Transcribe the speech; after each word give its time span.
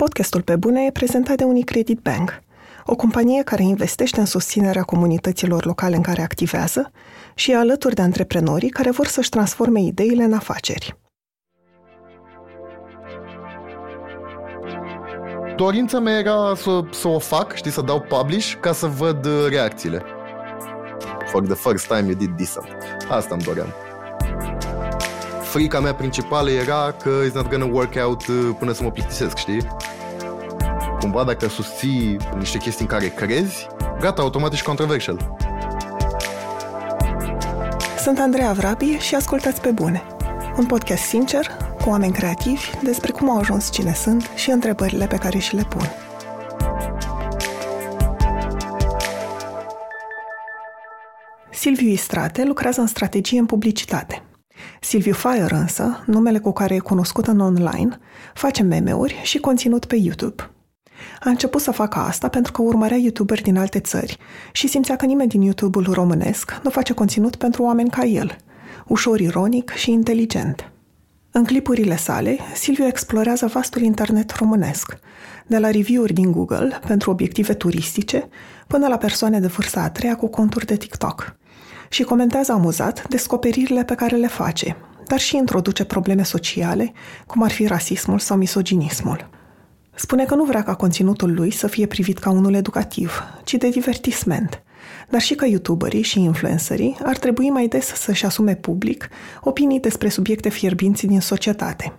Podcastul 0.00 0.42
Pe 0.42 0.56
Bune 0.56 0.84
e 0.84 0.90
prezentat 0.90 1.36
de 1.36 1.44
Unicredit 1.44 1.98
Bank, 1.98 2.42
o 2.86 2.96
companie 2.96 3.42
care 3.42 3.62
investește 3.62 4.20
în 4.20 4.26
susținerea 4.26 4.82
comunităților 4.82 5.64
locale 5.64 5.96
în 5.96 6.02
care 6.02 6.22
activează 6.22 6.90
și 7.34 7.50
e 7.50 7.56
alături 7.56 7.94
de 7.94 8.02
antreprenorii 8.02 8.68
care 8.68 8.90
vor 8.90 9.06
să-și 9.06 9.28
transforme 9.28 9.80
ideile 9.80 10.22
în 10.22 10.32
afaceri. 10.32 10.96
Dorința 15.56 15.98
mea 15.98 16.18
era 16.18 16.54
să, 16.54 16.80
să 16.90 17.08
o 17.08 17.18
fac, 17.18 17.54
știi, 17.54 17.70
să 17.70 17.80
dau 17.80 18.00
publish 18.00 18.54
ca 18.60 18.72
să 18.72 18.86
văd 18.86 19.26
uh, 19.26 19.46
reacțiile. 19.48 20.02
For 21.30 21.42
the 21.42 21.54
first 21.54 21.86
time 21.86 22.06
you 22.06 22.14
did 22.14 22.36
decent. 22.36 22.76
Asta 23.08 23.34
îmi 23.34 23.42
doream 23.42 23.74
frica 25.50 25.80
mea 25.80 25.94
principală 25.94 26.50
era 26.50 26.94
că 27.02 27.10
it's 27.28 27.32
not 27.32 27.48
gonna 27.48 27.68
work 27.72 27.94
out 28.04 28.26
uh, 28.26 28.50
până 28.58 28.72
să 28.72 28.82
mă 28.82 28.90
plictisesc, 28.90 29.36
știi? 29.36 29.66
Cumva 31.00 31.24
dacă 31.24 31.48
susții 31.48 32.16
niște 32.38 32.58
chestii 32.58 32.84
în 32.84 32.90
care 32.90 33.08
crezi, 33.08 33.66
gata, 34.00 34.22
automat 34.22 34.52
ești 34.52 34.64
controversial. 34.64 35.36
Sunt 37.98 38.18
Andreea 38.18 38.52
Vrabi 38.52 38.96
și 38.98 39.14
ascultați 39.14 39.60
pe 39.60 39.70
bune. 39.70 40.02
Un 40.56 40.66
podcast 40.66 41.02
sincer, 41.02 41.46
cu 41.82 41.88
oameni 41.88 42.12
creativi, 42.12 42.70
despre 42.82 43.12
cum 43.12 43.30
au 43.30 43.38
ajuns 43.38 43.70
cine 43.70 43.94
sunt 43.94 44.30
și 44.34 44.50
întrebările 44.50 45.06
pe 45.06 45.16
care 45.16 45.38
și 45.38 45.54
le 45.54 45.66
pun. 45.68 45.90
Silviu 51.50 51.88
Istrate 51.88 52.44
lucrează 52.44 52.80
în 52.80 52.86
strategie 52.86 53.38
în 53.38 53.46
publicitate– 53.46 54.22
Silviu 54.80 55.12
Fire 55.12 55.54
însă, 55.54 56.02
numele 56.06 56.38
cu 56.38 56.52
care 56.52 56.74
e 56.74 56.78
cunoscut 56.78 57.26
în 57.26 57.40
online, 57.40 57.98
face 58.34 58.62
meme-uri 58.62 59.20
și 59.22 59.38
conținut 59.38 59.84
pe 59.84 59.96
YouTube. 59.96 60.50
A 61.20 61.28
început 61.28 61.60
să 61.60 61.70
facă 61.70 61.98
asta 61.98 62.28
pentru 62.28 62.52
că 62.52 62.62
urmărea 62.62 62.96
youtuberi 62.96 63.42
din 63.42 63.58
alte 63.58 63.80
țări 63.80 64.18
și 64.52 64.68
simțea 64.68 64.96
că 64.96 65.06
nimeni 65.06 65.28
din 65.28 65.42
YouTube-ul 65.42 65.92
românesc 65.92 66.60
nu 66.62 66.70
face 66.70 66.92
conținut 66.92 67.36
pentru 67.36 67.62
oameni 67.62 67.90
ca 67.90 68.04
el, 68.04 68.36
ușor 68.86 69.20
ironic 69.20 69.70
și 69.70 69.90
inteligent. 69.90 70.72
În 71.30 71.44
clipurile 71.44 71.96
sale, 71.96 72.38
Silviu 72.54 72.86
explorează 72.86 73.46
vastul 73.46 73.82
internet 73.82 74.30
românesc, 74.30 74.98
de 75.46 75.58
la 75.58 75.70
review-uri 75.70 76.12
din 76.12 76.32
Google 76.32 76.80
pentru 76.86 77.10
obiective 77.10 77.54
turistice 77.54 78.28
până 78.66 78.88
la 78.88 78.96
persoane 78.96 79.40
de 79.40 79.46
vârsta 79.46 79.80
a 79.80 79.90
treia 79.90 80.16
cu 80.16 80.28
conturi 80.28 80.66
de 80.66 80.76
TikTok– 80.76 81.24
și 81.92 82.02
comentează 82.02 82.52
amuzat 82.52 83.08
descoperirile 83.08 83.84
pe 83.84 83.94
care 83.94 84.16
le 84.16 84.26
face, 84.26 84.76
dar 85.06 85.18
și 85.18 85.36
introduce 85.36 85.84
probleme 85.84 86.22
sociale, 86.22 86.92
cum 87.26 87.42
ar 87.42 87.50
fi 87.50 87.66
rasismul 87.66 88.18
sau 88.18 88.36
misoginismul. 88.36 89.28
Spune 89.94 90.24
că 90.24 90.34
nu 90.34 90.44
vrea 90.44 90.62
ca 90.62 90.74
conținutul 90.74 91.34
lui 91.34 91.50
să 91.50 91.66
fie 91.66 91.86
privit 91.86 92.18
ca 92.18 92.30
unul 92.30 92.54
educativ, 92.54 93.22
ci 93.44 93.54
de 93.54 93.68
divertisment, 93.68 94.62
dar 95.10 95.20
și 95.20 95.34
că 95.34 95.46
youtuberii 95.46 96.02
și 96.02 96.20
influencerii 96.20 96.96
ar 97.04 97.18
trebui 97.18 97.50
mai 97.50 97.66
des 97.66 97.86
să-și 97.86 98.24
asume 98.24 98.54
public 98.54 99.08
opinii 99.40 99.80
despre 99.80 100.08
subiecte 100.08 100.48
fierbinți 100.48 101.06
din 101.06 101.20
societate. 101.20 101.92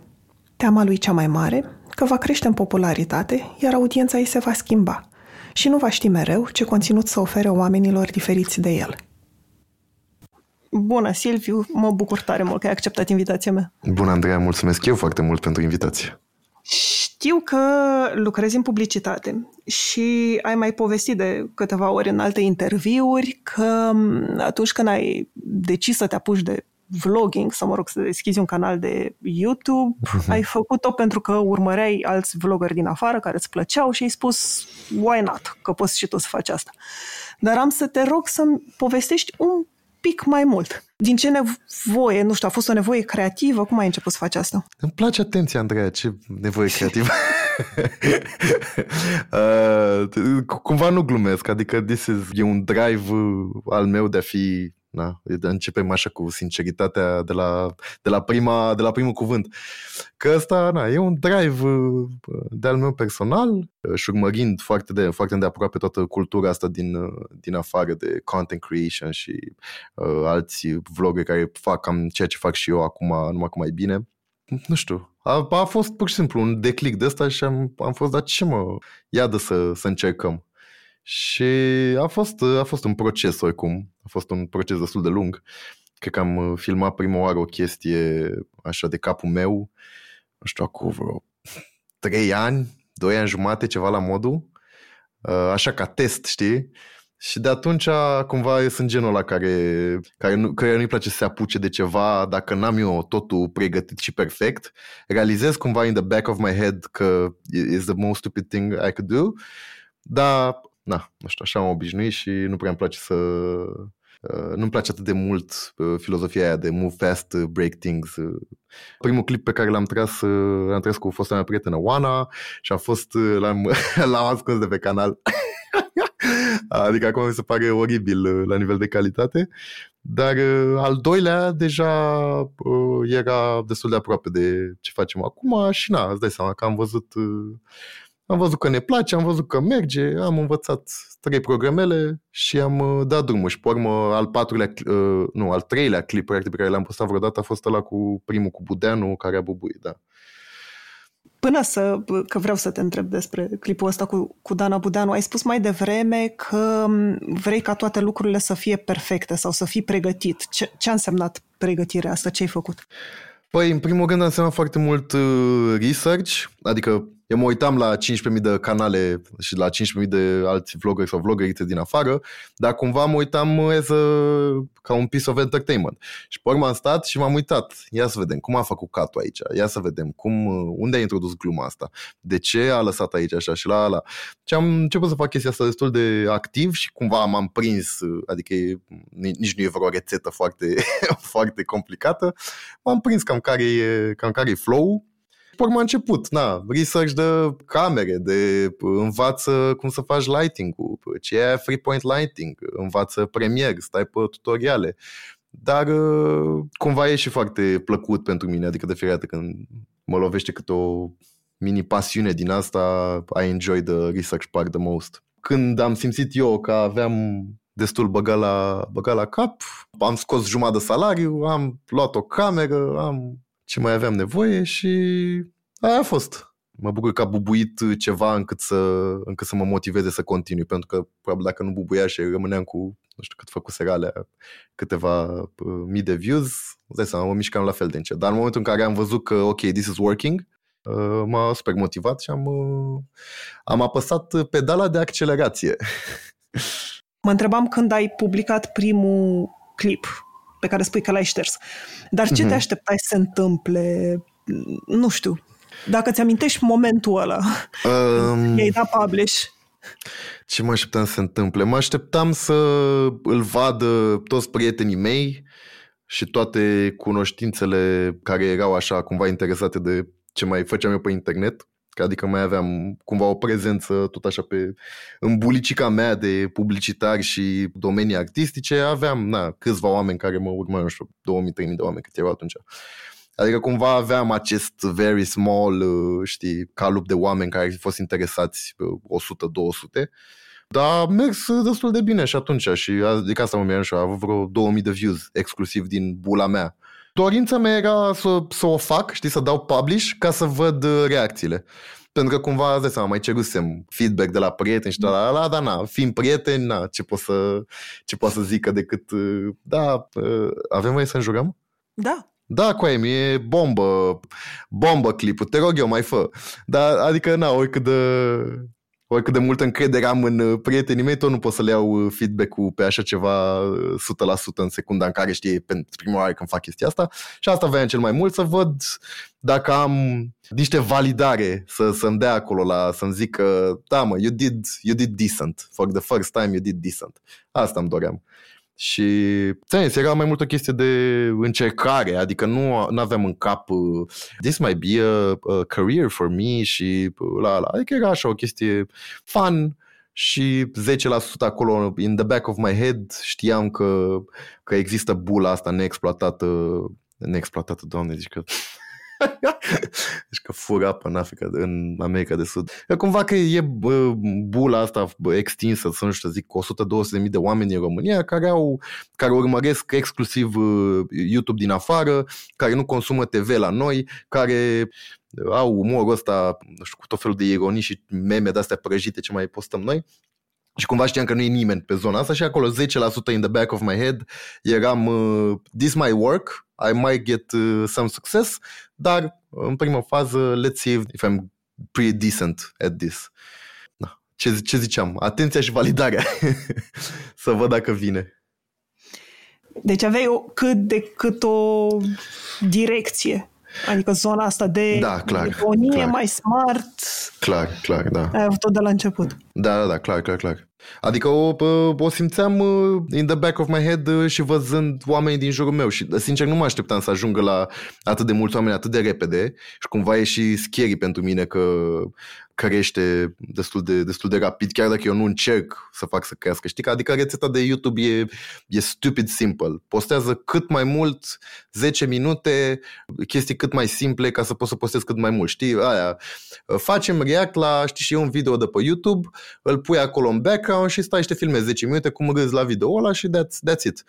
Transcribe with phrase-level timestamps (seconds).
[0.55, 4.53] Teama lui cea mai mare, că va crește în popularitate, iar audiența ei se va
[4.53, 5.09] schimba
[5.53, 8.95] și nu va ști mereu ce conținut să ofere oamenilor diferiți de el–
[10.71, 11.65] Bună, Silviu!
[11.73, 13.73] Mă bucur tare mult că ai acceptat invitația mea.
[13.83, 14.39] Bună, Andreea!
[14.39, 16.21] Mulțumesc eu foarte mult pentru invitație.
[16.71, 17.59] Știu că
[18.13, 23.91] lucrezi în publicitate și ai mai povestit de câteva ori în alte interviuri că
[24.37, 26.65] atunci când ai decis să te apuci de
[26.99, 30.27] vlogging, sau mă rog, să deschizi un canal de YouTube, uh-huh.
[30.27, 34.67] ai făcut-o pentru că urmăreai alți vloggeri din afară care îți plăceau și ai spus
[35.01, 36.71] why not, că poți și tu să faci asta.
[37.39, 39.65] Dar am să te rog să-mi povestești un
[40.01, 40.83] pic mai mult.
[40.95, 43.65] Din ce nevoie, nu știu, a fost o nevoie creativă?
[43.65, 44.65] Cum ai început să faci asta?
[44.79, 47.11] Îmi place atenția, Andreea, ce nevoie creativă.
[49.31, 53.01] uh, cumva nu glumesc, adică this is, e un drive
[53.69, 55.21] al meu de a fi da?
[55.41, 59.55] Începem așa cu sinceritatea de la, de la, prima, de la primul cuvânt.
[60.17, 62.09] Că ăsta na, e un drive uh,
[62.49, 66.95] de-al meu personal uh, și urmărind foarte de, foarte de aproape toată cultura asta din,
[66.95, 69.53] uh, din afară de content creation și
[69.93, 73.69] uh, alți vlogger care fac cam ceea ce fac și eu acum, numai cu mai
[73.69, 74.07] bine.
[74.67, 77.93] Nu știu, a, a fost pur și simplu un declic de ăsta și am, am
[77.93, 78.77] fost, dar ce mă,
[79.09, 80.45] iadă să, să încercăm.
[81.01, 81.43] Și
[81.99, 85.41] a fost, a fost un proces oricum, a fost un proces destul de lung.
[85.97, 88.31] Cred că am uh, filmat prima oară o chestie
[88.63, 89.69] așa de capul meu,
[90.37, 91.23] nu știu, cu vreo
[91.99, 94.49] 3 ani, 2 ani jumate, ceva la modul,
[95.21, 96.71] uh, așa ca test, știi?
[97.17, 97.89] Și de atunci
[98.27, 101.69] cumva eu sunt genul ăla care, care, nu, care nu-i place să se apuce de
[101.69, 104.71] ceva dacă n-am eu totul pregătit și perfect.
[105.07, 108.91] Realizez cumva in the back of my head că is the most stupid thing I
[108.91, 109.31] could do,
[110.01, 113.13] dar na, nu știu, așa am obișnuit și nu prea îmi place să...
[114.21, 118.15] Uh, nu-mi place atât de mult uh, filozofia aia de move fast, uh, break things.
[118.99, 120.19] Primul clip pe care l-am tras,
[120.67, 122.27] l-am tras cu fosta mea prietenă Oana
[122.61, 123.71] și a fost, l-am,
[124.11, 125.19] l-am ascuns de pe canal.
[126.67, 129.49] adică acum mi se pare oribil la nivel de calitate.
[130.01, 130.37] Dar
[130.77, 131.91] al doilea deja
[133.03, 136.75] era destul de aproape de ce facem acum și na, îți dai seama că am
[136.75, 137.13] văzut
[138.25, 140.89] am văzut că ne place, am văzut că merge, am învățat
[141.19, 143.49] trei programele și am uh, dat drumul.
[143.49, 147.07] Și pe urmă, al patrulea, uh, nu, al treilea clip practic, pe care l-am postat
[147.07, 149.95] vreodată a fost ăla cu primul cu Budeanu, care a bubuit, da.
[151.39, 155.21] Până să, că vreau să te întreb despre clipul ăsta cu, cu Dana Budeanu, ai
[155.21, 156.85] spus mai devreme că
[157.19, 160.47] vrei ca toate lucrurile să fie perfecte sau să fii pregătit.
[160.49, 162.29] Ce, ce a însemnat pregătirea asta?
[162.29, 162.87] Ce ai făcut?
[163.49, 167.97] Păi, în primul rând a însemnat foarte mult uh, research, adică eu mă uitam la
[167.97, 169.69] 15.000 de canale și la
[170.01, 172.21] 15.000 de alți vloggeri sau vloggerițe din afară,
[172.55, 173.95] dar cumva mă uitam as a,
[174.81, 175.97] ca un piece of entertainment.
[176.27, 177.73] Și pe urmă am stat și m-am uitat.
[177.89, 179.39] Ia să vedem cum a făcut catul aici.
[179.55, 180.45] Ia să vedem cum,
[180.77, 181.89] unde a introdus gluma asta.
[182.19, 184.01] De ce a lăsat aici așa și la ala.
[184.43, 188.55] Și am început să fac chestia asta destul de activ și cumva m-am prins, adică
[189.09, 190.75] nici nu e vreo rețetă foarte,
[191.33, 192.35] foarte complicată.
[192.83, 195.09] M-am prins cam care e, cam care e flow
[195.61, 201.37] pe urmă a început, na, research de camere, de învață cum să faci lighting-ul, ce
[201.37, 204.95] e free point lighting, învață Premiere, stai pe tutoriale.
[205.49, 209.55] Dar uh, cumva e și foarte plăcut pentru mine, adică de fiecare dată când
[210.03, 211.09] mă lovește câte o
[211.57, 215.23] mini pasiune din asta, I enjoy the research part the most.
[215.39, 219.61] Când am simțit eu că aveam destul băgat la, băgat la cap,
[219.99, 223.39] am scos jumătate de salariu, am luat o cameră, am
[223.71, 224.87] ce mai aveam nevoie și
[225.79, 226.55] aia a fost.
[226.71, 228.75] Mă bucur că a bubuit ceva încât să,
[229.25, 232.77] încât să mă motiveze să continui, pentru că probabil dacă nu bubuia și rămâneam cu,
[233.15, 234.27] nu știu cât făcuse alea,
[234.75, 236.51] câteva uh, mii de views,
[236.87, 238.17] îți seama, mă mișcam la fel de încet.
[238.17, 240.47] Dar în momentul în care am văzut că, ok, this is working,
[240.83, 243.01] uh, m-a super motivat și am, uh,
[243.63, 245.75] am apăsat pedala de accelerație.
[247.25, 250.05] Mă întrebam când ai publicat primul clip
[250.61, 251.57] pe care spui că l-ai șters.
[252.11, 252.37] Dar ce mm-hmm.
[252.37, 252.53] te mhm.
[252.53, 254.15] așteptai să se întâmple?
[254.85, 255.39] Nu știu.
[255.89, 257.39] Dacă ți-amintești momentul ăla,
[257.83, 259.43] um, i-ai dat publish.
[260.45, 261.63] Ce mă așteptam să se întâmple?
[261.63, 262.53] Mă așteptam să
[263.23, 265.43] îl vadă toți prietenii mei
[266.05, 271.67] și toate cunoștințele care erau așa cumva interesate de ce mai făceam eu pe internet
[271.95, 274.73] adică mai aveam cumva o prezență tot așa pe
[275.19, 280.81] în bulicica mea de publicitari și domenii artistice, aveam na, câțiva oameni care mă urmau,
[280.81, 282.53] nu știu, 2000-3000 de oameni cât erau atunci.
[283.35, 288.75] Adică cumva aveam acest very small, uh, știi, calup de oameni care au fost interesați,
[289.07, 290.07] 100-200, uh,
[290.71, 294.17] dar a mers destul de bine și atunci și adică asta mă mi-am și avut
[294.19, 296.75] vreo 2000 de views exclusiv din bula mea.
[297.13, 301.03] Dorința mea era să, să o fac, știi, să dau publish ca să văd uh,
[301.07, 301.65] reacțiile.
[302.11, 305.47] Pentru că cumva, de seama, mai cerusem feedback de la prieteni și tot la, la,
[305.47, 307.63] dar na, fiind prieteni, na, ce pot să,
[308.05, 311.57] ce pot să zică decât, uh, da, uh, avem voie să înjurăm?
[311.93, 312.25] Da.
[312.45, 314.19] Da, cu e bombă,
[314.69, 316.29] bombă clipul, te rog eu, mai fă.
[316.65, 317.91] Dar, adică, na, oricât de,
[319.13, 322.05] oricât de multă încredere am în uh, prietenii mei, tot nu pot să le iau
[322.05, 326.33] uh, feedback-ul pe așa ceva 100% uh, în secunda în care știe pentru prima oară
[326.33, 327.09] când fac chestia asta.
[327.39, 328.81] Și asta voiam cel mai mult, să văd
[329.39, 334.31] dacă am niște validare să, să-mi dea acolo la, să-mi zic că da mă, you
[334.31, 335.69] did, you did decent.
[335.71, 337.21] For the first time you did decent.
[337.51, 338.23] Asta îmi doream.
[338.81, 339.03] Și
[339.67, 340.83] ți era mai mult o chestie de
[341.39, 344.07] încercare, adică nu aveam în cap uh,
[344.39, 347.67] this might be a, a career for me și uh, la la.
[347.67, 348.85] Adică era așa o chestie
[349.23, 349.77] fun
[350.11, 351.05] și 10%
[351.39, 354.19] acolo in the back of my head știam că,
[354.63, 356.45] că există bula asta neexploatată
[357.17, 358.43] neexploatată, doamne, zici că
[360.29, 362.71] deci că fură apă în Africa, în America de Sud.
[362.97, 363.61] Cumva că e
[364.45, 366.45] bula asta extinsă, să nu știu, zic,
[367.19, 368.81] 100-200 de oameni în România care au,
[369.15, 372.25] care urmăresc exclusiv uh, YouTube din afară,
[372.55, 374.89] care nu consumă TV la noi, care
[375.51, 379.31] au umorul ăsta, nu știu, cu tot felul de ironii și meme de-astea prăjite ce
[379.31, 380.05] mai postăm noi.
[380.75, 382.73] Și cumva știam că nu e nimeni pe zona asta și acolo 10%
[383.31, 384.23] in the back of my head
[384.61, 388.57] eram uh, this might work, I might get uh, some success,
[388.95, 391.37] dar în prima fază let's see if I'm
[391.91, 393.31] pretty decent at this.
[393.97, 394.21] Da.
[394.35, 395.15] Ce, ce ziceam?
[395.19, 396.23] Atenția și validarea.
[397.43, 398.43] Să văd dacă vine.
[399.83, 401.87] Deci aveai o, cât de cât o
[402.59, 403.51] direcție
[403.87, 406.09] Adică zona asta de da, clar, economie clar.
[406.09, 406.99] mai smart.
[407.39, 408.29] Clar, clar, da.
[408.33, 409.37] Ai avut-o de la început.
[409.53, 410.67] Da, da, da, clar, clar, clar.
[411.01, 411.55] Adică o,
[411.97, 415.71] o simțeam uh, in the back of my head uh, și văzând oamenii din jurul
[415.71, 415.87] meu.
[415.89, 417.67] Și sincer nu mă așteptam să ajungă la
[418.03, 419.53] atât de mulți oameni atât de repede.
[419.57, 421.59] Și cumva e și scary pentru mine că
[422.55, 426.67] crește destul de, destul de rapid, chiar dacă eu nu încerc să fac să crească.
[426.67, 426.85] Știi?
[426.85, 428.25] Adică rețeta de YouTube e,
[428.67, 429.67] e stupid simple.
[429.87, 431.39] Postează cât mai mult,
[431.73, 432.79] 10 minute,
[433.27, 435.49] chestii cât mai simple ca să poți să postezi cât mai mult.
[435.49, 435.73] Știi?
[435.73, 436.17] Aia.
[436.77, 439.27] Facem react la, știi, și eu un video de pe YouTube,
[439.61, 442.63] îl pui acolo în background și stai și te filmezi 10 minute cum râzi la
[442.63, 444.03] video ăla și that's, that's it.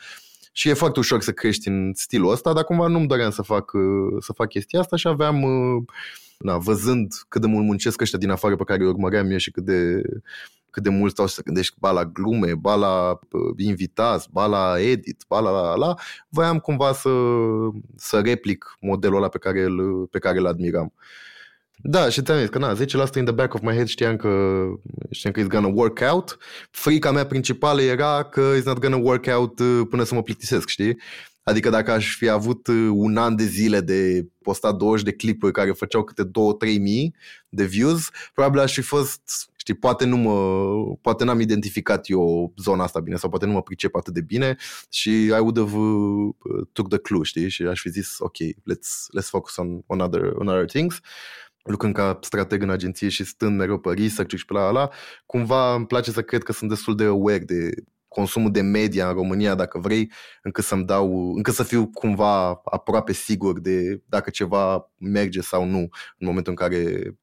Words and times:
Și 0.52 0.68
e 0.68 0.74
foarte 0.74 0.98
ușor 0.98 1.20
să 1.20 1.32
crești 1.32 1.68
în 1.68 1.92
stilul 1.94 2.30
ăsta, 2.30 2.52
dar 2.52 2.64
cumva 2.64 2.86
nu-mi 2.86 3.06
doream 3.06 3.30
să 3.30 3.42
fac, 3.42 3.72
să 4.20 4.32
fac 4.32 4.48
chestia 4.48 4.80
asta 4.80 4.96
și 4.96 5.08
aveam 5.08 5.42
uh, 5.42 5.82
na, 6.38 6.58
văzând 6.58 7.12
cât 7.28 7.40
de 7.40 7.46
mult 7.46 7.64
muncesc 7.64 8.00
ăștia 8.00 8.18
din 8.18 8.30
afară 8.30 8.56
pe 8.56 8.64
care 8.64 8.82
îi 8.82 8.88
urmăream 8.88 9.30
eu 9.30 9.36
și 9.36 9.50
cât 9.50 9.64
de, 9.64 10.02
cât 10.70 10.82
de 10.82 10.88
mult 10.88 11.12
stau 11.12 11.26
să 11.26 11.42
gândești 11.42 11.76
ba 11.78 11.90
la 11.90 12.04
glume, 12.04 12.54
ba 12.54 12.74
la 12.74 13.10
uh, 13.10 13.54
invitați, 13.56 14.28
ba 14.30 14.46
la 14.46 14.80
edit, 14.80 15.24
ba 15.28 15.40
la 15.40 15.50
la, 15.50 15.74
la 15.74 15.94
voiam 16.28 16.58
cumva 16.58 16.92
să, 16.92 17.10
să 17.96 18.20
replic 18.20 18.76
modelul 18.80 19.16
ăla 19.16 19.28
pe 19.28 19.38
care 19.38 19.62
îl, 19.62 20.06
pe 20.06 20.18
care 20.18 20.38
îl 20.38 20.46
admiram. 20.46 20.92
Da, 21.84 22.08
și 22.08 22.22
ți-am 22.22 22.38
zis 22.38 22.48
că 22.48 22.58
na, 22.58 22.74
10% 22.74 22.78
in 23.16 23.24
the 23.24 23.34
back 23.34 23.54
of 23.54 23.60
my 23.60 23.72
head 23.72 23.86
știam 23.86 24.16
că, 24.16 24.62
știam 25.10 25.32
că 25.32 25.40
it's 25.40 25.48
gonna 25.48 25.68
work 25.68 26.00
out. 26.10 26.36
Frica 26.70 27.12
mea 27.12 27.26
principală 27.26 27.82
era 27.82 28.22
că 28.22 28.52
it's 28.58 28.64
not 28.64 28.78
gonna 28.78 28.96
work 28.96 29.26
out 29.26 29.58
uh, 29.58 29.80
până 29.90 30.04
să 30.04 30.14
mă 30.14 30.22
plictisesc, 30.22 30.68
știi? 30.68 30.98
Adică 31.42 31.70
dacă 31.70 31.90
aș 31.90 32.16
fi 32.16 32.28
avut 32.28 32.66
uh, 32.66 32.88
un 32.92 33.16
an 33.16 33.36
de 33.36 33.44
zile 33.44 33.80
de 33.80 34.26
postat 34.42 34.76
20 34.76 35.04
de 35.04 35.12
clipuri 35.12 35.52
care 35.52 35.70
făceau 35.70 36.04
câte 36.04 36.24
2-3 36.24 36.30
mii 36.80 37.14
de 37.48 37.64
views, 37.64 38.08
probabil 38.34 38.60
aș 38.60 38.74
fi 38.74 38.80
fost, 38.80 39.50
Știi, 39.56 39.74
poate 39.74 40.04
nu 40.04 40.16
mă, 40.16 40.96
poate 41.00 41.24
n-am 41.24 41.40
identificat 41.40 42.08
eu 42.08 42.52
zona 42.56 42.84
asta 42.84 43.00
bine 43.00 43.16
sau 43.16 43.30
poate 43.30 43.46
nu 43.46 43.52
mă 43.52 43.62
pricep 43.62 43.94
atât 43.94 44.14
de 44.14 44.20
bine 44.20 44.56
și 44.90 45.24
I 45.24 45.30
would 45.30 45.58
have 45.58 45.76
uh, 45.76 46.34
took 46.72 46.88
the 46.88 46.98
clue, 46.98 47.22
știi, 47.22 47.48
și 47.48 47.62
aș 47.62 47.80
fi 47.80 47.88
zis, 47.88 48.16
ok, 48.18 48.36
let's, 48.42 49.20
let's 49.20 49.28
focus 49.28 49.56
on, 49.56 49.82
on, 49.86 50.00
other, 50.00 50.32
on 50.34 50.46
other 50.46 50.64
things 50.64 51.00
lucrând 51.62 51.94
ca 51.94 52.18
strateg 52.22 52.62
în 52.62 52.70
agenție 52.70 53.08
și 53.08 53.24
stând 53.24 53.56
mereu 53.56 53.78
pe 53.78 53.92
research 53.92 54.34
și 54.36 54.44
pe 54.44 54.52
la 54.52 54.66
ala, 54.66 54.90
cumva 55.26 55.74
îmi 55.74 55.86
place 55.86 56.10
să 56.10 56.22
cred 56.22 56.42
că 56.42 56.52
sunt 56.52 56.70
destul 56.70 56.96
de 56.96 57.04
aware 57.04 57.38
de 57.38 57.70
consumul 58.08 58.50
de 58.50 58.60
media 58.60 59.08
în 59.08 59.14
România, 59.14 59.54
dacă 59.54 59.78
vrei, 59.78 60.12
încât 60.42 60.64
să-mi 60.64 60.84
dau, 60.84 61.32
încât 61.34 61.54
să 61.54 61.62
fiu 61.62 61.86
cumva 61.86 62.60
aproape 62.64 63.12
sigur 63.12 63.60
de 63.60 64.02
dacă 64.06 64.30
ceva 64.30 64.90
merge 64.98 65.40
sau 65.40 65.64
nu 65.64 65.78
în 66.18 66.26
momentul 66.26 66.52
în 66.52 66.68
care 66.68 67.02
uh, 67.06 67.14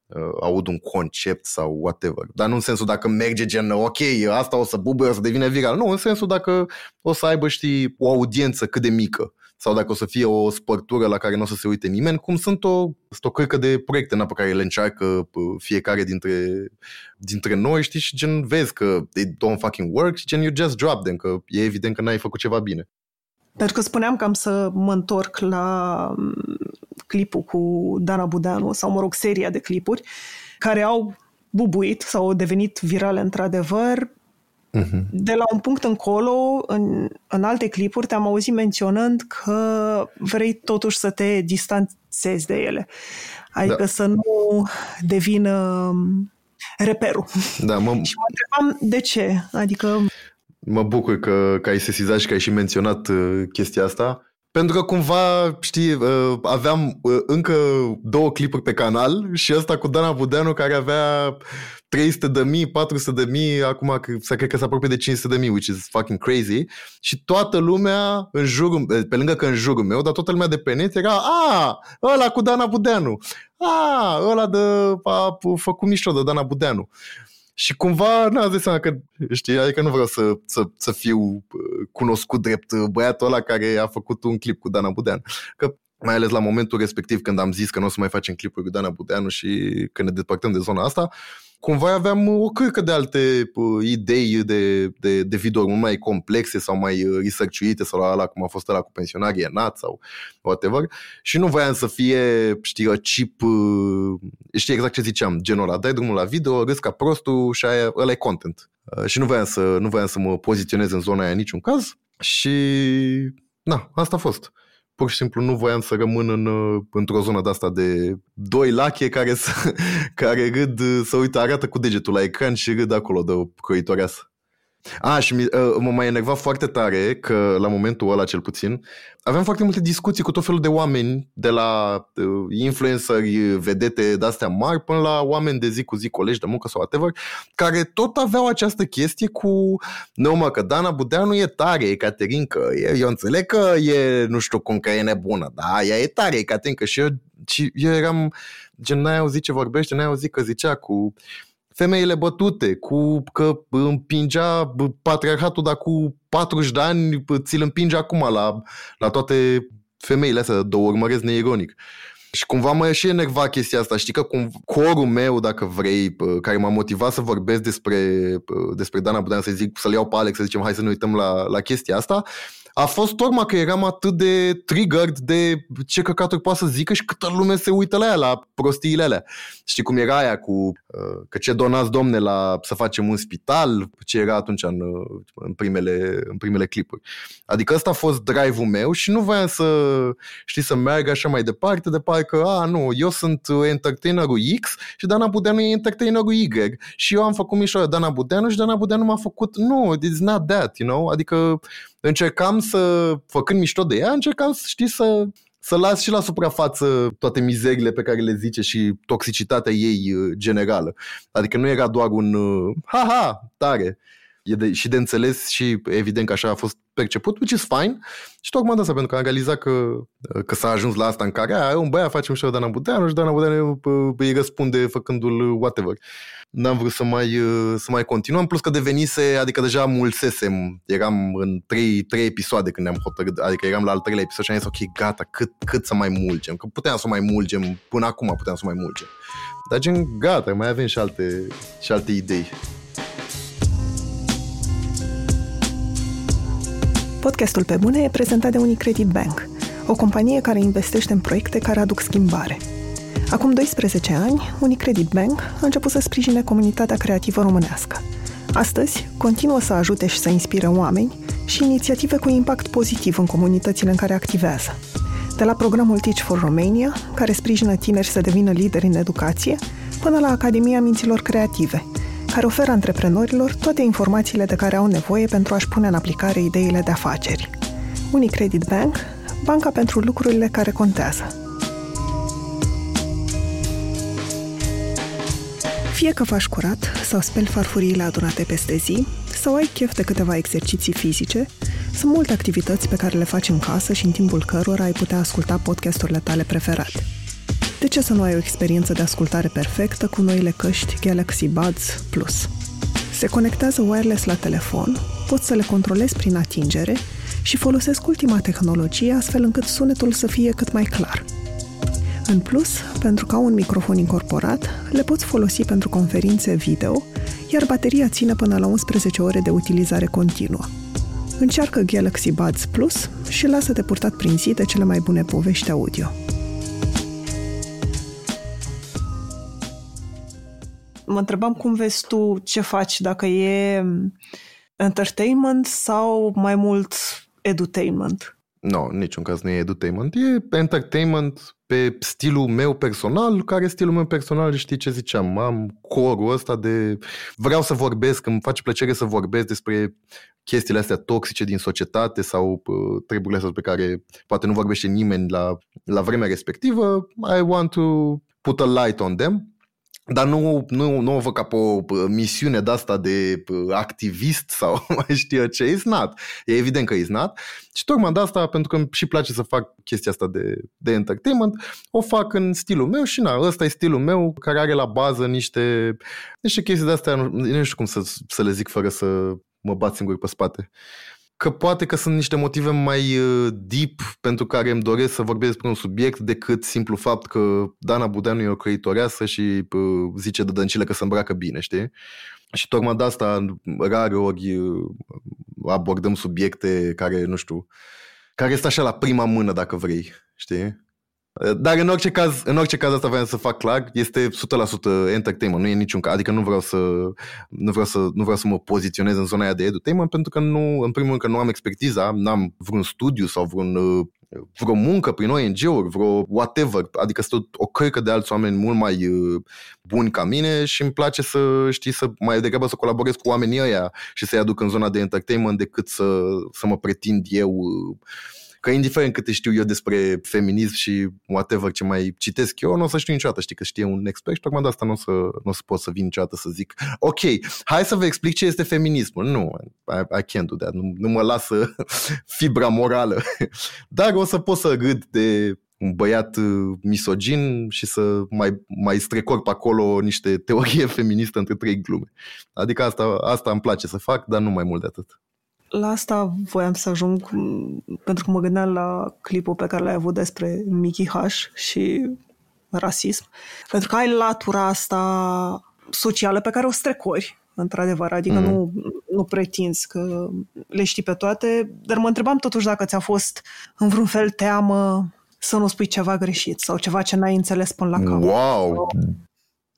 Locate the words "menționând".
38.53-39.21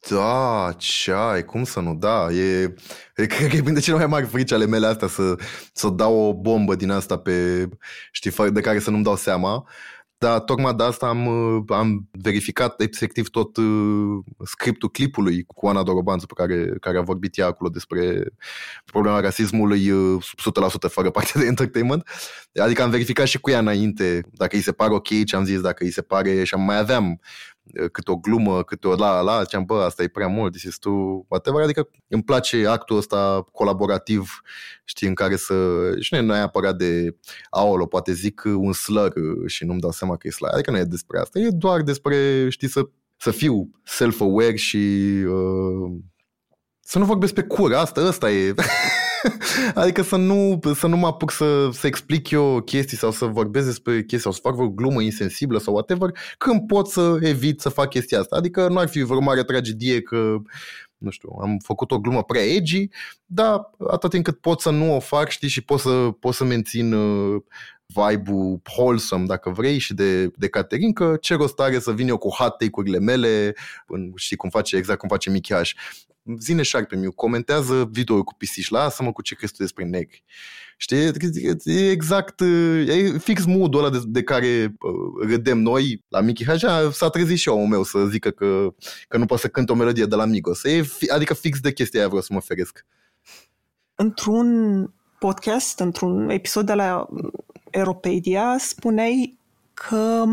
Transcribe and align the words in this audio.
Da, 0.09 0.73
ce 0.77 1.11
ai, 1.11 1.45
cum 1.45 1.63
să 1.63 1.79
nu, 1.79 1.95
da, 1.95 2.31
e, 2.31 2.73
e 3.15 3.25
cred 3.25 3.49
că 3.49 3.55
e 3.55 3.61
printre 3.61 3.81
cele 3.81 3.97
mai 3.97 4.07
mari 4.07 4.25
frici 4.25 4.51
ale 4.51 4.65
mele 4.65 4.87
astea 4.87 5.07
să, 5.07 5.35
să 5.73 5.89
dau 5.89 6.15
o 6.15 6.33
bombă 6.33 6.75
din 6.75 6.89
asta 6.89 7.17
pe, 7.17 7.67
știi, 8.11 8.51
de 8.51 8.61
care 8.61 8.79
să 8.79 8.89
nu-mi 8.89 9.03
dau 9.03 9.15
seama, 9.15 9.67
dar 10.17 10.39
tocmai 10.39 10.73
de 10.73 10.83
asta 10.83 11.07
am, 11.07 11.27
am 11.67 12.09
verificat 12.11 12.81
efectiv 12.81 13.29
tot 13.29 13.57
uh, 13.57 14.19
scriptul 14.45 14.89
clipului 14.89 15.43
cu 15.43 15.67
Ana 15.67 15.83
Dorobanțu 15.83 16.25
pe 16.25 16.33
care, 16.35 16.73
care 16.79 16.97
a 16.97 17.01
vorbit 17.01 17.37
ea 17.37 17.45
acolo 17.45 17.69
despre 17.69 18.23
problema 18.85 19.19
rasismului 19.19 19.89
uh, 19.89 20.23
100% 20.87 20.89
fără 20.89 21.09
partea 21.09 21.41
de 21.41 21.47
entertainment. 21.47 22.07
Adică 22.55 22.81
am 22.81 22.89
verificat 22.89 23.27
și 23.27 23.39
cu 23.39 23.49
ea 23.49 23.59
înainte 23.59 24.21
dacă 24.31 24.55
îi 24.55 24.61
se 24.61 24.71
pare 24.71 24.93
ok 24.93 25.25
ce 25.25 25.35
am 25.35 25.45
zis, 25.45 25.61
dacă 25.61 25.83
îi 25.83 25.91
se 25.91 26.01
pare. 26.01 26.43
Și 26.43 26.53
am 26.53 26.61
mai 26.61 26.77
aveam 26.77 27.19
Eh, 27.19 27.50
cât 27.91 28.07
o 28.07 28.15
glumă, 28.15 28.63
cât 28.63 28.83
o 28.83 28.95
la 28.95 29.21
la, 29.21 29.41
ziceam, 29.41 29.65
bă, 29.65 29.83
asta 29.83 30.03
e 30.03 30.07
prea 30.07 30.27
mult, 30.27 30.51
this 30.51 30.63
is 30.63 30.77
too 30.77 31.25
whatever, 31.27 31.61
adică 31.63 31.89
îmi 32.07 32.23
place 32.23 32.67
actul 32.67 32.97
ăsta 32.97 33.45
colaborativ, 33.51 34.41
știi, 34.83 35.07
în 35.07 35.13
care 35.13 35.35
să, 35.35 35.55
și 35.99 36.13
nu 36.13 36.19
e 36.19 36.21
neapărat 36.21 36.75
de, 36.75 37.15
aolo, 37.49 37.85
poate 37.85 38.13
zic 38.13 38.41
un 38.45 38.73
slur 38.73 39.13
și 39.45 39.65
nu-mi 39.65 39.79
dau 39.79 39.91
seama 39.91 40.17
că 40.17 40.27
e 40.27 40.31
slur, 40.31 40.49
adică 40.53 40.71
nu 40.71 40.77
e 40.77 40.83
despre 40.83 41.19
asta, 41.19 41.39
e 41.39 41.49
doar 41.49 41.81
despre, 41.81 42.49
știi, 42.49 42.69
să, 42.69 42.89
să 43.17 43.31
fiu 43.31 43.69
self-aware 43.83 44.55
și 44.55 44.77
uh, 45.27 45.91
să 46.79 46.99
nu 46.99 47.05
vorbesc 47.05 47.33
pe 47.33 47.43
cur, 47.43 47.73
asta, 47.73 48.01
asta 48.01 48.31
e. 48.31 48.53
adică 49.81 50.01
să 50.01 50.15
nu, 50.15 50.59
să 50.75 50.87
nu 50.87 50.97
mă 50.97 51.07
apuc 51.07 51.31
să, 51.31 51.69
să 51.71 51.87
explic 51.87 52.29
eu 52.29 52.61
chestii 52.61 52.97
sau 52.97 53.11
să 53.11 53.25
vorbesc 53.25 53.65
despre 53.65 53.93
chestii 53.93 54.19
sau 54.19 54.31
să 54.31 54.39
fac 54.41 54.55
vreo 54.55 54.69
glumă 54.69 55.01
insensibilă 55.01 55.59
sau 55.59 55.73
whatever, 55.73 56.09
când 56.37 56.67
pot 56.67 56.87
să 56.87 57.17
evit 57.21 57.61
să 57.61 57.69
fac 57.69 57.89
chestia 57.89 58.19
asta. 58.19 58.35
Adică 58.35 58.67
nu 58.67 58.79
ar 58.79 58.87
fi 58.87 59.01
vreo 59.01 59.19
mare 59.19 59.43
tragedie 59.43 60.01
că 60.01 60.35
nu 60.97 61.09
știu, 61.09 61.29
am 61.41 61.57
făcut 61.63 61.91
o 61.91 61.99
glumă 61.99 62.23
prea 62.23 62.41
edgy, 62.41 62.89
dar 63.25 63.69
atât 63.87 64.09
timp 64.09 64.23
cât 64.23 64.39
pot 64.39 64.61
să 64.61 64.69
nu 64.69 64.95
o 64.95 64.99
fac, 64.99 65.29
știi, 65.29 65.47
și 65.47 65.61
pot 65.61 65.79
să, 65.79 66.09
pot 66.19 66.33
să 66.33 66.43
mențin 66.43 66.93
uh, 66.93 67.41
vibe-ul 67.85 68.61
wholesome, 68.77 69.25
dacă 69.25 69.49
vrei, 69.49 69.77
și 69.77 69.93
de, 69.93 70.27
de 70.35 70.47
Caterin, 70.47 70.93
că 70.93 71.17
ce 71.21 71.35
rost 71.35 71.59
are 71.59 71.79
să 71.79 71.91
vin 71.91 72.07
eu 72.07 72.17
cu 72.17 72.29
hot 72.29 72.57
take-urile 72.57 72.99
mele, 72.99 73.53
și 74.15 74.35
cum 74.35 74.49
face, 74.49 74.75
exact 74.75 74.99
cum 74.99 75.09
face 75.09 75.29
Michi 75.29 75.53
H. 76.25 76.31
zine 76.39 76.61
șarpe 76.61 76.95
miu, 76.95 77.11
comentează 77.11 77.89
video 77.91 78.23
cu 78.23 78.33
pisici, 78.35 78.69
lasă-mă 78.69 79.11
cu 79.11 79.21
ce 79.21 79.35
crezi 79.35 79.53
tu 79.53 79.61
despre 79.61 79.83
negri. 79.83 80.23
Știi? 80.77 81.11
E 81.63 81.89
exact, 81.89 82.41
e 82.87 83.17
fix 83.17 83.45
modul 83.45 83.79
ăla 83.79 83.89
de, 83.89 84.01
de 84.05 84.23
care 84.23 84.75
uh, 84.79 85.27
râdem 85.27 85.59
noi 85.59 86.03
la 86.07 86.21
Mickey 86.21 86.45
Hagea, 86.45 86.91
s-a 86.91 87.09
trezit 87.09 87.37
și 87.37 87.49
omul 87.49 87.67
meu 87.67 87.83
să 87.83 88.05
zică 88.05 88.29
că, 88.29 88.73
că 89.07 89.17
nu 89.17 89.25
poate 89.25 89.41
să 89.41 89.47
cânte 89.47 89.71
o 89.71 89.75
melodie 89.75 90.05
de 90.05 90.15
la 90.15 90.25
Migos. 90.25 90.63
E, 90.63 90.83
adică 91.13 91.33
fix 91.33 91.59
de 91.59 91.73
chestia 91.73 91.99
aia 91.99 92.07
vreau 92.07 92.23
să 92.23 92.33
mă 92.33 92.41
feresc. 92.41 92.85
Într-un 93.95 94.93
podcast, 95.19 95.79
într-un 95.79 96.29
episod 96.29 96.65
de 96.65 96.73
la 96.73 97.07
Europedia, 97.69 98.55
spuneai 98.59 99.37
că 99.73 100.23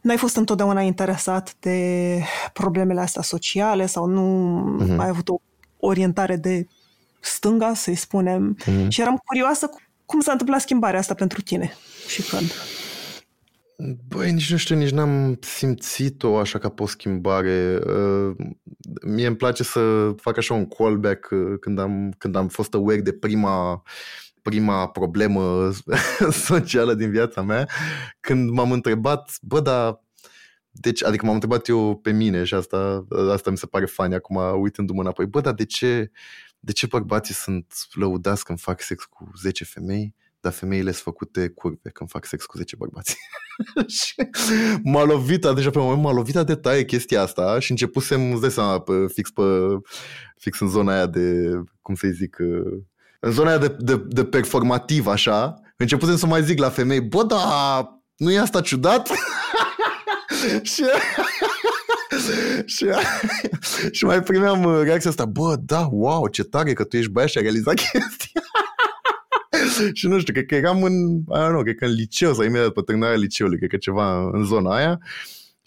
n-ai 0.00 0.16
fost 0.16 0.36
întotdeauna 0.36 0.80
interesat 0.80 1.56
de 1.60 2.20
problemele 2.52 3.00
astea 3.00 3.22
sociale 3.22 3.86
sau 3.86 4.06
nu 4.06 4.78
uh-huh. 4.82 4.96
ai 4.96 5.08
avut 5.08 5.28
o 5.28 5.40
orientare 5.78 6.36
de 6.36 6.66
stânga, 7.20 7.74
să-i 7.74 7.94
spunem. 7.94 8.56
Uh-huh. 8.60 8.88
Și 8.88 9.00
eram 9.00 9.16
curioasă 9.24 9.70
cum 10.06 10.20
s-a 10.20 10.32
întâmplat 10.32 10.60
schimbarea 10.60 10.98
asta 10.98 11.14
pentru 11.14 11.40
tine 11.40 11.72
și 12.08 12.22
când. 12.22 12.52
Băi, 14.08 14.32
nici 14.32 14.50
nu 14.50 14.56
știu, 14.56 14.76
nici 14.76 14.90
n-am 14.90 15.38
simțit-o 15.40 16.38
așa 16.38 16.58
ca 16.58 16.68
pe 16.68 16.82
o 16.82 16.86
schimbare. 16.86 17.78
Uh, 17.86 18.36
mie 19.06 19.26
îmi 19.26 19.36
place 19.36 19.62
să 19.62 20.12
fac 20.16 20.36
așa 20.36 20.54
un 20.54 20.66
callback 20.66 21.28
uh, 21.30 21.58
când 21.60 21.78
am, 21.78 22.14
când 22.18 22.36
am 22.36 22.48
fost 22.48 22.74
aware 22.74 23.00
de 23.00 23.12
prima 23.12 23.82
prima 24.48 24.88
problemă 24.88 25.70
socială 26.48 26.94
din 26.94 27.10
viața 27.10 27.42
mea, 27.42 27.68
când 28.20 28.50
m-am 28.50 28.72
întrebat, 28.72 29.38
bă, 29.42 29.60
dar 29.60 30.00
deci, 30.70 31.04
adică 31.04 31.24
m-am 31.24 31.34
întrebat 31.34 31.68
eu 31.68 31.96
pe 31.96 32.10
mine 32.12 32.44
și 32.44 32.54
asta, 32.54 33.06
asta 33.30 33.50
mi 33.50 33.56
se 33.56 33.66
pare 33.66 33.86
fani 33.86 34.14
acum 34.14 34.36
uitându-mă 34.60 35.00
înapoi. 35.00 35.26
Bă, 35.26 35.40
dar 35.40 35.54
de 35.54 35.64
ce, 35.64 36.10
de 36.60 36.72
ce 36.72 36.86
bărbații 36.86 37.34
sunt 37.34 37.74
lăudați 37.92 38.44
când 38.44 38.60
fac 38.60 38.82
sex 38.82 39.04
cu 39.04 39.30
10 39.40 39.64
femei, 39.64 40.14
dar 40.40 40.52
femeile 40.52 40.90
sunt 40.90 41.02
făcute 41.02 41.48
curve 41.48 41.90
când 41.92 42.10
fac 42.10 42.24
sex 42.24 42.44
cu 42.44 42.56
10 42.56 42.76
bărbați? 42.76 43.16
și 43.96 44.14
m-a 44.82 45.04
lovit, 45.04 45.46
deja 45.54 45.70
pe 45.70 45.78
moment 45.78 46.02
m-a 46.02 46.12
lovit 46.12 46.34
de 46.34 46.54
taie 46.54 46.84
chestia 46.84 47.22
asta 47.22 47.58
și 47.58 47.70
începusem, 47.70 48.32
îți 48.32 48.40
dai 48.40 48.50
seama, 48.50 48.80
pe, 48.80 48.92
fix, 49.12 49.30
pe, 49.30 49.42
fix 50.36 50.60
în 50.60 50.68
zona 50.68 50.92
aia 50.92 51.06
de, 51.06 51.50
cum 51.82 51.94
să-i 51.94 52.12
zic, 52.12 52.36
în 53.18 53.32
zona 53.32 53.48
aia 53.48 53.58
de, 53.58 53.76
de, 53.78 53.96
de 54.08 54.24
performativ, 54.24 55.06
așa, 55.06 55.60
începusem 55.76 56.16
să 56.16 56.26
mai 56.26 56.42
zic 56.42 56.58
la 56.58 56.68
femei, 56.68 57.00
bă, 57.00 57.22
da, 57.22 57.88
nu 58.16 58.30
e 58.30 58.38
asta 58.38 58.60
ciudat? 58.60 59.08
și, 60.62 60.84
și, 62.74 62.86
și 63.96 64.04
mai 64.04 64.22
primeam 64.22 64.64
uh, 64.64 64.80
reacția 64.82 65.10
asta, 65.10 65.24
bă, 65.24 65.56
da, 65.60 65.88
wow, 65.90 66.28
ce 66.28 66.42
tare 66.42 66.72
că 66.72 66.84
tu 66.84 66.96
ești 66.96 67.10
băiat 67.10 67.28
și 67.28 67.36
ai 67.38 67.42
realizat 67.42 67.74
chestia. 67.74 68.42
și 69.92 70.06
nu 70.06 70.18
știu, 70.18 70.32
cred 70.32 70.46
că 70.46 70.54
eram 70.54 70.82
în, 70.82 70.92
I 71.16 71.38
don't 71.38 71.48
know, 71.48 71.62
cred 71.62 71.76
că 71.76 71.84
în 71.84 71.92
liceu 71.92 72.34
sau 72.34 72.44
imediat 72.44 72.72
pe 72.72 72.80
terminarea 72.80 73.16
liceului, 73.16 73.58
cred 73.58 73.70
că 73.70 73.76
ceva 73.76 74.30
în 74.32 74.44
zona 74.44 74.74
aia. 74.74 74.98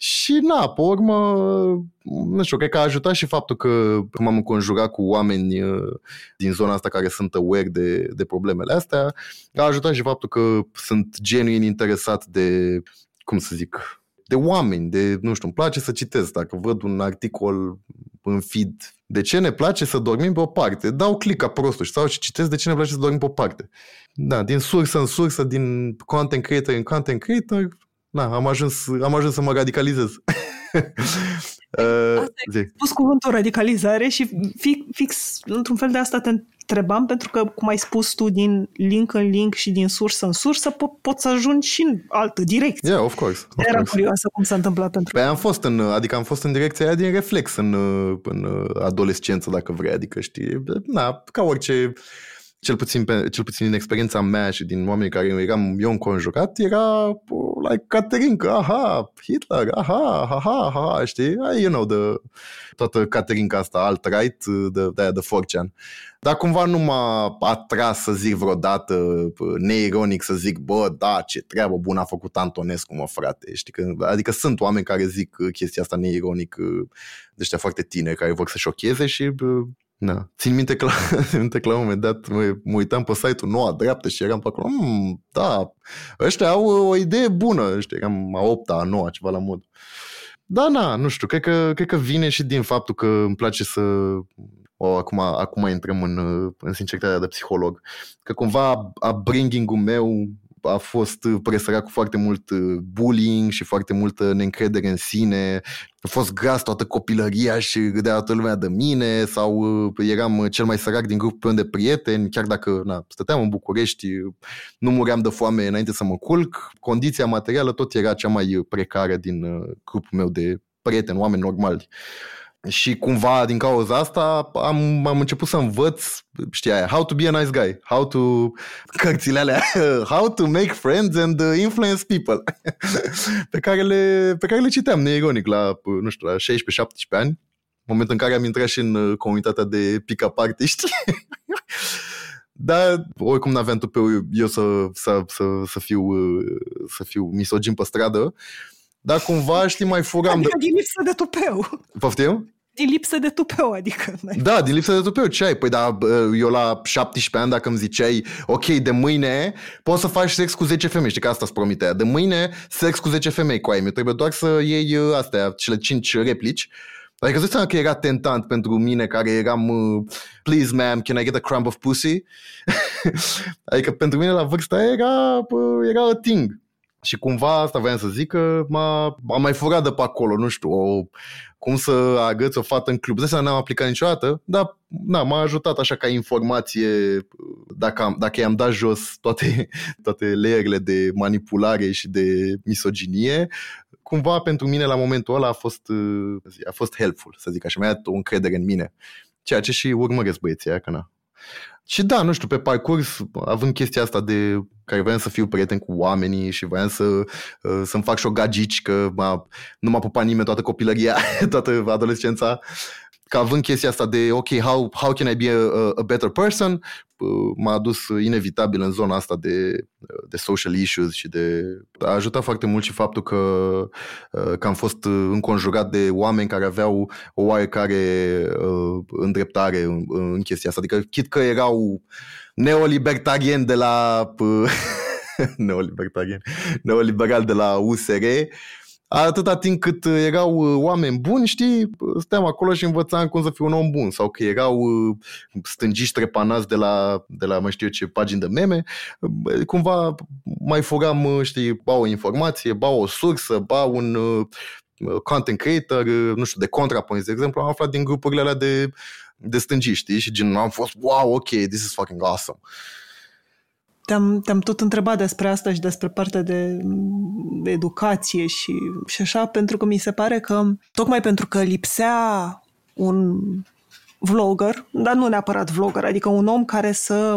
Și 0.02 0.38
na, 0.42 0.68
pe 0.68 0.80
urmă, 0.80 1.34
nu 2.04 2.42
știu, 2.42 2.56
cred 2.56 2.70
că 2.70 2.78
a 2.78 2.82
ajutat 2.82 3.14
și 3.14 3.26
faptul 3.26 3.56
că 3.56 4.00
m-am 4.18 4.36
înconjurat 4.36 4.90
cu 4.90 5.02
oameni 5.02 5.62
uh, 5.62 5.94
din 6.36 6.52
zona 6.52 6.72
asta 6.72 6.88
care 6.88 7.08
sunt 7.08 7.34
aware 7.34 7.68
de, 7.68 8.08
de 8.14 8.24
problemele 8.24 8.72
astea. 8.72 9.14
A 9.54 9.62
ajutat 9.62 9.94
și 9.94 10.02
faptul 10.02 10.28
că 10.28 10.60
sunt 10.74 11.20
genuin 11.20 11.62
interesat 11.62 12.26
de, 12.26 12.78
cum 13.24 13.38
să 13.38 13.56
zic, 13.56 14.02
de 14.26 14.34
oameni, 14.34 14.90
de, 14.90 15.18
nu 15.20 15.34
știu, 15.34 15.46
îmi 15.46 15.54
place 15.54 15.80
să 15.80 15.92
citesc. 15.92 16.32
Dacă 16.32 16.56
văd 16.56 16.82
un 16.82 17.00
articol 17.00 17.78
în 18.22 18.40
feed, 18.40 18.94
de 19.06 19.20
ce 19.20 19.38
ne 19.38 19.52
place 19.52 19.84
să 19.84 19.98
dormim 19.98 20.32
pe 20.32 20.40
o 20.40 20.46
parte? 20.46 20.90
Dau 20.90 21.16
click 21.16 21.40
ca 21.40 21.48
prostul 21.48 21.84
și 21.84 21.92
sau 21.92 22.06
și 22.06 22.18
citesc 22.18 22.50
de 22.50 22.56
ce 22.56 22.68
ne 22.68 22.74
place 22.74 22.90
să 22.90 22.98
dormim 22.98 23.18
pe 23.18 23.24
o 23.24 23.28
parte. 23.28 23.68
Da, 24.14 24.42
din 24.42 24.58
sursă 24.58 24.98
în 24.98 25.06
sursă, 25.06 25.44
din 25.44 25.96
content 25.96 26.42
creator 26.42 26.74
în 26.74 26.82
content 26.82 27.20
creator, 27.20 27.76
na, 28.12 28.34
am 28.34 28.46
ajuns, 28.46 28.88
am 29.02 29.14
ajuns 29.14 29.34
să 29.34 29.40
mă 29.40 29.52
radicalizez. 29.52 30.10
uh, 31.78 32.18
ai 32.18 32.70
spus 32.74 32.92
cuvântul 32.92 33.30
radicalizare 33.30 34.08
și 34.08 34.30
fix, 34.56 34.84
fix 34.92 35.40
într-un 35.44 35.76
fel 35.76 35.90
de 35.90 35.98
asta 35.98 36.20
te 36.20 36.30
întrebam, 36.60 37.06
pentru 37.06 37.30
că, 37.30 37.44
cum 37.44 37.68
ai 37.68 37.78
spus 37.78 38.14
tu, 38.14 38.30
din 38.30 38.68
link 38.72 39.14
în 39.14 39.28
link 39.28 39.54
și 39.54 39.70
din 39.70 39.88
sursă 39.88 40.26
în 40.26 40.32
sursă, 40.32 40.72
po- 40.72 41.00
poți 41.00 41.22
să 41.22 41.28
ajungi 41.28 41.68
și 41.68 41.82
în 41.82 42.00
altă 42.08 42.42
direcție. 42.42 42.90
Yeah, 42.90 43.04
of 43.04 43.14
course. 43.14 43.46
Of 43.56 43.64
Era 43.64 43.76
course. 43.76 43.90
curioasă 43.90 44.28
cum 44.32 44.44
s-a 44.44 44.54
întâmplat 44.54 44.90
pentru 44.90 45.12
Păi 45.12 45.22
am 45.22 45.36
fost 45.36 45.64
în, 45.64 45.80
adică 45.80 46.14
am 46.14 46.22
fost 46.22 46.42
în 46.42 46.52
direcția 46.52 46.86
aia 46.86 46.94
din 46.94 47.12
reflex 47.12 47.56
în, 47.56 47.74
în 48.22 48.66
adolescență, 48.82 49.50
like 49.54 49.72
vrei, 49.72 49.92
adică 49.92 50.20
știi, 50.20 50.62
na, 50.86 51.22
ca 51.32 51.42
orice 51.42 51.92
cel 52.62 52.76
puțin, 52.76 53.04
pe, 53.04 53.28
cel 53.28 53.44
puțin 53.44 53.66
din 53.66 53.74
experiența 53.74 54.20
mea 54.20 54.50
și 54.50 54.64
din 54.64 54.88
oamenii 54.88 55.10
care 55.10 55.26
eram 55.26 55.76
eu 55.80 55.90
înconjurat, 55.90 56.58
era 56.58 57.06
like 57.68 57.84
Caterinca, 57.86 58.56
aha, 58.56 59.12
Hitler, 59.22 59.68
aha, 59.70 60.28
aha, 60.30 60.70
aha, 60.74 61.04
știi? 61.04 61.36
You 61.60 61.72
know, 61.72 61.86
the, 61.86 62.20
toată 62.76 63.06
Caterinca 63.06 63.58
asta 63.58 63.78
alt-right, 63.78 64.44
de, 64.72 64.90
de, 64.94 65.10
de 65.10 65.20
4 65.28 65.72
Dar 66.20 66.36
cumva 66.36 66.64
nu 66.64 66.78
m-a 66.78 67.36
atras 67.40 68.02
să 68.02 68.12
zic 68.12 68.34
vreodată, 68.34 69.26
neironic 69.58 70.22
să 70.22 70.34
zic, 70.34 70.58
bă, 70.58 70.94
da, 70.98 71.22
ce 71.26 71.40
treabă 71.40 71.76
bună 71.76 72.00
a 72.00 72.04
făcut 72.04 72.36
Antonescu, 72.36 72.94
mă, 72.94 73.06
frate. 73.06 73.54
Știi? 73.54 73.72
Că, 73.72 73.94
adică 73.98 74.32
sunt 74.32 74.60
oameni 74.60 74.84
care 74.84 75.06
zic 75.06 75.36
chestia 75.52 75.82
asta 75.82 75.96
neironic, 75.96 76.56
de 77.34 77.40
ăștia 77.40 77.58
foarte 77.58 77.82
tineri, 77.82 78.16
care 78.16 78.32
vor 78.32 78.48
să 78.48 78.58
șocheze 78.58 79.06
și 79.06 79.30
da. 80.04 80.28
Țin 80.38 80.54
minte 80.54 80.76
că 80.76 80.84
la, 80.84 80.92
țin 81.28 81.40
minte 81.40 81.60
că 81.60 81.68
la 81.68 81.74
un 81.74 81.80
moment 81.82 82.00
dat 82.00 82.28
mă, 82.28 82.56
mă 82.64 82.76
uitam 82.76 83.04
pe 83.04 83.14
site-ul 83.14 83.50
Noua 83.50 83.72
Dreaptă 83.72 84.08
și 84.08 84.22
eram 84.22 84.38
pe 84.38 84.48
acolo, 84.48 84.66
mmm, 84.68 85.24
da, 85.32 85.72
ăștia 86.20 86.48
au 86.48 86.64
o 86.64 86.96
idee 86.96 87.28
bună, 87.28 87.80
știi, 87.80 87.96
eram 87.96 88.36
a 88.36 88.40
opta, 88.40 88.74
a 88.74 88.82
noua, 88.82 89.10
ceva 89.10 89.30
la 89.30 89.38
mod. 89.38 89.64
Da, 90.44 90.68
na, 90.68 90.96
nu 90.96 91.08
știu, 91.08 91.26
cred 91.26 91.40
că, 91.40 91.72
cred 91.74 91.86
că 91.86 91.96
vine 91.96 92.28
și 92.28 92.44
din 92.44 92.62
faptul 92.62 92.94
că 92.94 93.06
îmi 93.06 93.36
place 93.36 93.64
să... 93.64 93.80
O, 94.76 94.96
acum, 94.96 95.18
acum 95.18 95.66
intrăm 95.66 96.02
în, 96.02 96.18
în 96.58 96.72
sinceritatea 96.72 97.18
de 97.18 97.26
psiholog. 97.26 97.80
Că 98.22 98.32
cumva 98.32 98.92
upbringing-ul 99.10 99.78
meu 99.78 100.26
a 100.62 100.76
fost 100.76 101.28
presărat 101.42 101.84
cu 101.84 101.90
foarte 101.90 102.16
mult 102.16 102.50
uh, 102.50 102.76
bullying 102.92 103.50
și 103.50 103.64
foarte 103.64 103.92
multă 103.92 104.32
neîncredere 104.32 104.88
în 104.88 104.96
sine. 104.96 105.60
A 106.00 106.08
fost 106.08 106.32
gras 106.32 106.62
toată 106.62 106.84
copilăria 106.84 107.58
și 107.58 107.78
râdea 107.94 108.12
toată 108.12 108.32
lumea 108.32 108.54
de 108.54 108.68
mine 108.68 109.24
sau 109.24 109.56
uh, 109.86 109.92
eram 110.08 110.46
cel 110.46 110.64
mai 110.64 110.78
sărac 110.78 111.06
din 111.06 111.18
grupul 111.18 111.52
meu 111.52 111.64
de 111.64 111.70
prieteni, 111.70 112.30
chiar 112.30 112.44
dacă 112.44 112.82
na, 112.84 113.04
stăteam 113.08 113.40
în 113.40 113.48
București, 113.48 114.08
nu 114.78 114.90
muream 114.90 115.20
de 115.20 115.28
foame 115.28 115.66
înainte 115.66 115.92
să 115.92 116.04
mă 116.04 116.16
culc. 116.16 116.70
Condiția 116.80 117.26
materială 117.26 117.72
tot 117.72 117.94
era 117.94 118.14
cea 118.14 118.28
mai 118.28 118.64
precară 118.68 119.16
din 119.16 119.42
uh, 119.44 119.70
grupul 119.84 120.18
meu 120.18 120.28
de 120.28 120.60
prieteni, 120.82 121.18
oameni 121.18 121.42
normali. 121.42 121.88
Și 122.68 122.96
cumva 122.96 123.44
din 123.46 123.58
cauza 123.58 123.96
asta 123.96 124.50
am, 124.54 125.06
am 125.06 125.20
început 125.20 125.48
să 125.48 125.56
învăț, 125.56 126.04
știi 126.50 126.72
aia, 126.72 126.86
how 126.86 127.04
to 127.04 127.14
be 127.14 127.28
a 127.28 127.30
nice 127.30 127.50
guy, 127.50 127.78
how 127.84 128.06
to, 128.06 128.50
cărțile 128.96 129.38
alea, 129.38 129.62
how 130.14 130.30
to 130.30 130.46
make 130.46 130.72
friends 130.72 131.16
and 131.16 131.40
uh, 131.40 131.58
influence 131.58 132.04
people, 132.04 132.42
pe 133.50 133.60
care 133.60 133.82
le, 133.82 134.34
pe 134.38 134.46
care 134.46 134.60
le 134.60 134.68
citeam 134.68 135.00
neironic 135.00 135.46
la, 135.46 135.80
nu 136.02 136.08
știu, 136.08 136.26
la 136.26 136.36
16-17 136.36 136.36
ani, 137.08 137.38
moment 137.84 138.10
în 138.10 138.16
care 138.16 138.34
am 138.34 138.44
intrat 138.44 138.66
și 138.66 138.78
în 138.78 138.94
uh, 138.94 139.16
comunitatea 139.16 139.64
de 139.64 140.02
pick-up 140.04 140.38
artiști. 140.38 140.84
Dar 142.52 143.06
oricum 143.18 143.52
n-aveam 143.52 143.78
tupeu 143.78 144.06
eu 144.32 144.46
să, 144.46 144.88
să, 144.92 145.24
să, 145.26 145.44
să, 145.66 145.80
fiu, 145.80 146.02
uh, 146.02 146.44
să 146.88 147.04
fiu 147.04 147.24
misogin 147.24 147.74
pe 147.74 147.84
stradă, 147.84 148.34
dar 149.02 149.20
cumva, 149.20 149.66
știi, 149.66 149.84
mai 149.84 150.02
furam... 150.02 150.38
Adică 150.38 150.56
de... 150.58 150.64
din 150.66 150.74
lipsă 150.74 151.02
de 151.04 151.12
tupeu. 151.16 151.80
Poftim? 151.98 152.54
Din 152.74 152.88
lipsă 152.88 153.18
de 153.18 153.28
tupeu, 153.28 153.70
adică. 153.70 154.14
Da, 154.42 154.62
din 154.62 154.74
lipsă 154.74 154.92
de 154.92 155.00
tupeu, 155.00 155.26
ce 155.26 155.44
ai? 155.44 155.54
Păi 155.54 155.68
da, 155.68 155.98
eu 156.34 156.48
la 156.48 156.80
17 156.84 157.36
ani, 157.36 157.50
dacă 157.50 157.68
îmi 157.68 157.78
ziceai, 157.78 158.24
ok, 158.46 158.66
de 158.66 158.90
mâine 158.90 159.54
poți 159.82 160.00
să 160.00 160.06
faci 160.06 160.30
sex 160.30 160.54
cu 160.54 160.64
10 160.64 160.86
femei, 160.86 161.08
știi 161.08 161.20
că 161.20 161.28
asta 161.28 161.44
îți 161.44 161.52
promitea. 161.52 161.92
De 161.92 162.04
mâine, 162.04 162.50
sex 162.68 162.98
cu 162.98 163.08
10 163.08 163.28
femei 163.28 163.60
cu 163.60 163.70
ai 163.70 163.80
meu. 163.80 163.90
Trebuie 163.90 164.14
doar 164.14 164.32
să 164.32 164.60
iei 164.62 164.96
uh, 164.96 165.14
astea, 165.16 165.50
cele 165.50 165.76
5 165.76 166.16
replici. 166.16 166.68
Adică 167.18 167.38
îți 167.38 167.50
seama 167.50 167.66
că 167.66 167.76
era 167.76 167.94
tentant 167.94 168.46
pentru 168.46 168.78
mine 168.78 169.06
care 169.06 169.30
eram 169.30 169.68
uh, 169.68 170.04
Please 170.42 170.70
ma'am, 170.74 171.00
can 171.00 171.18
I 171.18 171.24
get 171.24 171.34
a 171.34 171.38
crumb 171.38 171.66
of 171.66 171.76
pussy? 171.76 172.22
adică 173.64 173.90
pentru 173.90 174.18
mine 174.18 174.30
la 174.30 174.42
vârsta 174.42 174.76
aia 174.76 174.92
era, 174.92 175.46
era 175.90 176.08
a 176.08 176.14
thing. 176.22 176.60
Și 177.02 177.18
cumva 177.18 177.60
asta 177.60 177.78
voiam 177.78 177.98
să 177.98 178.08
zic 178.08 178.28
că 178.28 178.64
m-a, 178.68 179.16
m-a 179.22 179.36
mai 179.36 179.52
furat 179.52 179.82
de 179.82 179.92
pe 179.92 180.02
acolo, 180.02 180.36
nu 180.36 180.48
știu, 180.48 180.70
o, 180.70 181.04
cum 181.58 181.76
să 181.76 181.90
agăți 182.20 182.58
o 182.58 182.62
fată 182.62 182.90
în 182.90 182.96
club. 182.96 183.20
De 183.20 183.26
n-am 183.30 183.46
aplicat 183.46 183.88
niciodată, 183.88 184.42
dar 184.44 184.78
na, 185.06 185.22
m-a 185.22 185.40
ajutat 185.40 185.78
așa 185.78 185.96
ca 185.96 186.08
informație 186.08 186.88
dacă, 187.76 188.02
am, 188.02 188.16
dacă 188.18 188.40
i-am 188.40 188.56
dat 188.56 188.72
jos 188.72 189.16
toate, 189.20 189.68
toate 190.02 190.24
leerile 190.24 190.78
de 190.78 191.10
manipulare 191.14 191.90
și 191.90 192.08
de 192.08 192.56
misoginie, 192.64 193.48
cumva 194.02 194.38
pentru 194.38 194.68
mine 194.68 194.84
la 194.84 194.96
momentul 194.96 195.34
ăla 195.34 195.48
a 195.48 195.52
fost, 195.52 195.86
a 196.66 196.70
fost 196.70 196.96
helpful, 196.96 197.34
să 197.38 197.50
zic 197.50 197.64
așa, 197.64 197.80
mi-a 197.80 197.92
dat 197.92 198.06
o 198.06 198.12
încredere 198.12 198.56
în 198.56 198.64
mine. 198.64 198.92
ceea 199.42 199.60
ce 199.60 199.72
și 199.72 199.86
urmăresc 199.86 200.40
băieții 200.40 200.70
aia, 200.70 200.78
că 200.78 200.90
na. 200.90 201.10
Și 201.86 202.02
da, 202.02 202.22
nu 202.22 202.32
știu, 202.32 202.48
pe 202.48 202.58
parcurs, 202.58 203.18
având 203.44 203.74
chestia 203.74 204.02
asta 204.02 204.20
de 204.20 204.60
care 204.84 205.00
voiam 205.00 205.18
să 205.18 205.28
fiu 205.28 205.46
prieten 205.46 205.78
cu 205.78 205.92
oamenii 205.92 206.50
și 206.50 206.66
voiam 206.66 206.88
să, 206.88 207.04
uh, 207.04 207.82
să-mi 207.84 208.02
fac 208.02 208.18
și 208.18 208.26
o 208.26 208.30
gagici, 208.30 208.82
că 208.82 209.10
m-a, 209.14 209.46
nu 209.78 209.90
m-a 209.90 209.98
pupat 209.98 210.24
nimeni 210.24 210.44
toată 210.44 210.62
copilăria, 210.62 211.16
toată 211.50 211.84
adolescența, 211.86 212.58
că 213.28 213.38
având 213.38 213.62
chestia 213.62 213.88
asta 213.88 214.06
de, 214.06 214.32
ok, 214.32 214.48
how, 214.48 214.90
how 214.94 215.12
can 215.12 215.30
I 215.30 215.34
be 215.34 215.50
a, 215.50 215.92
a 215.94 216.02
better 216.02 216.28
person, 216.28 216.82
m-a 217.56 217.72
adus 217.72 217.98
inevitabil 218.08 218.80
în 218.80 218.90
zona 218.90 219.16
asta 219.16 219.36
de, 219.40 219.86
de 220.28 220.36
social 220.36 220.74
issues 220.74 221.12
și 221.12 221.28
de... 221.28 221.62
A 221.98 222.10
ajutat 222.10 222.42
foarte 222.42 222.66
mult 222.66 222.84
și 222.84 222.92
faptul 222.92 223.22
că, 223.22 223.88
că 224.58 224.66
am 224.66 224.74
fost 224.74 225.04
înconjurat 225.04 225.90
de 225.90 226.08
oameni 226.10 226.48
care 226.48 226.64
aveau 226.64 227.10
o 227.34 227.42
oarecare 227.42 227.96
uh, 228.58 229.04
îndreptare 229.08 229.82
în, 229.82 230.04
în 230.08 230.42
chestia 230.42 230.70
asta. 230.70 230.80
Adică, 230.84 231.06
chit 231.10 231.28
că 231.28 231.38
erau 231.38 232.02
neolibertarieni 232.54 233.64
de 233.64 233.74
la... 233.74 234.26
neolibertarieni, 235.56 236.42
neoliberal 236.82 237.44
de 237.44 237.52
la 237.52 237.76
USR, 237.76 238.24
atâta 239.14 239.56
timp 239.56 239.80
cât 239.80 240.04
uh, 240.04 240.12
erau 240.16 240.54
uh, 240.54 240.82
oameni 240.82 241.18
buni, 241.18 241.46
știi, 241.46 241.90
stăteam 242.18 242.44
acolo 242.44 242.74
și 242.74 242.84
învățam 242.84 243.28
cum 243.28 243.42
să 243.42 243.50
fiu 243.50 243.64
un 243.64 243.72
om 243.72 243.90
bun 243.90 244.10
sau 244.10 244.30
că 244.30 244.44
erau 244.44 244.78
uh, 244.78 245.16
stângiști 245.62 246.12
trepanați 246.12 246.68
de 246.68 246.74
la, 246.74 247.24
de 247.28 247.46
la, 247.46 247.58
mai 247.58 247.70
știu 247.70 247.86
eu 247.86 247.92
ce, 247.92 248.06
pagini 248.06 248.40
de 248.40 248.46
meme, 248.46 248.82
cumva 249.66 250.14
mai 250.58 250.82
furam, 250.82 251.42
știi, 251.42 251.72
ba 251.72 251.92
o 251.92 252.06
informație, 252.06 252.72
ba 252.72 252.88
o 252.88 253.06
sursă, 253.06 253.58
ba 253.58 253.82
un 253.82 254.16
content 255.22 255.58
creator, 255.58 256.04
nu 256.04 256.44
știu, 256.44 256.60
de 256.60 256.66
ContraPoints, 256.66 257.26
de 257.26 257.32
exemplu, 257.32 257.60
am 257.60 257.68
aflat 257.68 257.90
din 257.90 258.04
grupurile 258.04 258.40
alea 258.40 258.54
de, 258.54 258.90
de 259.36 259.58
stângiști, 259.58 260.18
și 260.18 260.32
gen 260.32 260.56
am 260.56 260.70
fost, 260.70 260.92
wow, 261.00 261.34
ok, 261.34 261.48
this 261.48 261.84
is 261.84 261.94
fucking 261.94 262.22
awesome. 262.24 262.58
Te-am, 264.12 264.40
te-am 264.40 264.60
tot 264.60 264.80
întrebat 264.80 265.18
despre 265.18 265.48
asta 265.48 265.72
și 265.72 265.80
despre 265.80 266.08
partea 266.08 266.42
de, 266.42 266.78
de 267.62 267.70
educație 267.70 268.46
și, 268.46 268.72
și 269.06 269.22
așa, 269.22 269.46
pentru 269.46 269.76
că 269.76 269.84
mi 269.84 269.98
se 269.98 270.12
pare 270.12 270.40
că, 270.40 270.64
tocmai 270.92 271.20
pentru 271.20 271.46
că 271.46 271.62
lipsea 271.62 272.62
un 272.92 273.38
vlogger, 274.18 274.86
dar 274.90 275.14
nu 275.14 275.28
neapărat 275.28 275.70
vlogger, 275.70 276.04
adică 276.04 276.28
un 276.28 276.46
om 276.46 276.64
care 276.64 276.92
să 276.92 277.36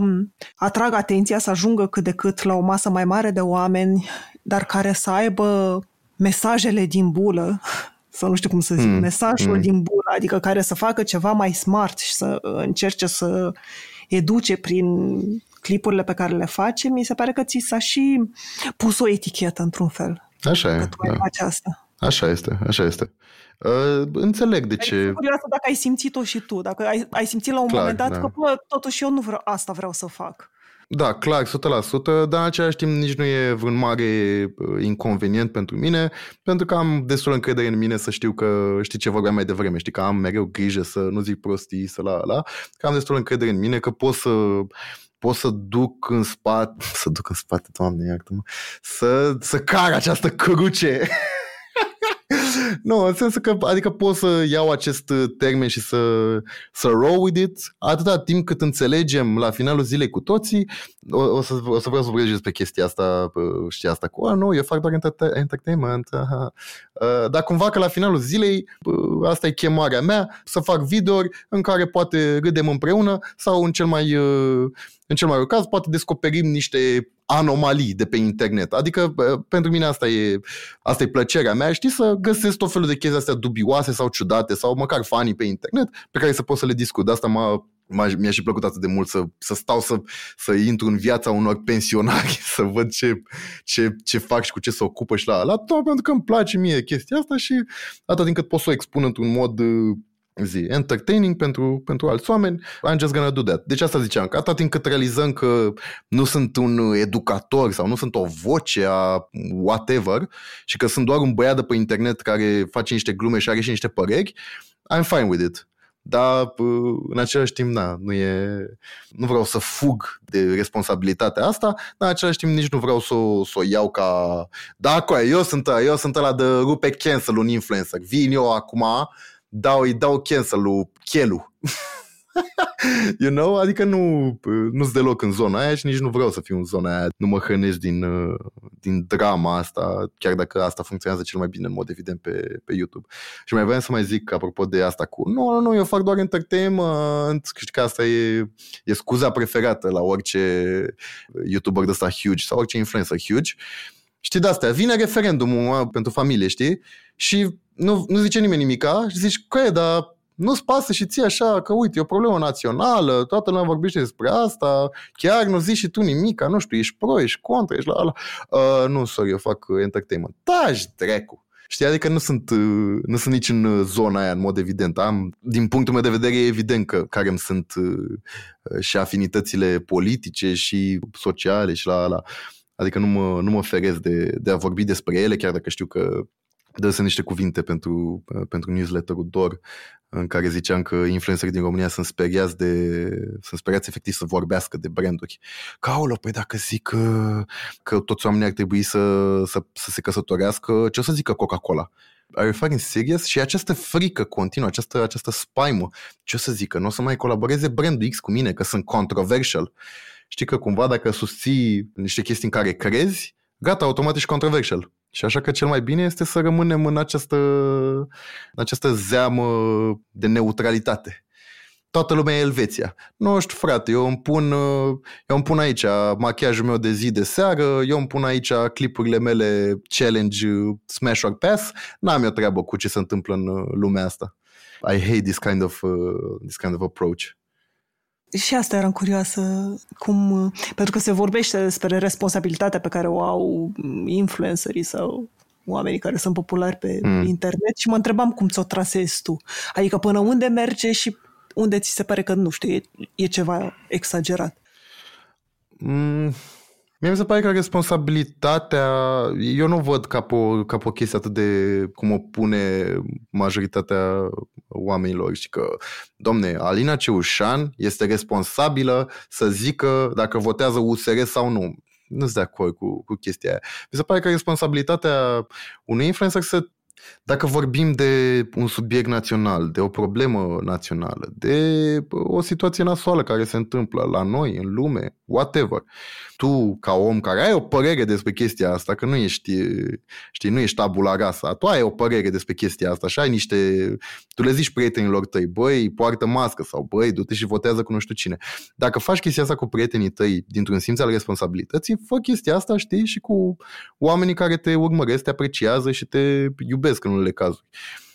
atragă 0.55 0.95
atenția, 0.95 1.39
să 1.39 1.49
ajungă 1.49 1.87
cât 1.87 2.03
de 2.03 2.11
cât 2.11 2.43
la 2.43 2.53
o 2.53 2.61
masă 2.61 2.89
mai 2.89 3.05
mare 3.05 3.31
de 3.31 3.41
oameni, 3.41 4.09
dar 4.41 4.65
care 4.65 4.93
să 4.93 5.09
aibă 5.09 5.79
mesajele 6.15 6.85
din 6.85 7.11
bulă, 7.11 7.61
sau 8.09 8.29
nu 8.29 8.35
știu 8.35 8.49
cum 8.49 8.59
să 8.59 8.75
zic, 8.75 8.89
mm. 8.89 8.99
mesajul 8.99 9.55
mm. 9.55 9.61
din 9.61 9.81
bulă, 9.81 10.13
adică 10.15 10.39
care 10.39 10.61
să 10.61 10.75
facă 10.75 11.03
ceva 11.03 11.31
mai 11.31 11.53
smart 11.53 11.97
și 11.97 12.13
să 12.13 12.37
încerce 12.41 13.07
să 13.07 13.51
educe 14.09 14.57
prin 14.57 15.19
clipurile 15.65 16.03
pe 16.03 16.13
care 16.13 16.35
le 16.35 16.45
face, 16.45 16.89
mi 16.89 17.03
se 17.03 17.13
pare 17.13 17.31
că 17.31 17.43
ți 17.43 17.57
s-a 17.57 17.79
și 17.79 18.21
pus 18.77 18.99
o 18.99 19.09
etichetă 19.09 19.61
într-un 19.61 19.87
fel. 19.87 20.29
Așa 20.43 20.75
e. 20.75 20.77
Că 20.77 20.85
tu 20.85 21.07
da. 21.07 21.13
faci 21.13 21.39
asta. 21.39 21.87
Așa 21.97 22.29
este, 22.29 22.59
așa 22.67 22.83
este. 22.83 23.13
Uh, 23.57 24.07
înțeleg 24.13 24.65
de 24.65 24.75
ce... 24.75 25.11
Curioasă 25.11 25.45
dacă 25.49 25.63
ai 25.67 25.73
simțit-o 25.73 26.23
și 26.23 26.39
tu, 26.39 26.61
dacă 26.61 26.85
ai, 26.87 27.07
ai 27.09 27.25
simțit 27.25 27.53
la 27.53 27.61
un 27.61 27.67
Clar, 27.67 27.79
moment 27.79 27.97
dat 27.97 28.11
da. 28.11 28.19
că, 28.19 28.31
bă, 28.35 28.63
totuși 28.67 29.03
eu 29.03 29.11
nu 29.11 29.21
vreau, 29.21 29.41
asta 29.43 29.73
vreau 29.73 29.91
să 29.91 30.05
fac. 30.05 30.49
Da, 30.87 31.13
clar, 31.13 31.45
100%, 31.45 31.49
dar 32.03 32.39
în 32.39 32.45
același 32.45 32.75
timp 32.75 32.91
nici 32.91 33.15
nu 33.15 33.23
e 33.23 33.53
vreun 33.53 33.75
mare 33.75 34.03
uh, 34.57 34.83
inconvenient 34.83 35.51
pentru 35.51 35.77
mine, 35.77 36.11
pentru 36.43 36.65
că 36.65 36.75
am 36.75 37.03
destul 37.05 37.33
încredere 37.33 37.67
în 37.67 37.77
mine 37.77 37.97
să 37.97 38.11
știu 38.11 38.33
că 38.33 38.77
știi 38.81 38.99
ce 38.99 39.09
vorbeam 39.09 39.33
mai 39.33 39.45
devreme, 39.45 39.77
știi 39.77 39.91
că 39.91 40.01
am 40.01 40.15
mereu 40.15 40.45
grijă 40.45 40.81
să 40.81 40.99
nu 40.99 41.19
zic 41.19 41.39
prostii, 41.39 41.87
să 41.87 42.01
la 42.01 42.21
la, 42.25 42.43
că 42.77 42.87
am 42.87 42.93
destul 42.93 43.15
încredere 43.15 43.49
în 43.49 43.59
mine 43.59 43.79
că 43.79 43.91
pot 43.91 44.13
să 44.13 44.29
pot 45.17 45.35
să 45.35 45.49
duc 45.49 46.09
în 46.09 46.23
spate, 46.23 46.85
să 47.01 47.09
duc 47.09 47.29
în 47.29 47.35
spate, 47.35 47.69
doamne, 47.71 48.05
iartă-mă, 48.05 48.41
să, 48.81 49.37
să 49.39 49.59
car 49.59 49.93
această 49.93 50.29
cruce 50.29 51.07
nu, 52.83 53.05
în 53.05 53.13
sensul 53.13 53.41
că 53.41 53.57
adică 53.59 53.89
pot 53.89 54.15
să 54.15 54.45
iau 54.49 54.71
acest 54.71 55.09
uh, 55.09 55.23
termen 55.37 55.67
și 55.67 55.79
să, 55.79 55.97
să 56.71 56.87
roll 56.87 57.21
with 57.21 57.39
it 57.39 57.75
atâta 57.77 58.19
timp 58.19 58.45
cât 58.45 58.61
înțelegem 58.61 59.37
la 59.37 59.51
finalul 59.51 59.83
zilei 59.83 60.09
cu 60.09 60.19
toții 60.19 60.69
o, 61.09 61.21
o, 61.21 61.41
să, 61.41 61.53
o 61.53 61.79
să 61.79 61.89
vreau 61.89 62.03
să 62.03 62.09
vorbesc 62.09 62.31
despre 62.31 62.51
chestia 62.51 62.85
asta 62.85 63.31
știți 63.69 63.91
asta 63.91 64.07
cu, 64.07 64.27
nu, 64.27 64.55
eu 64.55 64.63
fac 64.63 64.79
doar 64.79 64.93
entertainment 65.33 66.07
aha. 66.11 66.53
Uh, 66.93 67.29
dar 67.29 67.43
cumva 67.43 67.69
că 67.69 67.79
la 67.79 67.87
finalul 67.87 68.17
zilei 68.17 68.69
asta 69.23 69.47
e 69.47 69.51
chemarea 69.51 70.01
mea 70.01 70.41
să 70.43 70.59
fac 70.59 70.81
videouri 70.81 71.29
în 71.49 71.61
care 71.61 71.85
poate 71.85 72.37
râdem 72.37 72.67
împreună 72.67 73.17
sau 73.37 73.63
în 73.63 73.71
cel 73.71 73.85
mai 73.85 74.15
uh, 74.15 74.71
în 75.07 75.15
cel 75.15 75.27
mai 75.27 75.37
rău 75.37 75.45
caz, 75.45 75.65
poate 75.65 75.89
descoperim 75.89 76.47
niște 76.47 77.09
anomalii 77.25 77.93
de 77.93 78.05
pe 78.05 78.17
internet. 78.17 78.73
Adică, 78.73 79.15
pentru 79.47 79.71
mine 79.71 79.85
asta 79.85 80.07
e, 80.07 80.39
asta 80.81 81.03
e 81.03 81.07
plăcerea 81.07 81.53
mea, 81.53 81.73
știi, 81.73 81.89
să 81.89 82.17
găsesc 82.19 82.57
tot 82.57 82.71
felul 82.71 82.87
de 82.87 82.97
chestii 82.97 83.19
astea 83.19 83.33
dubioase 83.33 83.91
sau 83.91 84.07
ciudate 84.07 84.53
sau 84.53 84.75
măcar 84.75 85.03
fanii 85.03 85.35
pe 85.35 85.43
internet 85.43 85.89
pe 86.11 86.19
care 86.19 86.31
să 86.31 86.41
pot 86.41 86.57
să 86.57 86.65
le 86.65 86.73
discut. 86.73 87.05
De 87.05 87.11
asta 87.11 87.27
m-a, 87.27 87.65
mi-a 88.17 88.31
și 88.31 88.43
plăcut 88.43 88.63
atât 88.63 88.81
de 88.81 88.87
mult 88.87 89.07
să, 89.07 89.23
să 89.37 89.53
stau 89.53 89.79
să, 89.79 90.01
să 90.37 90.53
intru 90.53 90.87
în 90.87 90.97
viața 90.97 91.31
unor 91.31 91.63
pensionari, 91.63 92.39
să 92.55 92.61
văd 92.61 92.89
ce, 92.89 93.21
ce, 93.63 93.95
ce 94.03 94.17
fac 94.17 94.43
și 94.43 94.51
cu 94.51 94.59
ce 94.59 94.71
se 94.71 94.83
ocupă 94.83 95.15
și 95.15 95.27
la 95.27 95.43
la 95.43 95.57
tot 95.57 95.83
pentru 95.83 96.01
că 96.01 96.11
îmi 96.11 96.23
place 96.23 96.57
mie 96.57 96.83
chestia 96.83 97.17
asta 97.17 97.37
și 97.37 97.53
atât 98.05 98.23
timp 98.23 98.37
cât 98.37 98.47
pot 98.47 98.59
să 98.59 98.69
o 98.69 98.73
expun 98.73 99.03
într-un 99.03 99.31
mod 99.31 99.59
zi, 100.43 100.65
entertaining 100.69 101.35
pentru, 101.35 101.81
pentru 101.85 102.09
alți 102.09 102.29
oameni, 102.29 102.61
I'm 102.61 102.97
just 102.99 103.13
gonna 103.13 103.29
do 103.29 103.43
that. 103.43 103.65
Deci 103.65 103.81
asta 103.81 103.99
ziceam, 103.99 104.27
că 104.27 104.37
atât 104.37 104.55
timp 104.55 104.69
cât 104.69 104.85
realizăm 104.85 105.33
că 105.33 105.73
nu 106.07 106.23
sunt 106.23 106.55
un 106.55 106.93
educator 106.93 107.71
sau 107.71 107.87
nu 107.87 107.95
sunt 107.95 108.15
o 108.15 108.25
voce 108.43 108.85
a 108.89 109.29
whatever 109.51 110.29
și 110.65 110.77
că 110.77 110.87
sunt 110.87 111.05
doar 111.05 111.19
un 111.19 111.33
băiat 111.33 111.55
de 111.55 111.63
pe 111.63 111.75
internet 111.75 112.21
care 112.21 112.67
face 112.71 112.93
niște 112.93 113.13
glume 113.13 113.39
și 113.39 113.49
are 113.49 113.61
și 113.61 113.69
niște 113.69 113.87
păreri, 113.87 114.33
I'm 114.95 115.03
fine 115.03 115.23
with 115.23 115.43
it. 115.43 115.67
Dar 116.07 116.53
în 117.09 117.17
același 117.17 117.53
timp, 117.53 117.71
na, 117.71 117.97
nu, 118.01 118.13
e, 118.13 118.65
nu 119.09 119.25
vreau 119.25 119.43
să 119.43 119.57
fug 119.57 120.19
de 120.21 120.53
responsabilitatea 120.53 121.45
asta, 121.45 121.67
dar 121.67 121.77
în 121.97 122.07
același 122.07 122.37
timp 122.37 122.51
nici 122.51 122.69
nu 122.69 122.79
vreau 122.79 122.99
să 122.99 123.13
o, 123.13 123.43
să 123.45 123.59
o 123.59 123.63
iau 123.63 123.91
ca 123.91 124.47
da, 124.77 125.05
eu 125.27 125.43
sunt, 125.43 125.69
eu 125.85 125.95
sunt 125.95 126.15
ăla 126.15 126.33
de 126.33 126.43
rupe 126.43 126.89
cancel 126.89 127.37
un 127.37 127.47
influencer. 127.47 127.99
Vin 127.99 128.31
eu 128.31 128.53
acum 128.53 128.83
dau, 129.59 129.81
îi 129.81 129.93
dau 129.93 130.21
cancel 130.21 130.61
lui 130.61 130.89
Chelu. 131.03 131.53
you 133.19 133.31
know? 133.31 133.57
Adică 133.57 133.83
nu, 133.83 134.39
nu-s 134.71 134.91
deloc 134.91 135.21
în 135.21 135.31
zona 135.31 135.59
aia 135.59 135.75
și 135.75 135.85
nici 135.85 135.99
nu 135.99 136.09
vreau 136.09 136.31
să 136.31 136.41
fiu 136.41 136.57
în 136.57 136.63
zona 136.63 136.97
aia. 136.97 137.07
Nu 137.17 137.27
mă 137.27 137.39
hrănesc 137.39 137.77
din, 137.77 138.03
uh, 138.03 138.35
din 138.79 139.05
drama 139.07 139.57
asta, 139.57 140.11
chiar 140.17 140.33
dacă 140.33 140.63
asta 140.63 140.83
funcționează 140.83 141.23
cel 141.23 141.39
mai 141.39 141.47
bine 141.47 141.67
în 141.67 141.73
mod 141.73 141.89
evident 141.89 142.21
pe, 142.21 142.61
pe 142.65 142.73
YouTube. 142.73 143.07
Și 143.45 143.53
mai 143.53 143.63
vreau 143.63 143.79
să 143.79 143.91
mai 143.91 144.03
zic 144.03 144.31
apropo 144.31 144.65
de 144.65 144.81
asta 144.81 145.05
cu 145.05 145.29
nu, 145.29 145.49
nu, 145.51 145.59
nu, 145.59 145.75
eu 145.75 145.85
fac 145.85 146.01
doar 146.01 146.17
entertainment, 146.17 147.51
știi 147.55 147.71
că 147.71 147.81
asta 147.81 148.05
e, 148.05 148.49
e 148.83 148.93
scuza 148.93 149.29
preferată 149.29 149.89
la 149.89 150.01
orice 150.01 150.85
YouTuber 151.45 151.83
de 151.83 151.91
ăsta 151.91 152.09
huge 152.09 152.43
sau 152.43 152.57
orice 152.57 152.77
influencer 152.77 153.17
huge. 153.27 153.53
Știi 154.19 154.39
de 154.39 154.47
astea, 154.47 154.71
vine 154.71 154.95
referendumul 154.95 155.87
pentru 155.87 156.11
familie, 156.11 156.47
știi? 156.47 156.81
Și 157.15 157.59
nu, 157.73 158.05
nu 158.07 158.17
zice 158.17 158.39
nimeni 158.39 158.61
nimica 158.61 159.05
și 159.09 159.17
zici, 159.17 159.47
că 159.47 159.69
dar 159.69 160.15
nu-ți 160.35 160.63
pasă 160.63 160.93
și 160.93 161.05
ție 161.05 161.23
așa 161.23 161.61
că 161.61 161.73
uite, 161.73 161.97
e 161.97 162.01
o 162.01 162.05
problemă 162.05 162.37
națională, 162.37 163.25
toată 163.25 163.49
lumea 163.49 163.65
vorbește 163.65 163.99
despre 163.99 164.29
asta, 164.29 164.89
chiar 165.13 165.45
nu 165.45 165.59
zici 165.59 165.77
și 165.77 165.89
tu 165.89 166.01
nimica, 166.01 166.47
nu 166.47 166.59
știu, 166.59 166.77
ești 166.77 166.95
pro, 166.97 167.21
ești 167.21 167.41
contra, 167.41 167.75
ești 167.75 167.89
la 167.89 167.95
ala. 167.95 168.13
Uh, 168.49 168.89
nu, 168.89 169.05
sorry, 169.05 169.29
eu 169.29 169.37
fac 169.37 169.65
entertainment. 169.81 170.35
Taci, 170.43 170.85
drecu! 170.95 171.45
Știi, 171.67 171.85
adică 171.85 172.07
nu 172.09 172.17
sunt, 172.17 172.49
uh, 172.49 172.99
nu 173.05 173.17
sunt 173.17 173.33
nici 173.33 173.49
în 173.49 173.83
zona 173.83 174.21
aia, 174.21 174.31
în 174.31 174.39
mod 174.39 174.57
evident. 174.57 174.97
Am, 174.97 175.35
din 175.39 175.67
punctul 175.67 175.93
meu 175.93 176.01
de 176.01 176.09
vedere, 176.09 176.35
e 176.35 176.45
evident 176.45 176.85
că 176.85 177.05
care 177.05 177.29
îmi 177.29 177.39
sunt 177.39 177.73
uh, 177.75 178.79
și 178.79 178.97
afinitățile 178.97 179.79
politice 179.79 180.53
și 180.53 180.99
sociale 181.13 181.73
și 181.73 181.87
la 181.87 182.03
ala. 182.03 182.21
Adică 182.75 182.99
nu 182.99 183.07
mă, 183.07 183.41
nu 183.41 183.51
mă 183.51 183.63
feresc 183.63 183.97
de, 183.97 184.35
de 184.41 184.51
a 184.51 184.55
vorbi 184.55 184.83
despre 184.83 185.19
ele, 185.19 185.35
chiar 185.35 185.51
dacă 185.51 185.69
știu 185.69 185.85
că 185.85 186.27
dă 186.75 187.01
niște 187.01 187.21
cuvinte 187.21 187.61
pentru, 187.61 188.23
pentru 188.49 188.71
newsletterul 188.71 189.27
DOR 189.29 189.59
în 190.09 190.27
care 190.27 190.49
ziceam 190.49 190.81
că 190.81 190.95
influencerii 190.95 191.53
din 191.53 191.61
România 191.61 191.87
sunt 191.87 192.05
speriați 192.05 192.57
de 192.57 193.09
sunt 193.41 193.59
speriați 193.59 193.89
efectiv 193.89 194.13
să 194.13 194.25
vorbească 194.25 194.77
de 194.77 194.87
branduri. 194.87 195.39
Ca 195.79 195.91
aolo, 195.91 196.15
păi 196.15 196.31
dacă 196.31 196.57
zic 196.57 196.81
că, 196.81 197.43
că 197.83 197.99
toți 197.99 198.25
oamenii 198.25 198.47
ar 198.47 198.53
trebui 198.53 198.81
să, 198.81 199.43
să, 199.45 199.65
să 199.73 199.91
se 199.91 200.01
căsătorească, 200.01 200.89
ce 200.91 200.99
o 200.99 201.03
să 201.03 201.13
zică 201.13 201.33
Coca-Cola? 201.33 201.89
Are 202.33 202.45
you 202.45 202.53
fucking 202.53 202.79
serious? 202.79 203.25
Și 203.25 203.39
această 203.39 203.73
frică 203.73 204.23
continuă, 204.23 204.67
această, 204.67 205.03
această 205.03 205.31
spaimă, 205.31 205.89
ce 206.23 206.35
o 206.35 206.39
să 206.39 206.51
zică? 206.51 206.79
Nu 206.79 206.85
o 206.85 206.89
să 206.89 207.01
mai 207.01 207.15
colaboreze 207.15 207.67
brandul 207.67 208.09
X 208.09 208.19
cu 208.19 208.31
mine, 208.31 208.53
că 208.53 208.63
sunt 208.63 208.85
controversial. 208.85 209.71
Știi 210.27 210.45
că 210.45 210.57
cumva 210.57 210.87
dacă 210.87 211.11
susții 211.11 211.91
niște 211.93 212.21
chestii 212.21 212.45
în 212.45 212.51
care 212.51 212.73
crezi, 212.73 213.35
gata, 213.57 213.85
automat 213.85 214.15
ești 214.15 214.27
controversial. 214.27 214.91
Și 215.15 215.25
așa 215.25 215.41
că 215.41 215.51
cel 215.51 215.67
mai 215.67 215.81
bine 215.81 216.03
este 216.03 216.23
să 216.23 216.39
rămânem 216.39 216.85
în 216.85 216.97
această, 216.97 217.35
în 218.51 218.55
această 218.55 218.93
zeamă 218.93 219.45
de 220.11 220.27
neutralitate. 220.27 221.25
toată 221.91 222.13
lumea 222.13 222.35
e 222.35 222.39
Elveția. 222.39 222.95
Nu 223.15 223.39
știu, 223.39 223.57
frate, 223.57 223.91
eu 223.91 224.07
îmi 224.07 224.21
pun, 224.21 224.51
eu 224.51 225.35
îmi 225.35 225.43
pun 225.43 225.59
aici 225.59 225.85
machiajul 226.17 226.65
meu 226.65 226.77
de 226.77 226.91
zi 226.91 227.11
de 227.11 227.23
seară, 227.23 227.81
eu 227.87 227.97
îmi 227.97 228.07
pun 228.07 228.23
aici 228.23 228.53
clipurile 228.53 229.19
mele 229.19 229.81
challenge 229.97 230.47
smash 230.85 231.23
or 231.23 231.37
pass, 231.37 231.71
n-am 231.99 232.23
eu 232.23 232.29
treabă 232.29 232.63
cu 232.63 232.77
ce 232.77 232.87
se 232.87 232.99
întâmplă 232.99 233.33
în 233.33 233.45
lumea 233.71 234.05
asta. 234.05 234.35
I 234.91 234.99
hate 234.99 235.21
this 235.21 235.37
kind 235.37 235.61
of, 235.61 235.81
uh, 235.81 236.39
this 236.41 236.57
kind 236.57 236.73
of 236.73 236.81
approach. 236.81 237.23
Și 238.35 238.55
asta 238.55 238.75
eram 238.75 238.91
curioasă, 238.91 239.73
cum, 239.97 240.51
pentru 240.75 240.93
că 240.93 240.99
se 240.99 241.11
vorbește 241.11 241.63
despre 241.63 241.97
responsabilitatea 241.97 242.79
pe 242.79 242.89
care 242.89 243.07
o 243.07 243.21
au 243.21 243.71
influencerii 244.05 244.83
sau 244.83 245.29
oamenii 245.65 245.99
care 245.99 246.17
sunt 246.17 246.33
populari 246.33 246.75
pe 246.75 246.99
mm. 247.01 247.25
internet 247.25 247.77
și 247.77 247.87
mă 247.87 247.95
întrebam 247.95 248.31
cum 248.31 248.47
ți-o 248.47 248.63
trasezi 248.63 249.21
tu. 249.21 249.37
Adică 249.73 249.97
până 249.97 250.19
unde 250.19 250.47
merge 250.47 250.91
și 250.91 251.17
unde 251.55 251.79
ți 251.79 251.93
se 251.93 252.03
pare 252.03 252.23
că, 252.23 252.33
nu 252.33 252.49
știu, 252.49 252.69
e, 252.69 252.81
e 253.15 253.25
ceva 253.25 253.73
exagerat. 253.87 254.57
Mm, 255.69 256.33
Mie 257.05 257.13
mi 257.13 257.19
se 257.19 257.25
pare 257.25 257.41
că 257.41 257.51
responsabilitatea, 257.51 258.89
eu 259.39 259.67
nu 259.67 259.79
văd 259.79 260.05
ca 260.05 260.21
pe, 260.21 260.35
o, 260.35 260.63
ca 260.63 260.77
pe 260.77 260.87
o 260.87 260.91
chestie 260.91 261.17
atât 261.17 261.33
de 261.33 261.89
cum 261.93 262.11
o 262.11 262.17
pune 262.17 262.93
majoritatea 263.29 264.29
oamenilor. 264.67 265.35
Și 265.35 265.49
că, 265.49 265.67
domne, 266.15 266.55
Alina 266.59 266.95
Ceușan 266.95 267.73
este 267.77 268.05
responsabilă 268.05 269.09
să 269.29 269.49
zică 269.49 270.11
dacă 270.15 270.37
votează 270.37 270.79
USR 270.79 271.23
sau 271.23 271.49
nu. 271.49 271.75
Nu 272.07 272.19
sunt 272.19 272.33
de 272.33 272.39
acord 272.39 272.75
cu, 272.75 273.03
cu 273.03 273.15
chestia 273.15 273.49
aia. 273.49 273.59
Mi 273.91 273.97
se 273.97 274.03
pare 274.03 274.19
că 274.19 274.29
responsabilitatea 274.29 275.47
unui 275.85 276.05
influencer 276.05 276.41
să 276.41 276.67
dacă 277.23 277.45
vorbim 277.45 277.91
de 277.91 278.43
un 278.55 278.67
subiect 278.67 279.07
național, 279.07 279.69
de 279.71 279.81
o 279.81 279.89
problemă 279.89 280.59
națională, 280.63 281.29
de 281.33 281.57
o 282.09 282.41
situație 282.41 282.83
nasoală 282.83 283.23
care 283.23 283.43
se 283.43 283.57
întâmplă 283.57 284.03
la 284.03 284.23
noi, 284.23 284.57
în 284.57 284.73
lume, 284.73 285.15
whatever, 285.25 285.83
tu, 286.35 286.77
ca 286.79 286.93
om 286.93 287.19
care 287.19 287.41
ai 287.41 287.53
o 287.53 287.59
părere 287.59 288.05
despre 288.05 288.31
chestia 288.31 288.71
asta, 288.71 288.95
că 288.95 289.05
nu 289.05 289.15
ești, 289.15 289.53
știi, 290.31 290.49
nu 290.49 290.59
ești 290.59 290.75
tabula 290.75 291.15
rasa, 291.15 291.53
tu 291.53 291.65
ai 291.65 291.81
o 291.81 291.89
părere 291.89 292.29
despre 292.29 292.53
chestia 292.53 292.91
asta 292.91 293.07
și 293.07 293.19
ai 293.19 293.29
niște, 293.29 293.87
tu 294.35 294.43
le 294.43 294.51
zici 294.51 294.69
prietenilor 294.69 295.25
tăi, 295.25 295.47
băi, 295.47 295.89
poartă 295.91 296.25
mască 296.25 296.63
sau 296.63 296.85
băi, 296.89 297.11
du-te 297.11 297.33
și 297.33 297.45
votează 297.45 297.83
cu 297.83 297.93
nu 297.93 297.99
știu 297.99 298.15
cine. 298.15 298.37
Dacă 298.75 298.99
faci 298.99 299.19
chestia 299.19 299.43
asta 299.43 299.55
cu 299.55 299.67
prietenii 299.67 300.09
tăi 300.09 300.45
dintr-un 300.47 300.79
simț 300.79 300.99
al 300.99 301.09
responsabilității, 301.09 301.97
fă 302.07 302.17
chestia 302.17 302.55
asta, 302.55 302.77
știi, 302.77 303.05
și 303.05 303.19
cu 303.19 303.55
oamenii 303.97 304.33
care 304.33 304.57
te 304.57 304.75
urmăresc, 304.75 305.23
te 305.23 305.29
apreciază 305.29 305.91
și 305.91 306.05
te 306.05 306.47
iubesc 306.67 307.03
în 307.03 307.11
unele 307.11 307.31
cazuri. 307.31 307.65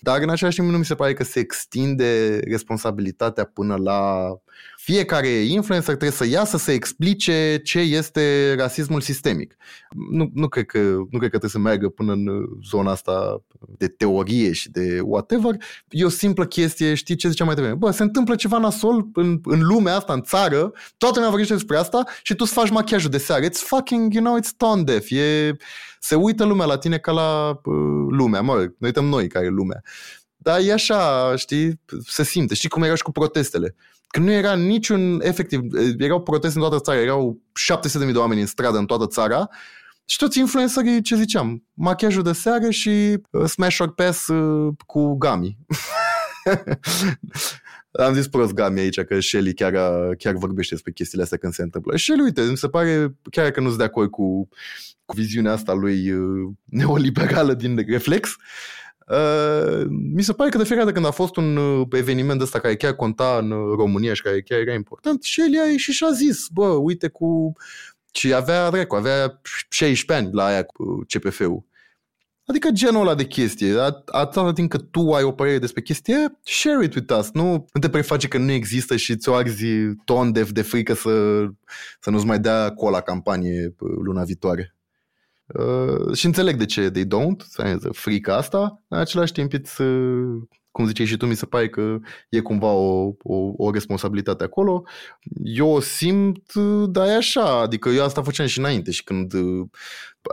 Dar 0.01 0.23
în 0.23 0.31
același 0.31 0.57
timp 0.57 0.71
nu 0.71 0.79
mi 0.79 0.85
se 0.85 0.95
pare 0.95 1.13
că 1.13 1.25
se 1.25 1.39
extinde 1.39 2.41
responsabilitatea 2.45 3.45
până 3.45 3.77
la 3.77 4.33
fiecare 4.77 5.29
influencer 5.29 5.97
trebuie 5.97 6.11
să 6.11 6.27
iasă 6.27 6.57
să 6.57 6.73
explice 6.73 7.61
ce 7.65 7.79
este 7.79 8.55
rasismul 8.59 9.01
sistemic. 9.01 9.57
Nu, 10.11 10.31
nu, 10.35 10.49
cred 10.49 10.67
că, 10.67 10.79
nu 10.79 11.19
cred 11.19 11.31
că 11.31 11.39
trebuie 11.39 11.51
să 11.51 11.59
meargă 11.59 11.89
până 11.89 12.13
în 12.13 12.45
zona 12.69 12.91
asta 12.91 13.43
de 13.79 13.89
teorie 13.89 14.53
și 14.53 14.71
de 14.71 15.01
whatever. 15.03 15.55
E 15.89 16.05
o 16.05 16.09
simplă 16.09 16.47
chestie, 16.47 16.95
știi 16.95 17.15
ce 17.15 17.29
ziceam 17.29 17.47
mai 17.47 17.57
devreme? 17.57 17.77
Bă, 17.77 17.91
se 17.91 18.03
întâmplă 18.03 18.35
ceva 18.35 18.59
nasol 18.59 19.07
în, 19.15 19.41
în 19.45 19.61
lumea 19.61 19.97
asta, 19.97 20.13
în 20.13 20.23
țară, 20.23 20.73
toată 20.97 21.15
lumea 21.15 21.29
vorbește 21.29 21.55
despre 21.55 21.77
asta 21.77 22.05
și 22.23 22.35
tu 22.35 22.45
îți 22.45 22.53
faci 22.53 22.71
machiajul 22.71 23.11
de 23.11 23.19
seară. 23.19 23.45
It's 23.45 23.63
fucking, 23.65 24.13
you 24.13 24.25
know, 24.25 24.39
it's 24.39 24.57
tone 24.57 24.83
deaf. 24.83 25.11
E, 25.11 25.57
se 26.03 26.15
uită 26.15 26.45
lumea 26.45 26.67
la 26.67 26.79
tine 26.79 26.99
ca 26.99 27.13
la 27.13 27.61
uh, 27.65 28.07
lumea, 28.11 28.41
mă, 28.41 28.55
noi 28.55 28.75
uităm 28.79 29.05
noi 29.05 29.29
care 29.29 29.45
e 29.45 29.49
lumea. 29.49 29.83
Dar 30.37 30.61
e 30.61 30.73
așa, 30.73 31.33
știi, 31.37 31.81
se 32.07 32.23
simte. 32.23 32.55
Știi 32.55 32.69
cum 32.69 32.83
era 32.83 32.95
și 32.95 33.03
cu 33.03 33.13
protestele. 33.13 33.75
Că 34.07 34.21
nu 34.21 34.31
era 34.31 34.55
niciun, 34.55 35.21
efectiv, 35.23 35.61
erau 35.99 36.23
proteste 36.23 36.59
în 36.59 36.69
toată 36.69 36.83
țara, 36.85 37.01
erau 37.01 37.41
700.000 38.07 38.13
de 38.13 38.19
oameni 38.19 38.41
în 38.41 38.47
stradă 38.47 38.79
în 38.79 38.87
toată 38.87 39.07
țara 39.07 39.49
și 40.05 40.17
toți 40.17 40.39
influencerii, 40.39 41.03
ce 41.03 41.17
ziceam, 41.17 41.65
machiajul 41.73 42.23
de 42.23 42.33
seară 42.33 42.71
și 42.71 43.19
uh, 43.31 43.45
smash 43.45 43.79
or 43.79 43.95
pass 43.95 44.27
uh, 44.27 44.75
cu 44.87 45.15
gami. 45.17 45.59
Am 47.91 48.15
zis 48.15 48.29
prost 48.29 48.53
Gami 48.53 48.81
aici 48.81 49.01
că 49.01 49.21
Shelly 49.21 49.55
chiar, 49.55 49.73
chiar 50.15 50.35
vorbește 50.35 50.75
despre 50.75 50.93
chestiile 50.93 51.23
astea 51.23 51.39
când 51.39 51.53
se 51.53 51.63
întâmplă. 51.63 51.97
Shelly, 51.97 52.23
uite, 52.23 52.43
mi 52.43 52.57
se 52.57 52.69
pare, 52.69 53.17
chiar 53.31 53.51
că 53.51 53.61
nu 53.61 53.67
sunt 53.67 53.79
de 53.79 53.85
acord 53.85 54.11
cu, 54.11 54.49
cu 55.05 55.15
viziunea 55.15 55.53
asta 55.53 55.73
lui 55.73 56.11
uh, 56.11 56.51
neoliberală 56.65 57.55
din 57.55 57.85
Reflex, 57.89 58.37
Uh, 59.11 59.87
mi 59.89 60.23
se 60.23 60.33
pare 60.33 60.51
că 60.51 60.57
de 60.57 60.65
fiecare 60.65 60.87
dată 60.87 60.95
când 60.95 61.07
a 61.07 61.11
fost 61.11 61.37
un 61.37 61.57
uh, 61.57 61.87
eveniment 61.91 62.41
ăsta 62.41 62.59
care 62.61 62.77
chiar 62.77 62.95
conta 62.95 63.39
în 63.39 63.51
uh, 63.51 63.75
România 63.77 64.15
și 64.15 64.23
care 64.23 64.43
chiar 64.43 64.59
era 64.59 64.75
important, 64.75 65.23
și 65.23 65.41
el 65.41 65.63
a 65.63 65.71
ieșit 65.71 65.95
și 65.95 66.05
a 66.05 66.13
zis, 66.13 66.47
bă, 66.53 66.67
uite 66.67 67.09
cu... 67.09 67.53
Și 68.13 68.35
avea, 68.35 68.71
dracu, 68.71 68.95
avea 68.95 69.41
16 69.69 70.27
ani 70.27 70.35
la 70.35 70.45
aia 70.45 70.63
cu 70.63 71.05
CPF-ul. 71.09 71.65
Adică 72.51 72.69
genul 72.71 73.01
ăla 73.01 73.15
de 73.15 73.25
chestie. 73.25 73.79
Atâta 74.07 74.53
timp 74.53 74.71
că 74.71 74.79
tu 74.79 75.13
ai 75.13 75.23
o 75.23 75.33
părere 75.33 75.59
despre 75.59 75.83
chestie, 75.83 76.39
share 76.43 76.85
it 76.85 76.95
with 76.95 77.15
us. 77.19 77.31
Nu, 77.33 77.51
nu 77.73 77.81
te 77.81 77.89
preface 77.89 78.29
că 78.29 78.39
nu 78.39 78.51
există 78.51 78.97
și 78.97 79.17
ți-o 79.17 79.35
arzi 79.35 79.95
ton 80.05 80.33
de, 80.33 80.43
de 80.43 80.63
frică 80.63 80.95
să, 80.95 81.45
să 82.01 82.11
nu-ți 82.11 82.27
mai 82.27 82.39
dea 82.39 82.71
cola 82.71 83.01
campanie 83.01 83.75
luna 83.79 84.25
viitoare. 84.25 84.75
Uh, 85.47 86.15
și 86.15 86.27
înțeleg 86.27 86.57
de 86.57 86.65
ce 86.65 86.91
they 86.91 87.05
don't, 87.05 87.69
frica 87.93 88.37
asta, 88.37 88.83
în 88.89 88.99
același 88.99 89.33
timp 89.33 89.53
îți, 89.53 89.81
uh, 89.81 90.43
cum 90.71 90.87
ziceai 90.87 91.07
și 91.07 91.17
tu, 91.17 91.27
mi 91.27 91.35
se 91.35 91.47
pare 91.47 91.69
că 91.69 91.99
e 92.29 92.41
cumva 92.41 92.73
o, 92.73 93.13
o, 93.23 93.53
o 93.57 93.71
responsabilitate 93.71 94.45
acolo. 94.45 94.85
Eu 95.43 95.69
o 95.69 95.81
simt, 95.81 96.53
dar 96.87 97.07
e 97.07 97.15
așa, 97.15 97.61
adică 97.61 97.89
eu 97.89 98.05
asta 98.05 98.23
făceam 98.23 98.47
și 98.47 98.59
înainte 98.59 98.91
și 98.91 99.05
când 99.05 99.33
uh, 99.33 99.69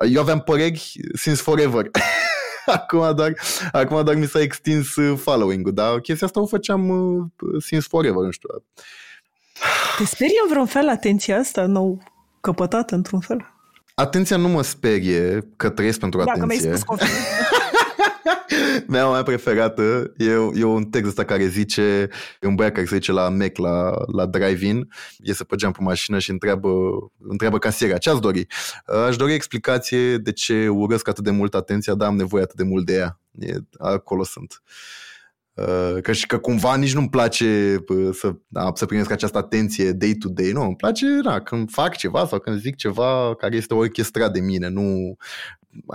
eu 0.09 0.21
aveam 0.21 0.39
păreri 0.39 0.93
since 1.13 1.41
forever. 1.41 1.89
acum, 2.65 3.15
doar, 3.15 3.33
acum 3.71 4.03
doar 4.03 4.15
mi 4.15 4.27
s-a 4.27 4.41
extins 4.41 4.87
following-ul, 5.15 5.73
dar 5.73 5.99
chestia 5.99 6.27
asta 6.27 6.41
o 6.41 6.45
făceam 6.45 6.83
since 7.59 7.87
forever, 7.89 8.23
nu 8.23 8.31
știu. 8.31 8.49
Te 9.97 10.05
sperie 10.05 10.39
în 10.43 10.49
vreun 10.49 10.65
fel 10.65 10.89
atenția 10.89 11.37
asta 11.37 11.65
nou 11.65 12.03
căpătată 12.41 12.95
într-un 12.95 13.19
fel? 13.19 13.56
Atenția 13.99 14.37
nu 14.37 14.47
mă 14.47 14.61
sperie 14.61 15.53
că 15.55 15.69
trăiesc 15.69 15.99
pentru 15.99 16.19
Dacă 16.19 16.31
atenție. 16.31 16.69
Dacă 16.69 16.77
mi-ai 16.87 16.99
spus 16.99 17.09
Mea 18.93 19.07
mai 19.07 19.23
preferată 19.23 20.13
e, 20.17 20.31
e 20.59 20.63
un 20.63 20.85
text 20.85 21.07
ăsta 21.07 21.23
care 21.23 21.47
zice, 21.47 22.09
e 22.41 22.47
un 22.47 22.55
băiat 22.55 22.73
care 22.73 22.85
se 22.85 22.95
zice 22.95 23.11
la 23.11 23.29
Mac, 23.29 23.57
la, 23.57 23.91
la 24.11 24.25
drive-in, 24.25 24.89
iese 25.17 25.43
pe 25.43 25.55
geam 25.55 25.71
pe 25.71 25.81
mașină 25.81 26.19
și 26.19 26.31
întreabă, 26.31 26.69
întreabă 27.17 27.57
casiera, 27.57 27.97
ce 27.97 28.09
ați 28.09 28.21
dori? 28.21 28.47
Aș 29.07 29.15
dori 29.15 29.33
explicație 29.33 30.17
de 30.17 30.31
ce 30.31 30.67
urăsc 30.67 31.07
atât 31.07 31.23
de 31.23 31.31
mult 31.31 31.55
atenția, 31.55 31.93
dar 31.93 32.07
am 32.07 32.15
nevoie 32.15 32.43
atât 32.43 32.55
de 32.55 32.63
mult 32.63 32.85
de 32.85 32.93
ea. 32.93 33.19
E, 33.39 33.55
acolo 33.77 34.23
sunt. 34.23 34.61
Uh, 34.63 35.06
că 36.01 36.11
și 36.11 36.25
că 36.25 36.37
cumva 36.37 36.75
nici 36.75 36.93
nu-mi 36.93 37.09
place 37.09 37.83
uh, 37.87 38.09
să, 38.13 38.35
da, 38.47 38.71
să 38.75 38.85
primesc 38.85 39.11
această 39.11 39.37
atenție 39.37 39.91
day 39.91 40.13
to 40.13 40.29
day, 40.29 40.51
nu, 40.51 40.61
îmi 40.61 40.75
place 40.75 41.05
da, 41.23 41.41
când 41.41 41.71
fac 41.71 41.95
ceva 41.95 42.25
sau 42.25 42.39
când 42.39 42.59
zic 42.59 42.75
ceva 42.75 43.35
care 43.35 43.55
este 43.55 43.73
orchestrat 43.73 44.33
de 44.33 44.39
mine, 44.39 44.67
nu 44.67 45.17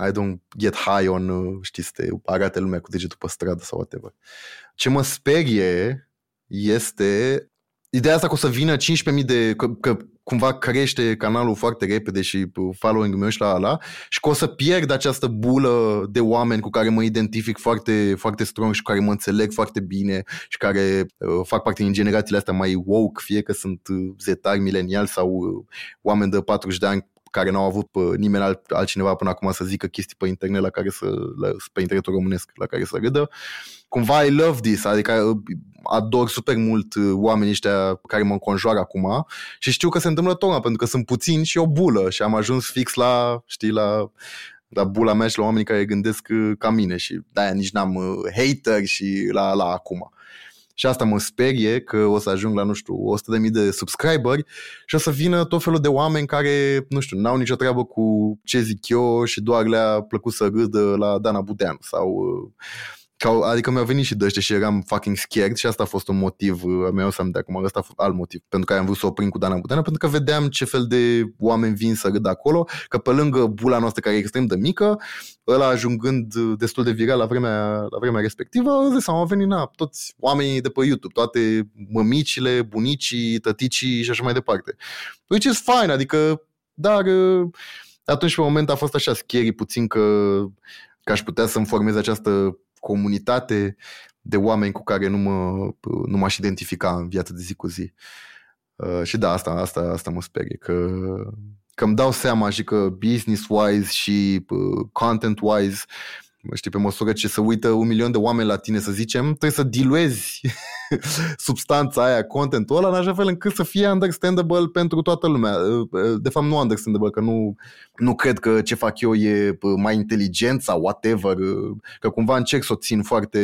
I 0.07 0.11
don't 0.11 0.57
get 0.57 0.75
high 0.75 1.09
on, 1.09 1.29
uh, 1.29 1.57
știți, 1.61 1.87
să 1.87 2.01
te 2.01 2.09
arate 2.25 2.59
lumea 2.59 2.79
cu 2.79 2.89
degetul 2.89 3.17
pe 3.19 3.27
stradă 3.27 3.63
sau 3.63 3.77
whatever. 3.77 4.13
Ce 4.75 4.89
mă 4.89 5.03
sperie 5.03 6.09
este 6.47 7.43
ideea 7.89 8.15
asta 8.15 8.27
că 8.27 8.33
o 8.33 8.37
să 8.37 8.47
vină 8.47 8.75
15.000 8.75 9.25
de, 9.25 9.53
că, 9.55 9.69
că 9.69 9.97
cumva 10.23 10.57
crește 10.57 11.15
canalul 11.15 11.55
foarte 11.55 11.85
repede 11.85 12.21
și 12.21 12.45
following-ul 12.77 13.19
meu 13.19 13.29
și 13.29 13.39
la 13.39 13.53
ala 13.53 13.77
și 14.09 14.19
că 14.19 14.29
o 14.29 14.33
să 14.33 14.47
pierd 14.47 14.91
această 14.91 15.27
bulă 15.27 16.05
de 16.09 16.19
oameni 16.19 16.61
cu 16.61 16.69
care 16.69 16.89
mă 16.89 17.03
identific 17.03 17.57
foarte, 17.57 18.15
foarte 18.17 18.43
strong 18.43 18.73
și 18.73 18.81
cu 18.81 18.91
care 18.91 19.03
mă 19.03 19.11
înțeleg 19.11 19.51
foarte 19.51 19.79
bine 19.79 20.23
și 20.47 20.57
care 20.57 21.05
uh, 21.17 21.41
fac 21.43 21.63
parte 21.63 21.83
din 21.83 21.93
generațiile 21.93 22.37
astea 22.37 22.53
mai 22.53 22.83
woke, 22.85 23.21
fie 23.25 23.41
că 23.41 23.51
sunt 23.51 23.87
uh, 23.87 24.13
zetari, 24.19 24.59
mileniali 24.59 25.07
sau 25.07 25.29
uh, 25.29 25.65
oameni 26.01 26.31
de 26.31 26.41
40 26.41 26.77
de 26.77 26.85
ani 26.85 27.11
care 27.31 27.51
n-au 27.51 27.65
avut 27.65 27.87
pe 27.91 27.99
nimeni 28.17 28.43
alt, 28.43 28.71
altcineva 28.71 29.15
până 29.15 29.29
acum 29.29 29.51
să 29.51 29.65
zică 29.65 29.87
chestii 29.87 30.15
pe 30.17 30.27
internet 30.27 30.61
la 30.61 30.69
care 30.69 30.89
să, 30.89 31.05
la, 31.41 31.47
pe 31.73 31.81
internetul 31.81 32.13
românesc 32.13 32.51
la 32.55 32.65
care 32.65 32.83
să 32.83 32.97
râdă. 33.01 33.29
Cumva 33.93 34.23
I 34.23 34.29
love 34.29 34.59
this, 34.59 34.85
adică 34.85 35.13
uh, 35.13 35.37
ador 35.83 36.29
super 36.29 36.55
mult 36.55 36.95
uh, 36.95 37.11
oamenii 37.13 37.51
ăștia 37.51 37.99
care 38.07 38.23
mă 38.23 38.31
înconjoară 38.31 38.79
acum 38.79 39.25
și 39.59 39.71
știu 39.71 39.89
că 39.89 39.99
se 39.99 40.07
întâmplă 40.07 40.33
tocmai 40.33 40.59
pentru 40.59 40.79
că 40.79 40.85
sunt 40.85 41.05
puțini 41.05 41.45
și 41.45 41.57
o 41.57 41.67
bulă 41.67 42.09
și 42.09 42.21
am 42.21 42.35
ajuns 42.35 42.65
fix 42.71 42.93
la, 42.93 43.43
știi, 43.45 43.69
la 43.69 44.11
la 44.67 44.83
bula 44.83 45.13
mea 45.13 45.27
și 45.27 45.37
la 45.37 45.43
oamenii 45.43 45.65
care 45.65 45.85
gândesc 45.85 46.27
uh, 46.31 46.51
ca 46.57 46.69
mine 46.69 46.97
și 46.97 47.19
de-aia 47.31 47.53
nici 47.53 47.71
n-am 47.71 47.97
hater 48.35 48.85
și 48.85 49.29
la, 49.31 49.53
la 49.53 49.65
acum. 49.65 50.11
Și 50.73 50.85
asta 50.85 51.03
mă 51.05 51.19
sperie 51.19 51.81
că 51.81 51.97
o 51.97 52.19
să 52.19 52.29
ajung 52.29 52.55
la, 52.55 52.63
nu 52.63 52.73
știu, 52.73 52.95
100.000 53.45 53.49
de 53.51 53.71
subscriberi 53.71 54.45
și 54.85 54.95
o 54.95 54.97
să 54.97 55.11
vină 55.11 55.45
tot 55.45 55.63
felul 55.63 55.79
de 55.79 55.87
oameni 55.87 56.27
care, 56.27 56.85
nu 56.89 56.99
știu, 56.99 57.19
n-au 57.19 57.37
nicio 57.37 57.55
treabă 57.55 57.83
cu 57.85 58.39
ce 58.43 58.59
zic 58.59 58.87
eu 58.87 59.23
și 59.23 59.41
doar 59.41 59.65
le-a 59.65 60.01
plăcut 60.01 60.33
să 60.33 60.49
râdă 60.53 60.95
la 60.97 61.19
Dana 61.19 61.41
Budean 61.41 61.77
sau 61.81 62.25
Că, 63.23 63.29
adică 63.29 63.71
mi-au 63.71 63.85
venit 63.85 64.05
și 64.05 64.15
dăște 64.15 64.39
și 64.39 64.53
eram 64.53 64.81
fucking 64.81 65.17
scared 65.17 65.55
și 65.55 65.65
asta 65.65 65.83
a 65.83 65.85
fost 65.85 66.07
un 66.07 66.17
motiv, 66.17 66.63
uh, 66.63 66.89
mi-au 66.91 67.11
să 67.11 67.23
de 67.23 67.39
acum, 67.39 67.63
ăsta 67.63 67.79
a 67.79 67.81
fost 67.81 67.99
alt 67.99 68.15
motiv 68.15 68.41
pentru 68.49 68.67
care 68.67 68.79
am 68.79 68.85
vrut 68.85 68.97
să 68.97 69.05
oprim 69.05 69.29
cu 69.29 69.37
Dana 69.37 69.55
Buteana, 69.55 69.81
pentru 69.81 70.07
că 70.07 70.17
vedeam 70.17 70.47
ce 70.47 70.65
fel 70.65 70.85
de 70.87 71.33
oameni 71.37 71.75
vin 71.75 71.95
să 71.95 72.07
râd 72.07 72.25
acolo, 72.25 72.67
că 72.87 72.97
pe 72.97 73.09
lângă 73.09 73.45
bula 73.45 73.79
noastră 73.79 74.01
care 74.01 74.15
e 74.15 74.19
extrem 74.19 74.45
de 74.45 74.55
mică, 74.55 74.99
ăla 75.47 75.67
ajungând 75.67 76.33
destul 76.35 76.83
de 76.83 76.91
viral 76.91 77.17
la 77.17 77.25
vremea, 77.25 77.75
la 77.75 77.97
vremea 77.99 78.21
respectivă, 78.21 78.71
zi 78.99 79.09
au 79.09 79.25
venit 79.25 79.47
na, 79.47 79.71
toți 79.75 80.13
oamenii 80.19 80.61
de 80.61 80.69
pe 80.69 80.85
YouTube, 80.85 81.13
toate 81.13 81.71
mămicile, 81.89 82.61
bunicii, 82.61 83.39
tăticii 83.39 84.03
și 84.03 84.09
așa 84.09 84.23
mai 84.23 84.33
departe. 84.33 84.75
Which 85.27 85.45
is 85.45 85.61
fine, 85.61 85.91
adică, 85.91 86.41
dar 86.73 87.05
uh, 87.05 87.49
atunci 88.05 88.35
pe 88.35 88.41
moment 88.41 88.69
a 88.69 88.75
fost 88.75 88.95
așa 88.95 89.13
scary 89.13 89.51
puțin 89.51 89.87
că, 89.87 89.99
că 91.03 91.11
aș 91.11 91.23
putea 91.23 91.45
să-mi 91.45 91.65
formez 91.65 91.95
această 91.95 92.57
comunitate 92.83 93.75
de 94.21 94.37
oameni 94.37 94.71
cu 94.71 94.83
care 94.83 95.07
nu, 95.07 95.17
mă, 95.17 95.69
nu 96.05 96.17
m-aș 96.17 96.37
identifica 96.37 96.95
în 96.95 97.09
viața 97.09 97.33
de 97.33 97.41
zi 97.41 97.53
cu 97.53 97.67
zi. 97.67 97.93
Uh, 98.75 99.01
și 99.03 99.17
da, 99.17 99.31
asta, 99.31 99.51
asta, 99.51 99.79
asta 99.79 100.09
mă 100.09 100.21
sperie, 100.21 100.57
că, 100.57 100.89
că 101.73 101.83
îmi 101.83 101.95
dau 101.95 102.11
seama 102.11 102.49
și 102.49 102.63
că 102.63 102.89
business-wise 102.97 103.89
și 103.89 104.45
uh, 104.49 104.87
content-wise 104.91 105.81
știi, 106.53 106.71
pe 106.71 106.77
măsură 106.77 107.13
ce 107.13 107.27
să 107.27 107.41
uită 107.41 107.69
un 107.69 107.87
milion 107.87 108.11
de 108.11 108.17
oameni 108.17 108.47
la 108.47 108.57
tine, 108.57 108.79
să 108.79 108.91
zicem, 108.91 109.23
trebuie 109.23 109.51
să 109.51 109.63
diluezi 109.63 110.41
substanța 111.37 112.05
aia, 112.05 112.23
contentul 112.23 112.77
ăla, 112.77 112.87
în 112.87 112.95
așa 112.95 113.13
fel 113.13 113.27
încât 113.27 113.55
să 113.55 113.63
fie 113.63 113.89
understandable 113.89 114.67
pentru 114.67 115.01
toată 115.01 115.27
lumea. 115.27 115.57
De 116.21 116.29
fapt, 116.29 116.45
nu 116.45 116.57
understandable, 116.57 117.09
că 117.09 117.19
nu, 117.19 117.55
nu 117.95 118.15
cred 118.15 118.39
că 118.39 118.61
ce 118.61 118.75
fac 118.75 118.99
eu 118.99 119.15
e 119.15 119.57
mai 119.77 119.95
inteligent 119.95 120.61
sau 120.61 120.81
whatever, 120.81 121.35
că 121.99 122.09
cumva 122.09 122.37
încerc 122.37 122.63
să 122.63 122.73
o 122.73 122.75
țin 122.75 123.03
foarte, 123.03 123.39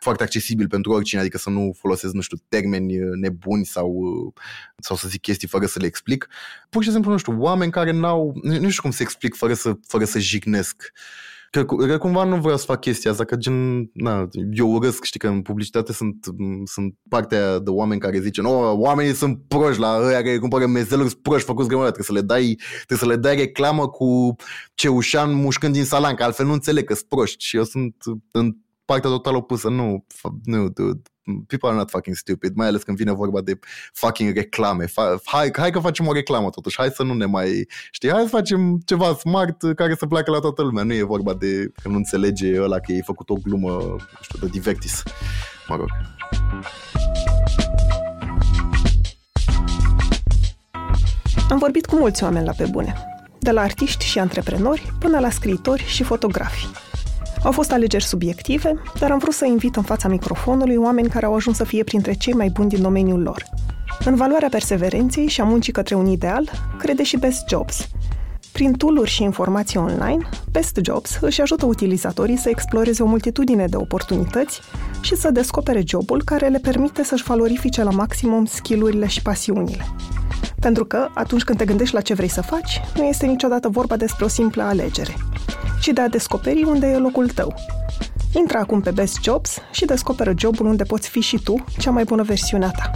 foarte 0.00 0.22
accesibil 0.22 0.68
pentru 0.68 0.92
oricine, 0.92 1.20
adică 1.20 1.38
să 1.38 1.50
nu 1.50 1.74
folosesc, 1.78 2.12
nu 2.12 2.20
știu, 2.20 2.36
termeni 2.48 2.94
nebuni 3.20 3.64
sau, 3.64 3.92
sau 4.78 4.96
să 4.96 5.08
zic 5.08 5.20
chestii 5.20 5.48
fără 5.48 5.66
să 5.66 5.78
le 5.78 5.86
explic. 5.86 6.28
Pur 6.70 6.82
și 6.82 6.90
simplu, 6.90 7.10
nu 7.10 7.16
știu, 7.16 7.40
oameni 7.40 7.70
care 7.72 7.90
n-au, 7.90 8.40
nu 8.42 8.68
știu 8.68 8.82
cum 8.82 8.90
să 8.90 9.02
explic 9.02 9.34
fără 9.34 9.54
să, 9.54 9.78
fără 9.86 10.04
să 10.04 10.18
jignesc. 10.18 10.92
Că, 11.50 11.64
că 11.64 11.98
cumva 11.98 12.24
nu 12.24 12.36
vreau 12.36 12.56
să 12.56 12.64
fac 12.64 12.80
chestia 12.80 13.10
asta, 13.10 13.24
că 13.24 13.36
gen, 13.36 13.90
na, 13.92 14.28
eu 14.52 14.72
urăsc, 14.72 15.04
știi 15.04 15.20
că 15.20 15.28
în 15.28 15.42
publicitate 15.42 15.92
sunt, 15.92 16.26
sunt 16.64 16.94
partea 17.08 17.58
de 17.58 17.70
oameni 17.70 18.00
care 18.00 18.20
zice, 18.20 18.40
no, 18.40 18.72
oamenii 18.72 19.14
sunt 19.14 19.38
proști 19.48 19.80
la 19.80 19.98
ăia 20.02 20.22
care 20.22 20.38
cumpără 20.38 20.66
mezeluri, 20.66 21.08
sunt 21.08 21.22
proști 21.22 21.46
făcuți 21.46 21.68
grămări, 21.68 21.92
trebuie 21.92 22.16
să 22.16 22.24
le 22.24 22.40
dai, 22.40 22.58
trebuie 22.76 22.98
să 22.98 23.06
le 23.06 23.16
dai 23.16 23.36
reclamă 23.36 23.88
cu 23.88 24.34
ceușan 24.74 25.34
mușcând 25.34 25.72
din 25.72 25.84
salan, 25.84 26.14
că 26.14 26.22
altfel 26.22 26.46
nu 26.46 26.52
înțeleg 26.52 26.84
că 26.84 26.94
sunt 26.94 27.08
proști. 27.08 27.44
Și 27.44 27.56
eu 27.56 27.64
sunt 27.64 27.94
în 28.30 28.56
partea 28.84 29.10
total 29.10 29.34
opusă, 29.34 29.68
nu, 29.68 30.06
nu, 30.44 30.68
dude, 30.68 31.00
people 31.46 31.68
are 31.68 31.76
not 31.76 31.90
fucking 31.90 32.16
stupid, 32.16 32.54
mai 32.54 32.66
ales 32.66 32.82
când 32.82 32.96
vine 32.96 33.12
vorba 33.12 33.40
de 33.40 33.58
fucking 33.92 34.34
reclame. 34.34 34.84
Hai, 35.24 35.50
hai 35.56 35.70
că 35.70 35.78
facem 35.78 36.06
o 36.06 36.12
reclamă 36.12 36.50
totuși, 36.50 36.76
hai 36.76 36.90
să 36.90 37.02
nu 37.02 37.14
ne 37.14 37.24
mai, 37.24 37.68
știi, 37.90 38.10
hai 38.10 38.22
să 38.22 38.28
facem 38.28 38.80
ceva 38.84 39.14
smart 39.14 39.62
care 39.76 39.94
să 39.94 40.06
placă 40.06 40.30
la 40.30 40.38
toată 40.38 40.62
lumea. 40.62 40.82
Nu 40.82 40.94
e 40.94 41.02
vorba 41.02 41.34
de 41.34 41.72
că 41.82 41.88
nu 41.88 41.96
înțelege 41.96 42.60
ăla 42.60 42.78
că 42.78 42.92
e 42.92 43.00
făcut 43.02 43.30
o 43.30 43.34
glumă, 43.34 43.70
nu 43.70 44.20
știu, 44.20 44.38
de 44.38 44.46
divertis. 44.46 45.02
Mă 45.68 45.76
rog. 45.76 45.88
Am 51.50 51.58
vorbit 51.58 51.86
cu 51.86 51.96
mulți 51.96 52.22
oameni 52.22 52.46
la 52.46 52.52
pe 52.52 52.66
bune, 52.70 52.94
de 53.38 53.50
la 53.50 53.60
artiști 53.60 54.04
și 54.04 54.18
antreprenori 54.18 54.92
până 54.98 55.18
la 55.18 55.30
scriitori 55.30 55.82
și 55.82 56.02
fotografi. 56.02 56.66
Au 57.46 57.52
fost 57.52 57.72
alegeri 57.72 58.04
subiective, 58.04 58.82
dar 58.98 59.10
am 59.10 59.18
vrut 59.18 59.34
să 59.34 59.44
invit 59.44 59.76
în 59.76 59.82
fața 59.82 60.08
microfonului 60.08 60.76
oameni 60.76 61.08
care 61.08 61.26
au 61.26 61.34
ajuns 61.34 61.56
să 61.56 61.64
fie 61.64 61.84
printre 61.84 62.12
cei 62.12 62.32
mai 62.32 62.48
buni 62.48 62.68
din 62.68 62.82
domeniul 62.82 63.22
lor. 63.22 63.44
În 64.04 64.14
valoarea 64.14 64.48
perseverenței 64.48 65.26
și 65.26 65.40
a 65.40 65.44
muncii 65.44 65.72
către 65.72 65.94
un 65.94 66.06
ideal, 66.06 66.50
crede 66.78 67.02
și 67.02 67.16
Best 67.16 67.48
Jobs. 67.48 67.88
Prin 68.52 68.72
tooluri 68.72 69.10
și 69.10 69.22
informații 69.22 69.78
online, 69.78 70.28
Best 70.50 70.78
Jobs 70.82 71.18
își 71.20 71.40
ajută 71.40 71.66
utilizatorii 71.66 72.36
să 72.36 72.48
exploreze 72.48 73.02
o 73.02 73.06
multitudine 73.06 73.66
de 73.66 73.76
oportunități 73.76 74.60
și 75.00 75.16
să 75.16 75.30
descopere 75.30 75.82
jobul 75.86 76.22
care 76.24 76.48
le 76.48 76.58
permite 76.58 77.02
să-și 77.02 77.24
valorifice 77.24 77.82
la 77.82 77.90
maximum 77.90 78.44
skillurile 78.44 79.06
și 79.06 79.22
pasiunile. 79.22 79.86
Pentru 80.66 80.84
că, 80.84 81.08
atunci 81.14 81.42
când 81.42 81.58
te 81.58 81.64
gândești 81.64 81.94
la 81.94 82.00
ce 82.00 82.14
vrei 82.14 82.28
să 82.28 82.42
faci, 82.42 82.80
nu 82.96 83.04
este 83.04 83.26
niciodată 83.26 83.68
vorba 83.68 83.96
despre 83.96 84.24
o 84.24 84.28
simplă 84.28 84.62
alegere 84.62 85.14
ci 85.86 85.92
de 85.92 86.00
a 86.00 86.08
descoperi 86.08 86.62
unde 86.62 86.86
e 86.86 86.96
locul 86.96 87.28
tău. 87.28 87.54
Intră 88.32 88.58
acum 88.58 88.80
pe 88.80 88.90
Best 88.90 89.22
Jobs 89.22 89.58
și 89.72 89.84
descoperă 89.84 90.34
jobul 90.38 90.66
unde 90.66 90.84
poți 90.84 91.08
fi 91.08 91.20
și 91.20 91.40
tu 91.44 91.64
cea 91.78 91.90
mai 91.90 92.04
bună 92.04 92.22
versiune 92.22 92.64
a 92.64 92.70
ta. 92.70 92.90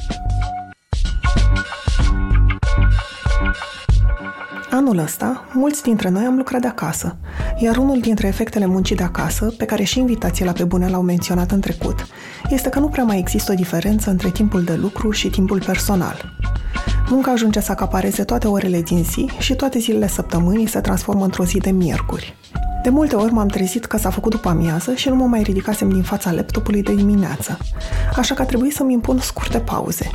Anul 4.70 4.98
ăsta, 4.98 5.44
mulți 5.52 5.82
dintre 5.82 6.08
noi 6.08 6.24
am 6.24 6.36
lucrat 6.36 6.60
de 6.60 6.66
acasă, 6.66 7.16
iar 7.58 7.76
unul 7.76 8.00
dintre 8.00 8.26
efectele 8.26 8.66
muncii 8.66 8.96
de 8.96 9.02
acasă, 9.02 9.54
pe 9.58 9.64
care 9.64 9.82
și 9.82 9.98
invitații 9.98 10.44
la 10.44 10.52
pe 10.52 10.64
bune 10.64 10.88
l-au 10.88 11.02
menționat 11.02 11.50
în 11.50 11.60
trecut, 11.60 12.06
este 12.48 12.68
că 12.68 12.78
nu 12.78 12.88
prea 12.88 13.04
mai 13.04 13.18
există 13.18 13.52
o 13.52 13.54
diferență 13.54 14.10
între 14.10 14.30
timpul 14.30 14.62
de 14.62 14.74
lucru 14.74 15.10
și 15.10 15.30
timpul 15.30 15.62
personal. 15.64 16.34
Munca 17.10 17.30
ajunge 17.30 17.60
să 17.60 17.70
acapareze 17.70 18.24
toate 18.24 18.48
orele 18.48 18.80
din 18.80 19.04
zi 19.04 19.30
și 19.38 19.54
toate 19.54 19.78
zilele 19.78 20.08
săptămânii 20.08 20.66
se 20.66 20.80
transformă 20.80 21.24
într-o 21.24 21.44
zi 21.44 21.58
de 21.58 21.70
miercuri. 21.70 22.36
De 22.82 22.88
multe 22.88 23.16
ori 23.16 23.32
m-am 23.32 23.46
trezit 23.46 23.84
că 23.84 23.96
s-a 23.96 24.10
făcut 24.10 24.30
după 24.30 24.48
amiază 24.48 24.94
și 24.94 25.08
nu 25.08 25.14
mă 25.14 25.24
mai 25.24 25.42
ridicasem 25.42 25.90
din 25.90 26.02
fața 26.02 26.32
laptopului 26.32 26.82
de 26.82 26.94
dimineață. 26.94 27.58
Așa 28.16 28.34
că 28.34 28.42
a 28.42 28.44
trebuit 28.44 28.74
să-mi 28.74 28.92
impun 28.92 29.18
scurte 29.18 29.58
pauze. 29.58 30.10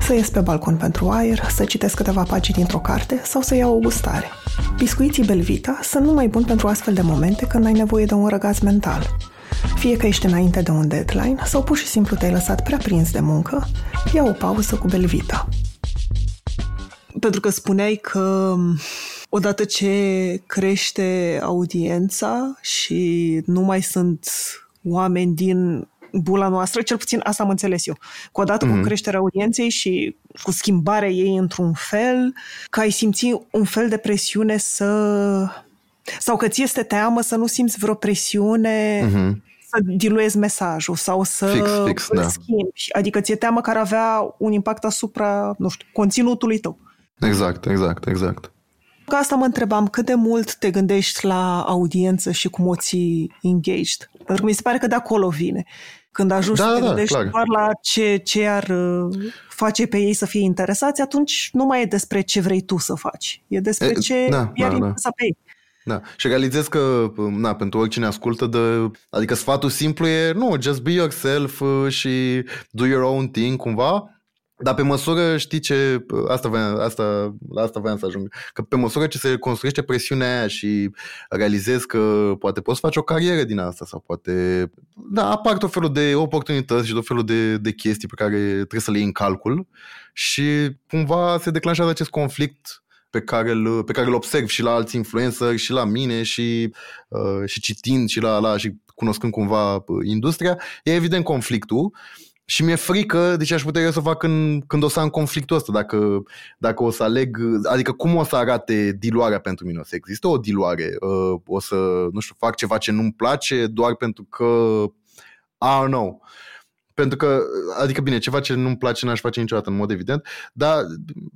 Să 0.00 0.14
ies 0.14 0.30
pe 0.30 0.40
balcon 0.40 0.76
pentru 0.76 1.08
aer, 1.08 1.48
să 1.50 1.64
citesc 1.64 1.94
câteva 1.94 2.22
pagini 2.22 2.56
dintr-o 2.56 2.78
carte 2.78 3.20
sau 3.24 3.42
să 3.42 3.54
iau 3.54 3.74
o 3.74 3.78
gustare. 3.78 4.26
Biscuiții 4.76 5.24
Belvita 5.24 5.78
sunt 5.82 6.04
numai 6.04 6.28
buni 6.28 6.44
pentru 6.44 6.68
astfel 6.68 6.94
de 6.94 7.02
momente 7.02 7.46
când 7.46 7.66
ai 7.66 7.72
nevoie 7.72 8.04
de 8.04 8.14
un 8.14 8.26
răgaz 8.26 8.58
mental. 8.58 9.06
Fie 9.76 9.96
că 9.96 10.06
ești 10.06 10.26
înainte 10.26 10.60
de 10.60 10.70
un 10.70 10.88
deadline 10.88 11.42
sau 11.44 11.62
pur 11.62 11.76
și 11.76 11.86
simplu 11.86 12.16
te-ai 12.16 12.32
lăsat 12.32 12.62
prea 12.62 12.78
prins 12.78 13.10
de 13.10 13.20
muncă, 13.20 13.68
ia 14.14 14.22
o 14.22 14.32
pauză 14.32 14.74
cu 14.74 14.86
Belvita. 14.86 15.48
Pentru 17.20 17.40
că 17.40 17.48
spuneai 17.48 17.98
că 18.02 18.56
odată 19.28 19.64
ce 19.64 20.42
crește 20.46 21.40
audiența 21.42 22.58
și 22.60 23.42
nu 23.46 23.60
mai 23.60 23.82
sunt 23.82 24.28
oameni 24.84 25.34
din 25.34 25.88
bula 26.12 26.48
noastră, 26.48 26.82
cel 26.82 26.96
puțin 26.96 27.20
asta 27.22 27.42
am 27.42 27.48
înțeles 27.48 27.86
eu. 27.86 27.98
Cu 28.32 28.40
odată 28.40 28.66
mm-hmm. 28.66 28.68
cu 28.68 28.74
mhm. 28.74 28.84
creșterea 28.84 29.18
audienței 29.18 29.68
și 29.68 30.16
cu 30.42 30.50
schimbarea 30.50 31.08
ei 31.08 31.36
într-un 31.36 31.72
fel, 31.72 32.34
că 32.70 32.80
ai 32.80 32.90
simți 32.90 33.34
un 33.50 33.64
fel 33.64 33.88
de 33.88 33.96
presiune 33.96 34.56
să... 34.56 35.46
sau 36.18 36.36
că 36.36 36.48
ți 36.48 36.62
este 36.62 36.82
teamă 36.82 37.20
să 37.20 37.36
nu 37.36 37.46
simți 37.46 37.78
vreo 37.78 37.94
presiune 37.94 39.00
mm-hmm. 39.06 39.42
să 39.68 39.78
diluezi 39.82 40.38
mesajul 40.38 40.96
sau 40.96 41.22
să 41.22 41.46
fix, 41.46 41.70
fix, 41.86 42.08
da. 42.12 42.28
schimbi. 42.28 42.88
Adică 42.92 43.20
ți-e 43.20 43.36
teamă 43.36 43.60
care 43.60 43.78
avea 43.78 44.34
un 44.38 44.52
impact 44.52 44.84
asupra, 44.84 45.54
nu 45.58 45.68
știu, 45.68 45.86
conținutului 45.92 46.58
tău. 46.58 46.78
Exact, 47.20 47.66
exact, 47.66 48.06
exact. 48.06 48.52
Că 49.06 49.16
asta 49.16 49.34
mă 49.34 49.44
întrebam, 49.44 49.86
cât 49.86 50.06
de 50.06 50.14
mult 50.14 50.54
te 50.54 50.70
gândești 50.70 51.26
la 51.26 51.62
audiență 51.62 52.30
și 52.30 52.48
cum 52.48 52.66
o 52.66 52.76
ții 52.76 53.36
engaged? 53.42 54.10
Pentru 54.16 54.34
că 54.34 54.44
mi 54.44 54.52
se 54.52 54.62
pare 54.62 54.78
că 54.78 54.86
de 54.86 54.94
acolo 54.94 55.28
vine. 55.28 55.64
Când 56.12 56.30
ajungi 56.30 56.60
da, 56.60 56.66
să 56.66 56.74
te 56.74 56.80
da, 56.80 56.86
gândești 56.86 57.14
clar. 57.14 57.26
doar 57.26 57.46
la 57.46 57.68
ce, 57.82 58.16
ce 58.16 58.46
ar 58.46 58.68
uh, 58.68 59.32
face 59.48 59.86
pe 59.86 59.98
ei 59.98 60.12
să 60.12 60.26
fie 60.26 60.40
interesați, 60.40 61.00
atunci 61.00 61.50
nu 61.52 61.64
mai 61.64 61.82
e 61.82 61.84
despre 61.84 62.20
ce 62.20 62.40
vrei 62.40 62.60
tu 62.60 62.78
să 62.78 62.94
faci. 62.94 63.42
E 63.48 63.60
despre 63.60 63.88
e, 63.88 63.92
ce 63.92 64.26
da, 64.30 64.52
i-ar 64.54 64.70
da, 64.70 64.76
interesa 64.76 65.08
da. 65.08 65.10
pe 65.16 65.24
ei. 65.24 65.36
Da. 65.84 66.00
Și 66.16 66.28
realizez 66.28 66.66
că, 66.66 67.12
na, 67.30 67.54
pentru 67.54 67.78
oricine 67.78 68.06
ascultă, 68.06 68.46
de, 68.46 68.90
adică 69.10 69.34
sfatul 69.34 69.70
simplu 69.70 70.06
e, 70.06 70.32
nu, 70.32 70.56
just 70.60 70.82
be 70.82 70.90
yourself 70.90 71.60
uh, 71.60 71.88
și 71.88 72.44
do 72.70 72.86
your 72.86 73.02
own 73.02 73.28
thing, 73.28 73.56
cumva, 73.56 74.19
dar 74.62 74.74
pe 74.74 74.82
măsură, 74.82 75.36
știi 75.36 75.58
ce, 75.58 76.06
asta 76.28 76.48
voiam, 76.48 76.80
asta, 76.80 77.34
la 77.50 77.62
asta 77.62 77.80
voiam 77.80 77.98
să 77.98 78.06
ajung, 78.06 78.32
că 78.52 78.62
pe 78.62 78.76
măsură 78.76 79.06
ce 79.06 79.18
se 79.18 79.36
construiește 79.36 79.82
presiunea 79.82 80.38
aia 80.38 80.46
și 80.46 80.90
realizezi 81.28 81.86
că 81.86 82.32
poate 82.38 82.60
poți 82.60 82.80
face 82.80 82.98
o 82.98 83.02
carieră 83.02 83.44
din 83.44 83.58
asta 83.58 83.84
sau 83.84 84.00
poate, 84.00 84.70
da, 85.10 85.30
apar 85.30 85.56
tot 85.56 85.72
felul 85.72 85.92
de 85.92 86.14
oportunități 86.14 86.86
și 86.86 86.92
tot 86.92 87.06
felul 87.06 87.24
de, 87.24 87.56
de 87.56 87.72
chestii 87.72 88.08
pe 88.08 88.22
care 88.22 88.36
trebuie 88.52 88.80
să 88.80 88.90
le 88.90 88.96
iei 88.96 89.06
în 89.06 89.12
calcul 89.12 89.66
și 90.12 90.70
cumva 90.88 91.38
se 91.40 91.50
declanșează 91.50 91.90
acest 91.90 92.10
conflict 92.10 92.82
pe 93.10 93.20
care 93.20 93.50
îl, 93.50 93.84
pe 93.84 93.92
care 93.92 94.06
îl 94.06 94.14
observ 94.14 94.46
și 94.46 94.62
la 94.62 94.70
alți 94.70 94.96
influenceri 94.96 95.56
și 95.56 95.72
la 95.72 95.84
mine 95.84 96.22
și, 96.22 96.74
uh, 97.08 97.42
și 97.46 97.60
citind 97.60 98.08
și 98.08 98.20
la, 98.20 98.38
la 98.38 98.56
și 98.56 98.74
cunoscând 98.94 99.32
cumva 99.32 99.74
uh, 99.74 99.82
industria, 100.04 100.58
e 100.84 100.94
evident 100.94 101.24
conflictul 101.24 101.92
și 102.50 102.64
mi-e 102.64 102.74
frică 102.74 103.36
de 103.36 103.44
ce 103.44 103.54
aș 103.54 103.62
putea 103.62 103.82
eu 103.82 103.90
să 103.90 104.00
fac 104.00 104.18
când, 104.18 104.64
când 104.66 104.82
o 104.82 104.88
să 104.88 105.00
am 105.00 105.08
conflictul 105.08 105.56
ăsta, 105.56 105.72
dacă, 105.72 106.22
dacă 106.58 106.82
o 106.82 106.90
să 106.90 107.02
aleg, 107.02 107.38
adică 107.64 107.92
cum 107.92 108.16
o 108.16 108.24
să 108.24 108.36
arate 108.36 108.96
diluarea 108.98 109.38
pentru 109.38 109.66
mine, 109.66 109.78
o 109.78 109.84
să 109.84 109.94
există 109.94 110.28
o 110.28 110.38
diluare, 110.38 110.96
uh, 111.00 111.40
o 111.46 111.60
să, 111.60 111.74
nu 112.12 112.20
știu, 112.20 112.34
fac 112.38 112.54
ceva 112.54 112.78
ce 112.78 112.90
nu-mi 112.90 113.12
place 113.12 113.66
doar 113.66 113.94
pentru 113.94 114.24
că 114.24 114.44
I 115.60 115.82
don't 115.82 115.86
know. 115.86 116.22
Pentru 117.00 117.18
că, 117.18 117.42
adică 117.78 118.00
bine, 118.00 118.18
ceva 118.18 118.40
ce 118.40 118.54
nu-mi 118.54 118.76
place 118.76 119.06
n-aș 119.06 119.20
face 119.20 119.40
niciodată 119.40 119.70
în 119.70 119.76
mod 119.76 119.90
evident, 119.90 120.26
dar 120.52 120.84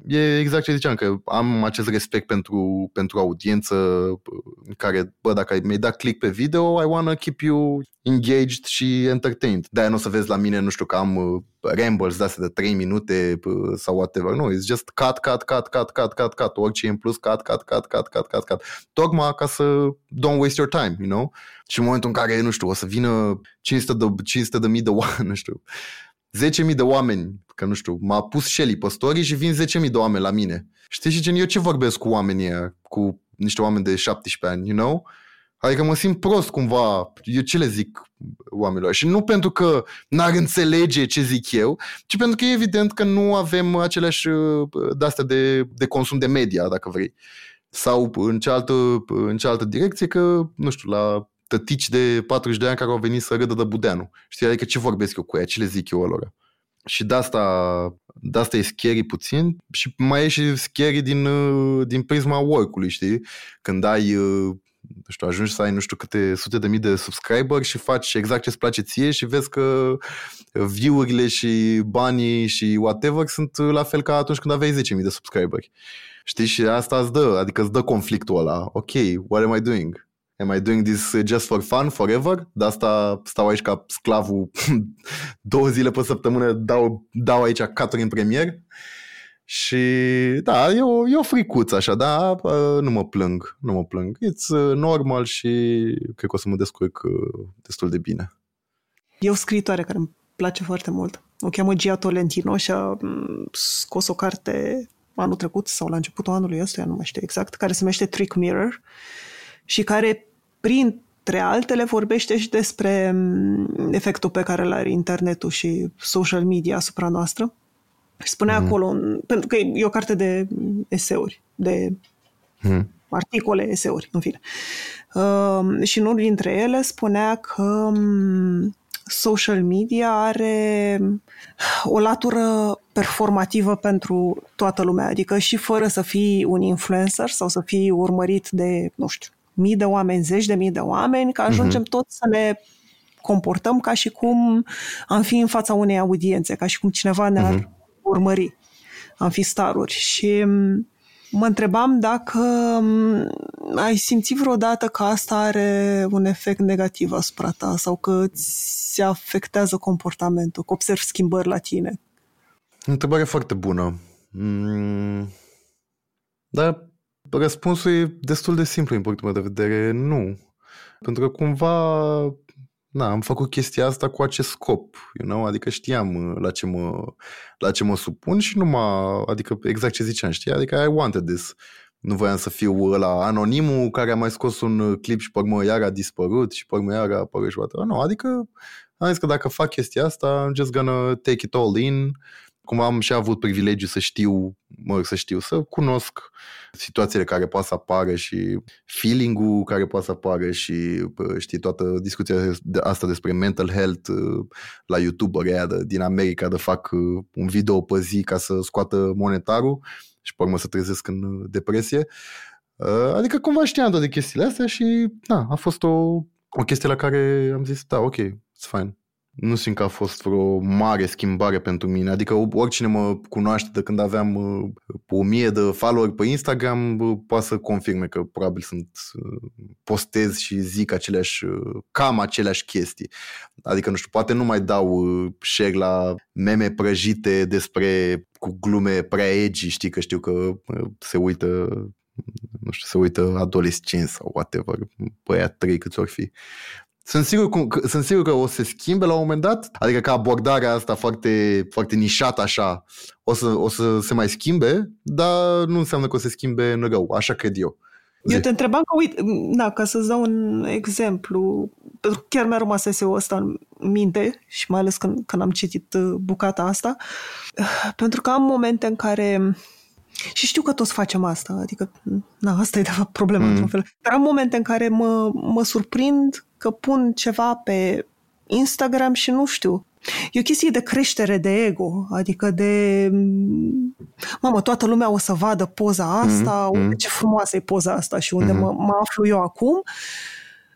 e 0.07 0.39
exact 0.39 0.65
ce 0.65 0.75
ziceam, 0.75 0.95
că 0.95 1.17
am 1.25 1.65
acest 1.65 1.89
respect 1.89 2.27
pentru, 2.27 2.91
pentru 2.93 3.19
audiență 3.19 3.75
care, 4.77 5.15
bă, 5.21 5.33
dacă 5.33 5.59
mi-ai 5.63 5.79
dat 5.79 5.97
click 5.97 6.19
pe 6.19 6.29
video, 6.29 6.83
I 6.83 6.85
wanna 6.85 7.15
keep 7.15 7.41
you 7.41 7.83
engaged 8.03 8.65
și 8.65 9.05
entertained. 9.05 9.67
De-aia 9.71 9.89
nu 9.89 9.95
o 9.95 9.99
să 9.99 10.09
vezi 10.09 10.29
la 10.29 10.37
mine, 10.37 10.59
nu 10.59 10.69
știu, 10.69 10.85
că 10.85 10.97
am 10.97 11.17
uh, 11.17 11.43
rambles 11.61 12.17
de 12.17 12.35
de 12.37 12.49
3 12.49 12.75
minute 12.75 13.41
uh, 13.45 13.73
sau 13.77 13.97
whatever. 13.97 14.33
Nu, 14.33 14.53
it's 14.53 14.67
just 14.67 14.91
cut, 14.91 15.19
cut, 15.19 15.43
cut, 15.43 15.69
cut, 15.69 15.91
cut, 15.91 16.13
cut, 16.13 16.35
cut. 16.35 16.57
Orice 16.57 16.87
e 16.87 16.89
în 16.89 16.97
plus, 16.97 17.17
cut, 17.17 17.43
cut, 17.43 17.63
cut, 17.63 17.87
cut, 17.87 18.07
cut, 18.09 18.27
cut, 18.27 18.45
cut. 18.45 18.63
Tocmai 18.93 19.33
ca 19.37 19.47
să 19.47 19.89
don't 20.27 20.39
waste 20.39 20.61
your 20.61 20.71
time, 20.71 20.97
you 20.99 21.09
know? 21.09 21.33
Și 21.67 21.79
în 21.79 21.85
momentul 21.85 22.09
în 22.09 22.15
care, 22.15 22.41
nu 22.41 22.51
știu, 22.51 22.69
o 22.69 22.75
să 22.75 22.87
vină 22.87 23.41
500 23.65 23.93
de, 23.95 24.23
500 24.23 24.59
de 24.59 24.69
mii 24.69 24.83
de 24.83 24.91
oameni, 24.91 25.29
nu 25.29 25.35
știu, 25.35 25.63
10.000 26.39 26.75
de 26.75 26.83
oameni, 26.83 27.41
că 27.55 27.65
nu 27.65 27.75
știu, 27.75 27.99
m-a 28.01 28.23
pus 28.23 28.45
Shelly 28.45 28.77
pe 28.77 28.89
story 28.89 29.23
și 29.23 29.35
vin 29.35 29.55
10.000 29.55 29.91
de 29.91 29.97
oameni 29.97 30.25
la 30.25 30.31
mine. 30.31 30.67
Știi 30.89 31.11
și 31.11 31.21
gen, 31.21 31.35
eu 31.35 31.45
ce 31.45 31.59
vorbesc 31.59 31.99
cu 31.99 32.09
oamenii 32.09 32.47
ăia, 32.47 32.77
cu 32.83 33.21
niște 33.37 33.63
oameni 33.63 33.85
de 33.85 33.97
17 33.97 34.59
ani, 34.59 34.69
you 34.69 34.77
know? 34.77 35.07
Adică 35.57 35.85
mă 35.85 35.95
simt 35.95 36.21
prost 36.21 36.49
cumva, 36.49 37.13
eu 37.23 37.41
ce 37.41 37.59
le 37.59 37.67
zic 37.67 38.03
oamenilor? 38.51 38.95
Și 38.95 39.07
nu 39.07 39.23
pentru 39.23 39.51
că 39.51 39.85
n-ar 40.09 40.35
înțelege 40.35 41.07
ce 41.07 41.21
zic 41.21 41.53
eu, 41.53 41.81
ci 42.07 42.17
pentru 42.17 42.37
că 42.37 42.45
e 42.45 42.53
evident 42.53 42.93
că 42.93 43.05
nu 43.05 43.35
avem 43.35 43.77
aceleași 43.77 44.29
uh, 44.29 44.69
de-astea 44.97 45.25
de, 45.25 45.63
de 45.63 45.87
consum 45.87 46.19
de 46.19 46.27
media, 46.27 46.69
dacă 46.69 46.91
vrei. 46.91 47.15
Sau 47.69 48.13
în 48.15 48.41
cealaltă, 48.41 49.05
în 49.07 49.37
cealaltă 49.37 49.65
direcție 49.65 50.07
că, 50.07 50.51
nu 50.55 50.71
știu, 50.71 50.91
la 50.91 51.29
tătici 51.47 51.89
de 51.89 52.25
40 52.27 52.59
de 52.59 52.67
ani 52.67 52.77
care 52.77 52.91
au 52.91 52.99
venit 52.99 53.23
să 53.23 53.37
râdă 53.37 53.55
de 53.55 53.65
Budeanu. 53.65 54.11
Știi, 54.29 54.47
adică 54.47 54.65
ce 54.65 54.79
vorbesc 54.79 55.17
eu 55.17 55.23
cu 55.23 55.37
ea, 55.37 55.45
ce 55.45 55.61
le 55.61 55.67
zic 55.67 55.91
eu 55.91 56.07
lor? 56.07 56.33
Și 56.87 57.05
de 57.05 57.15
asta, 57.15 57.95
de 58.15 58.39
asta 58.39 58.57
e 58.57 58.63
scary 58.63 59.03
puțin 59.03 59.57
și 59.73 59.95
mai 59.97 60.25
e 60.25 60.29
și 60.29 60.57
scary 60.57 61.03
din, 61.03 61.27
uh, 61.27 61.87
din 61.87 62.03
prisma 62.03 62.39
work-ului, 62.39 62.89
știi? 62.89 63.21
Când 63.63 63.85
ai 63.85 64.15
uh, 64.15 64.57
nu 64.89 65.03
știu, 65.09 65.27
ajungi 65.27 65.53
să 65.53 65.63
ai 65.63 65.71
nu 65.71 65.81
știu 65.81 65.97
câte 65.97 66.35
sute 66.35 66.59
de 66.59 66.69
mii 66.69 66.79
de 66.79 66.97
subscriber 66.97 67.63
și 67.63 67.79
faci 67.79 68.15
exact 68.15 68.43
ce 68.43 68.49
îți 68.49 68.59
place 68.59 68.81
ție 68.81 69.11
și 69.11 69.27
vezi 69.27 69.49
că 69.49 69.97
view-urile 70.53 71.27
și 71.27 71.81
banii 71.87 72.47
și 72.47 72.77
whatever 72.81 73.27
sunt 73.27 73.57
la 73.57 73.83
fel 73.83 74.03
ca 74.03 74.17
atunci 74.17 74.39
când 74.39 74.55
aveai 74.55 74.73
10.000 74.73 75.03
de 75.03 75.09
subscriberi. 75.09 75.71
Știi? 76.25 76.47
Și 76.47 76.63
asta 76.63 76.99
îți 76.99 77.13
dă, 77.13 77.37
adică 77.41 77.63
îți 77.63 77.73
dă 77.73 77.83
conflictul 77.83 78.39
ăla. 78.39 78.69
Ok, 78.73 78.91
what 79.29 79.45
am 79.45 79.55
I 79.55 79.61
doing? 79.61 80.04
Am 80.37 80.51
I 80.51 80.61
doing 80.61 80.85
this 80.85 81.15
just 81.25 81.47
for 81.47 81.63
fun, 81.63 81.89
forever? 81.89 82.49
De 82.53 82.65
asta 82.65 83.21
stau 83.25 83.49
aici 83.49 83.63
ca 83.63 83.85
sclavul 83.87 84.51
două 85.41 85.69
zile 85.69 85.91
pe 85.91 86.03
săptămână, 86.03 86.53
dau, 86.53 87.09
dau 87.13 87.43
aici 87.43 87.63
caturi 87.63 88.03
în 88.03 88.09
premier 88.09 88.63
și 89.45 89.77
da, 90.43 90.73
e 90.73 90.83
o, 90.83 91.09
e 91.09 91.17
o 91.17 91.23
fricuță 91.23 91.75
așa, 91.75 91.95
dar 91.95 92.41
uh, 92.43 92.81
nu 92.81 92.91
mă 92.91 93.05
plâng, 93.05 93.57
nu 93.61 93.73
mă 93.73 93.85
plâng. 93.85 94.17
It's 94.17 94.49
uh, 94.49 94.77
normal 94.77 95.25
și 95.25 95.49
cred 96.17 96.31
că 96.31 96.37
o 96.37 96.39
să 96.39 96.49
mă 96.49 96.57
descurc 96.57 97.03
uh, 97.05 97.47
destul 97.63 97.91
de 97.91 97.99
bine. 97.99 98.33
E 99.19 99.31
o 99.31 99.35
scriitoare 99.35 99.83
care 99.83 99.99
îmi 99.99 100.11
place 100.37 100.63
foarte 100.63 100.91
mult. 100.91 101.23
O 101.41 101.49
cheamă 101.49 101.75
Gia 101.75 101.97
Tolentino 101.97 102.57
și 102.57 102.71
a 102.71 102.99
mm, 103.01 103.49
scos 103.53 104.09
o 104.09 104.15
carte 104.15 104.87
anul 105.15 105.37
trecut 105.37 105.67
sau 105.67 105.89
la 105.89 105.97
începutul 105.97 106.33
anului 106.33 106.61
ăsta, 106.61 106.85
nu 106.85 106.95
mai 106.95 107.05
știu 107.05 107.21
exact, 107.25 107.55
care 107.55 107.73
se 107.73 107.79
numește 107.81 108.07
Trick 108.07 108.35
Mirror 108.35 108.81
și 109.65 109.83
care, 109.83 110.27
printre 110.61 111.39
altele, 111.39 111.85
vorbește 111.85 112.39
și 112.39 112.49
despre 112.49 113.11
mm, 113.11 113.93
efectul 113.93 114.31
pe 114.31 114.43
care 114.43 114.63
îl 114.63 114.73
are 114.73 114.91
internetul 114.91 115.51
și 115.51 115.87
social 115.97 116.45
media 116.45 116.77
asupra 116.77 117.09
noastră 117.09 117.53
și 118.23 118.31
spunea 118.31 118.59
mm. 118.59 118.67
acolo, 118.67 118.97
pentru 119.27 119.47
că 119.47 119.57
e 119.57 119.85
o 119.85 119.89
carte 119.89 120.15
de 120.15 120.47
eseuri, 120.89 121.43
de 121.55 121.93
mm. 122.61 122.89
articole, 123.09 123.69
eseuri, 123.71 124.09
în 124.13 124.21
fine. 124.21 124.41
Uh, 125.15 125.83
și 125.83 125.99
în 125.99 126.05
unul 126.05 126.17
dintre 126.17 126.53
ele 126.53 126.83
spunea 126.83 127.35
că 127.35 127.63
um, 127.63 128.75
social 129.07 129.63
media 129.63 130.11
are 130.11 131.01
o 131.85 131.99
latură 131.99 132.79
performativă 132.93 133.77
pentru 133.77 134.43
toată 134.57 134.83
lumea, 134.83 135.07
adică 135.07 135.39
și 135.39 135.57
fără 135.57 135.87
să 135.87 136.03
fii 136.03 136.45
un 136.45 136.61
influencer 136.61 137.29
sau 137.29 137.49
să 137.49 137.61
fii 137.61 137.91
urmărit 137.91 138.49
de, 138.51 138.91
nu 138.95 139.07
știu, 139.07 139.33
mii 139.55 139.77
de 139.77 139.85
oameni, 139.85 140.23
zeci 140.23 140.47
de 140.47 140.55
mii 140.55 140.71
de 140.71 140.81
oameni, 140.81 141.33
că 141.33 141.43
ajungem 141.43 141.81
mm-hmm. 141.81 141.89
tot 141.89 142.05
să 142.09 142.29
ne 142.31 142.55
comportăm 143.21 143.81
ca 143.81 143.95
și 143.95 144.09
cum 144.09 144.67
am 145.07 145.23
fi 145.23 145.39
în 145.39 145.47
fața 145.47 145.75
unei 145.75 145.99
audiențe, 145.99 146.55
ca 146.55 146.67
și 146.67 146.79
cum 146.79 146.91
cineva 146.91 147.29
ne-ar 147.29 147.55
mm-hmm 147.55 147.83
urmări. 148.05 148.57
Am 149.19 149.31
fi 149.31 149.43
staruri 149.43 149.93
și 149.93 150.43
mm, 150.45 150.89
mă 151.31 151.47
întrebam 151.47 152.01
dacă 152.01 152.39
mm, 152.83 153.29
ai 153.77 153.97
simțit 153.97 154.39
vreodată 154.39 154.89
că 154.89 155.03
asta 155.03 155.37
are 155.37 156.07
un 156.11 156.25
efect 156.25 156.59
negativ 156.59 157.13
asupra 157.13 157.51
ta 157.51 157.77
sau 157.77 157.97
că 157.97 158.27
ți 158.29 159.03
afectează 159.03 159.77
comportamentul, 159.77 160.63
că 160.63 160.73
observi 160.73 161.03
schimbări 161.03 161.49
la 161.49 161.59
tine. 161.59 162.01
Întrebare 162.87 163.25
foarte 163.25 163.55
bună. 163.55 163.99
Mm, 164.31 165.29
dar 166.49 166.89
răspunsul 167.31 167.93
e 167.93 168.17
destul 168.21 168.55
de 168.55 168.65
simplu 168.65 168.95
din 168.95 169.05
punctul 169.05 169.33
meu 169.33 169.43
de 169.43 169.49
vedere, 169.49 169.91
nu. 169.91 170.39
Pentru 171.01 171.23
că 171.23 171.29
cumva 171.29 171.95
na, 172.95 173.11
am 173.11 173.21
făcut 173.21 173.51
chestia 173.51 173.87
asta 173.87 174.09
cu 174.09 174.23
acest 174.23 174.49
scop, 174.49 174.97
you 175.21 175.29
know? 175.29 175.47
adică 175.47 175.71
știam 175.71 176.15
uh, 176.15 176.37
la 176.41 176.51
ce, 176.51 176.67
mă, 176.67 177.05
la 177.59 177.71
ce 177.71 177.85
mă 177.85 177.97
supun 177.97 178.39
și 178.39 178.59
nu 178.59 178.65
m-a, 178.65 179.23
adică 179.27 179.59
exact 179.63 179.95
ce 179.95 180.05
ziceam, 180.05 180.31
știi, 180.31 180.53
adică 180.53 180.83
I 180.83 180.87
wanted 180.87 181.27
this. 181.27 181.55
Nu 181.99 182.15
voiam 182.15 182.37
să 182.37 182.51
fiu 182.51 182.87
la 182.87 183.25
anonimul 183.25 183.91
care 183.91 184.11
a 184.11 184.17
mai 184.17 184.31
scos 184.31 184.61
un 184.61 184.79
uh, 184.79 184.99
clip 185.03 185.21
și 185.21 185.31
pe 185.31 185.39
urmă 185.39 185.65
iar 185.65 185.83
a 185.83 185.91
dispărut 185.91 186.53
și 186.53 186.67
pe 186.67 186.75
urmă 186.75 186.93
iar 186.93 187.11
a 187.11 187.19
apărut 187.19 187.51
și 187.51 187.59
Nu, 187.87 188.01
adică 188.01 188.49
am 188.97 189.09
zis 189.09 189.19
că 189.19 189.27
dacă 189.27 189.49
fac 189.49 189.69
chestia 189.69 190.05
asta, 190.05 190.47
I'm 190.49 190.55
just 190.55 190.71
gonna 190.71 191.15
take 191.15 191.45
it 191.45 191.55
all 191.55 191.77
in, 191.77 192.13
cum 192.65 192.81
am 192.81 193.01
și 193.01 193.13
avut 193.13 193.41
privilegiu 193.41 193.87
să 193.87 193.99
știu, 193.99 194.57
mă 194.67 195.03
să 195.03 195.15
știu, 195.15 195.39
să 195.39 195.63
cunosc 195.63 196.21
situațiile 196.73 197.25
care 197.25 197.47
poate 197.47 197.67
să 197.67 197.75
apară 197.75 198.15
și 198.15 198.59
feeling-ul 198.85 199.65
care 199.65 199.87
poate 199.87 200.07
să 200.07 200.13
apară 200.13 200.51
și 200.51 201.07
știi 201.39 201.59
toată 201.59 201.99
discuția 202.03 202.37
asta 202.81 203.07
despre 203.07 203.33
mental 203.33 203.71
health 203.71 204.11
la 204.87 204.99
YouTuber 204.99 205.47
aia 205.47 205.67
din 205.67 206.01
America 206.01 206.49
de 206.49 206.57
fac 206.57 206.91
un 207.35 207.47
video 207.47 207.81
pe 207.81 208.01
zi 208.01 208.23
ca 208.23 208.37
să 208.37 208.59
scoată 208.63 209.13
monetarul 209.17 209.79
și 210.21 210.35
pe 210.35 210.43
urmă 210.43 210.59
să 210.59 210.67
trezesc 210.67 211.07
în 211.07 211.51
depresie. 211.51 212.07
Adică 213.15 213.39
cumva 213.39 213.65
știam 213.65 213.91
toate 213.91 214.09
chestiile 214.09 214.47
astea 214.47 214.67
și 214.67 215.07
na, 215.27 215.47
a 215.51 215.55
fost 215.55 215.83
o, 215.83 215.89
o 216.49 216.65
chestie 216.67 216.89
la 216.89 216.97
care 216.97 217.51
am 217.55 217.65
zis, 217.65 217.85
da, 217.85 217.99
ok, 217.99 218.17
it's 218.17 218.69
fine 218.71 218.97
nu 219.35 219.55
simt 219.55 219.77
că 219.77 219.83
a 219.83 219.89
fost 219.89 220.23
vreo 220.23 220.59
mare 220.59 221.07
schimbare 221.07 221.61
pentru 221.61 221.89
mine. 221.89 222.11
Adică 222.11 222.35
oricine 222.35 222.89
mă 222.89 223.17
cunoaște 223.29 223.71
de 223.73 223.83
când 223.83 223.99
aveam 223.99 224.35
uh, 224.35 224.71
o 225.09 225.23
mie 225.23 225.51
de 225.51 225.61
follower 225.61 226.11
pe 226.11 226.25
Instagram 226.25 226.99
uh, 226.99 227.19
poate 227.27 227.47
să 227.47 227.59
confirme 227.59 228.07
că 228.07 228.23
probabil 228.23 228.63
sunt 228.63 228.89
uh, 229.13 229.51
postez 229.85 230.37
și 230.37 230.61
zic 230.61 230.93
aceleași, 230.93 231.45
cam 231.91 232.21
aceleași 232.21 232.65
chestii. 232.65 233.11
Adică, 233.63 233.91
nu 233.91 233.97
știu, 233.97 234.09
poate 234.11 234.33
nu 234.33 234.45
mai 234.45 234.61
dau 234.61 235.07
share 235.41 235.73
la 235.73 236.15
meme 236.33 236.71
prăjite 236.71 237.45
despre 237.45 238.23
cu 238.39 238.57
glume 238.61 239.03
prea 239.03 239.33
edgy, 239.33 239.69
știi, 239.69 239.91
că 239.91 240.01
știu 240.01 240.19
că 240.19 240.61
se 240.99 241.17
uită 241.17 241.69
nu 242.61 242.71
știu, 242.71 242.87
se 242.87 242.99
uită 242.99 243.37
adolescenți 243.39 244.13
sau 244.13 244.31
whatever, 244.35 244.79
băia 245.23 245.49
trei 245.49 245.79
câți 245.79 245.99
ori 245.99 246.11
fi. 246.11 246.31
Sunt 247.07 247.25
sigur, 247.25 247.67
că, 247.69 247.89
sunt 247.89 248.05
sigur 248.05 248.23
că 248.23 248.33
o 248.33 248.47
să 248.47 248.55
se 248.55 248.63
schimbe 248.63 249.07
la 249.07 249.13
un 249.13 249.19
moment 249.19 249.41
dat, 249.41 249.71
adică 249.79 250.01
că 250.01 250.11
abordarea 250.11 250.73
asta 250.73 250.95
foarte, 250.95 251.67
foarte 251.71 251.95
nișată 251.95 252.41
așa 252.41 252.85
o 253.25 253.35
să, 253.35 253.47
o 253.47 253.69
să 253.69 254.01
se 254.01 254.15
mai 254.15 254.29
schimbe, 254.29 254.91
dar 255.03 255.65
nu 255.65 255.79
înseamnă 255.79 256.07
că 256.07 256.17
o 256.17 256.19
să 256.19 256.29
se 256.29 256.33
schimbe 256.33 256.73
în 256.73 256.89
rău, 256.89 257.11
așa 257.11 257.35
cred 257.35 257.57
eu. 257.57 257.77
Eu 258.25 258.41
te 258.41 258.49
întrebam 258.49 258.83
că, 258.83 258.95
uite, 258.97 259.23
da, 259.57 259.71
ca 259.71 259.85
să-ți 259.85 260.09
dau 260.09 260.21
un 260.21 260.65
exemplu, 260.65 261.71
pentru 262.01 262.21
că 262.21 262.27
chiar 262.29 262.47
mi-a 262.47 262.57
rămas 262.57 262.85
eseul 262.85 263.15
ăsta 263.15 263.37
în 263.37 263.59
minte 263.91 264.41
și 264.47 264.71
mai 264.71 264.81
ales 264.81 264.97
când, 264.97 265.27
când 265.27 265.43
am 265.43 265.51
citit 265.51 265.95
uh, 265.95 266.15
bucata 266.21 266.63
asta, 266.63 266.97
pentru 267.97 268.21
că 268.21 268.31
am 268.31 268.43
momente 268.43 268.87
în 268.87 268.97
care 268.97 269.57
și 270.33 270.47
știu 270.47 270.63
că 270.63 270.73
toți 270.73 270.93
facem 270.93 271.25
asta, 271.25 271.53
adică, 271.53 271.91
na, 272.39 272.59
asta 272.59 272.79
e 272.79 272.83
de 272.83 272.91
fapt 272.91 273.13
problema 273.13 273.45
mm. 273.45 273.51
într-un 273.51 273.69
fel. 273.69 273.85
Dar 274.01 274.13
am 274.13 274.21
momente 274.21 274.57
în 274.57 274.63
care 274.63 274.89
mă, 274.89 275.31
mă 275.35 275.65
surprind 275.65 276.47
că 276.65 276.71
pun 276.71 277.13
ceva 277.13 277.55
pe 277.55 278.07
Instagram 278.47 279.13
și 279.15 279.31
nu 279.31 279.47
știu. 279.47 279.87
E 280.33 280.41
o 280.41 280.43
chestie 280.43 280.71
de 280.71 280.81
creștere 280.83 281.39
de 281.39 281.65
ego, 281.65 282.07
adică 282.11 282.51
de 282.51 283.11
mamă, 284.41 284.61
toată 284.61 284.87
lumea 284.87 285.11
o 285.11 285.19
să 285.19 285.33
vadă 285.33 285.67
poza 285.67 286.21
asta, 286.21 286.71
mm, 286.73 286.81
mm. 286.81 286.93
ce 286.93 287.09
frumoasă 287.09 287.57
e 287.57 287.61
poza 287.61 287.93
asta 287.93 288.19
și 288.19 288.35
unde 288.35 288.53
mm-hmm. 288.53 288.61
mă, 288.61 288.73
mă 288.73 288.93
aflu 289.01 289.27
eu 289.27 289.41
acum. 289.43 289.83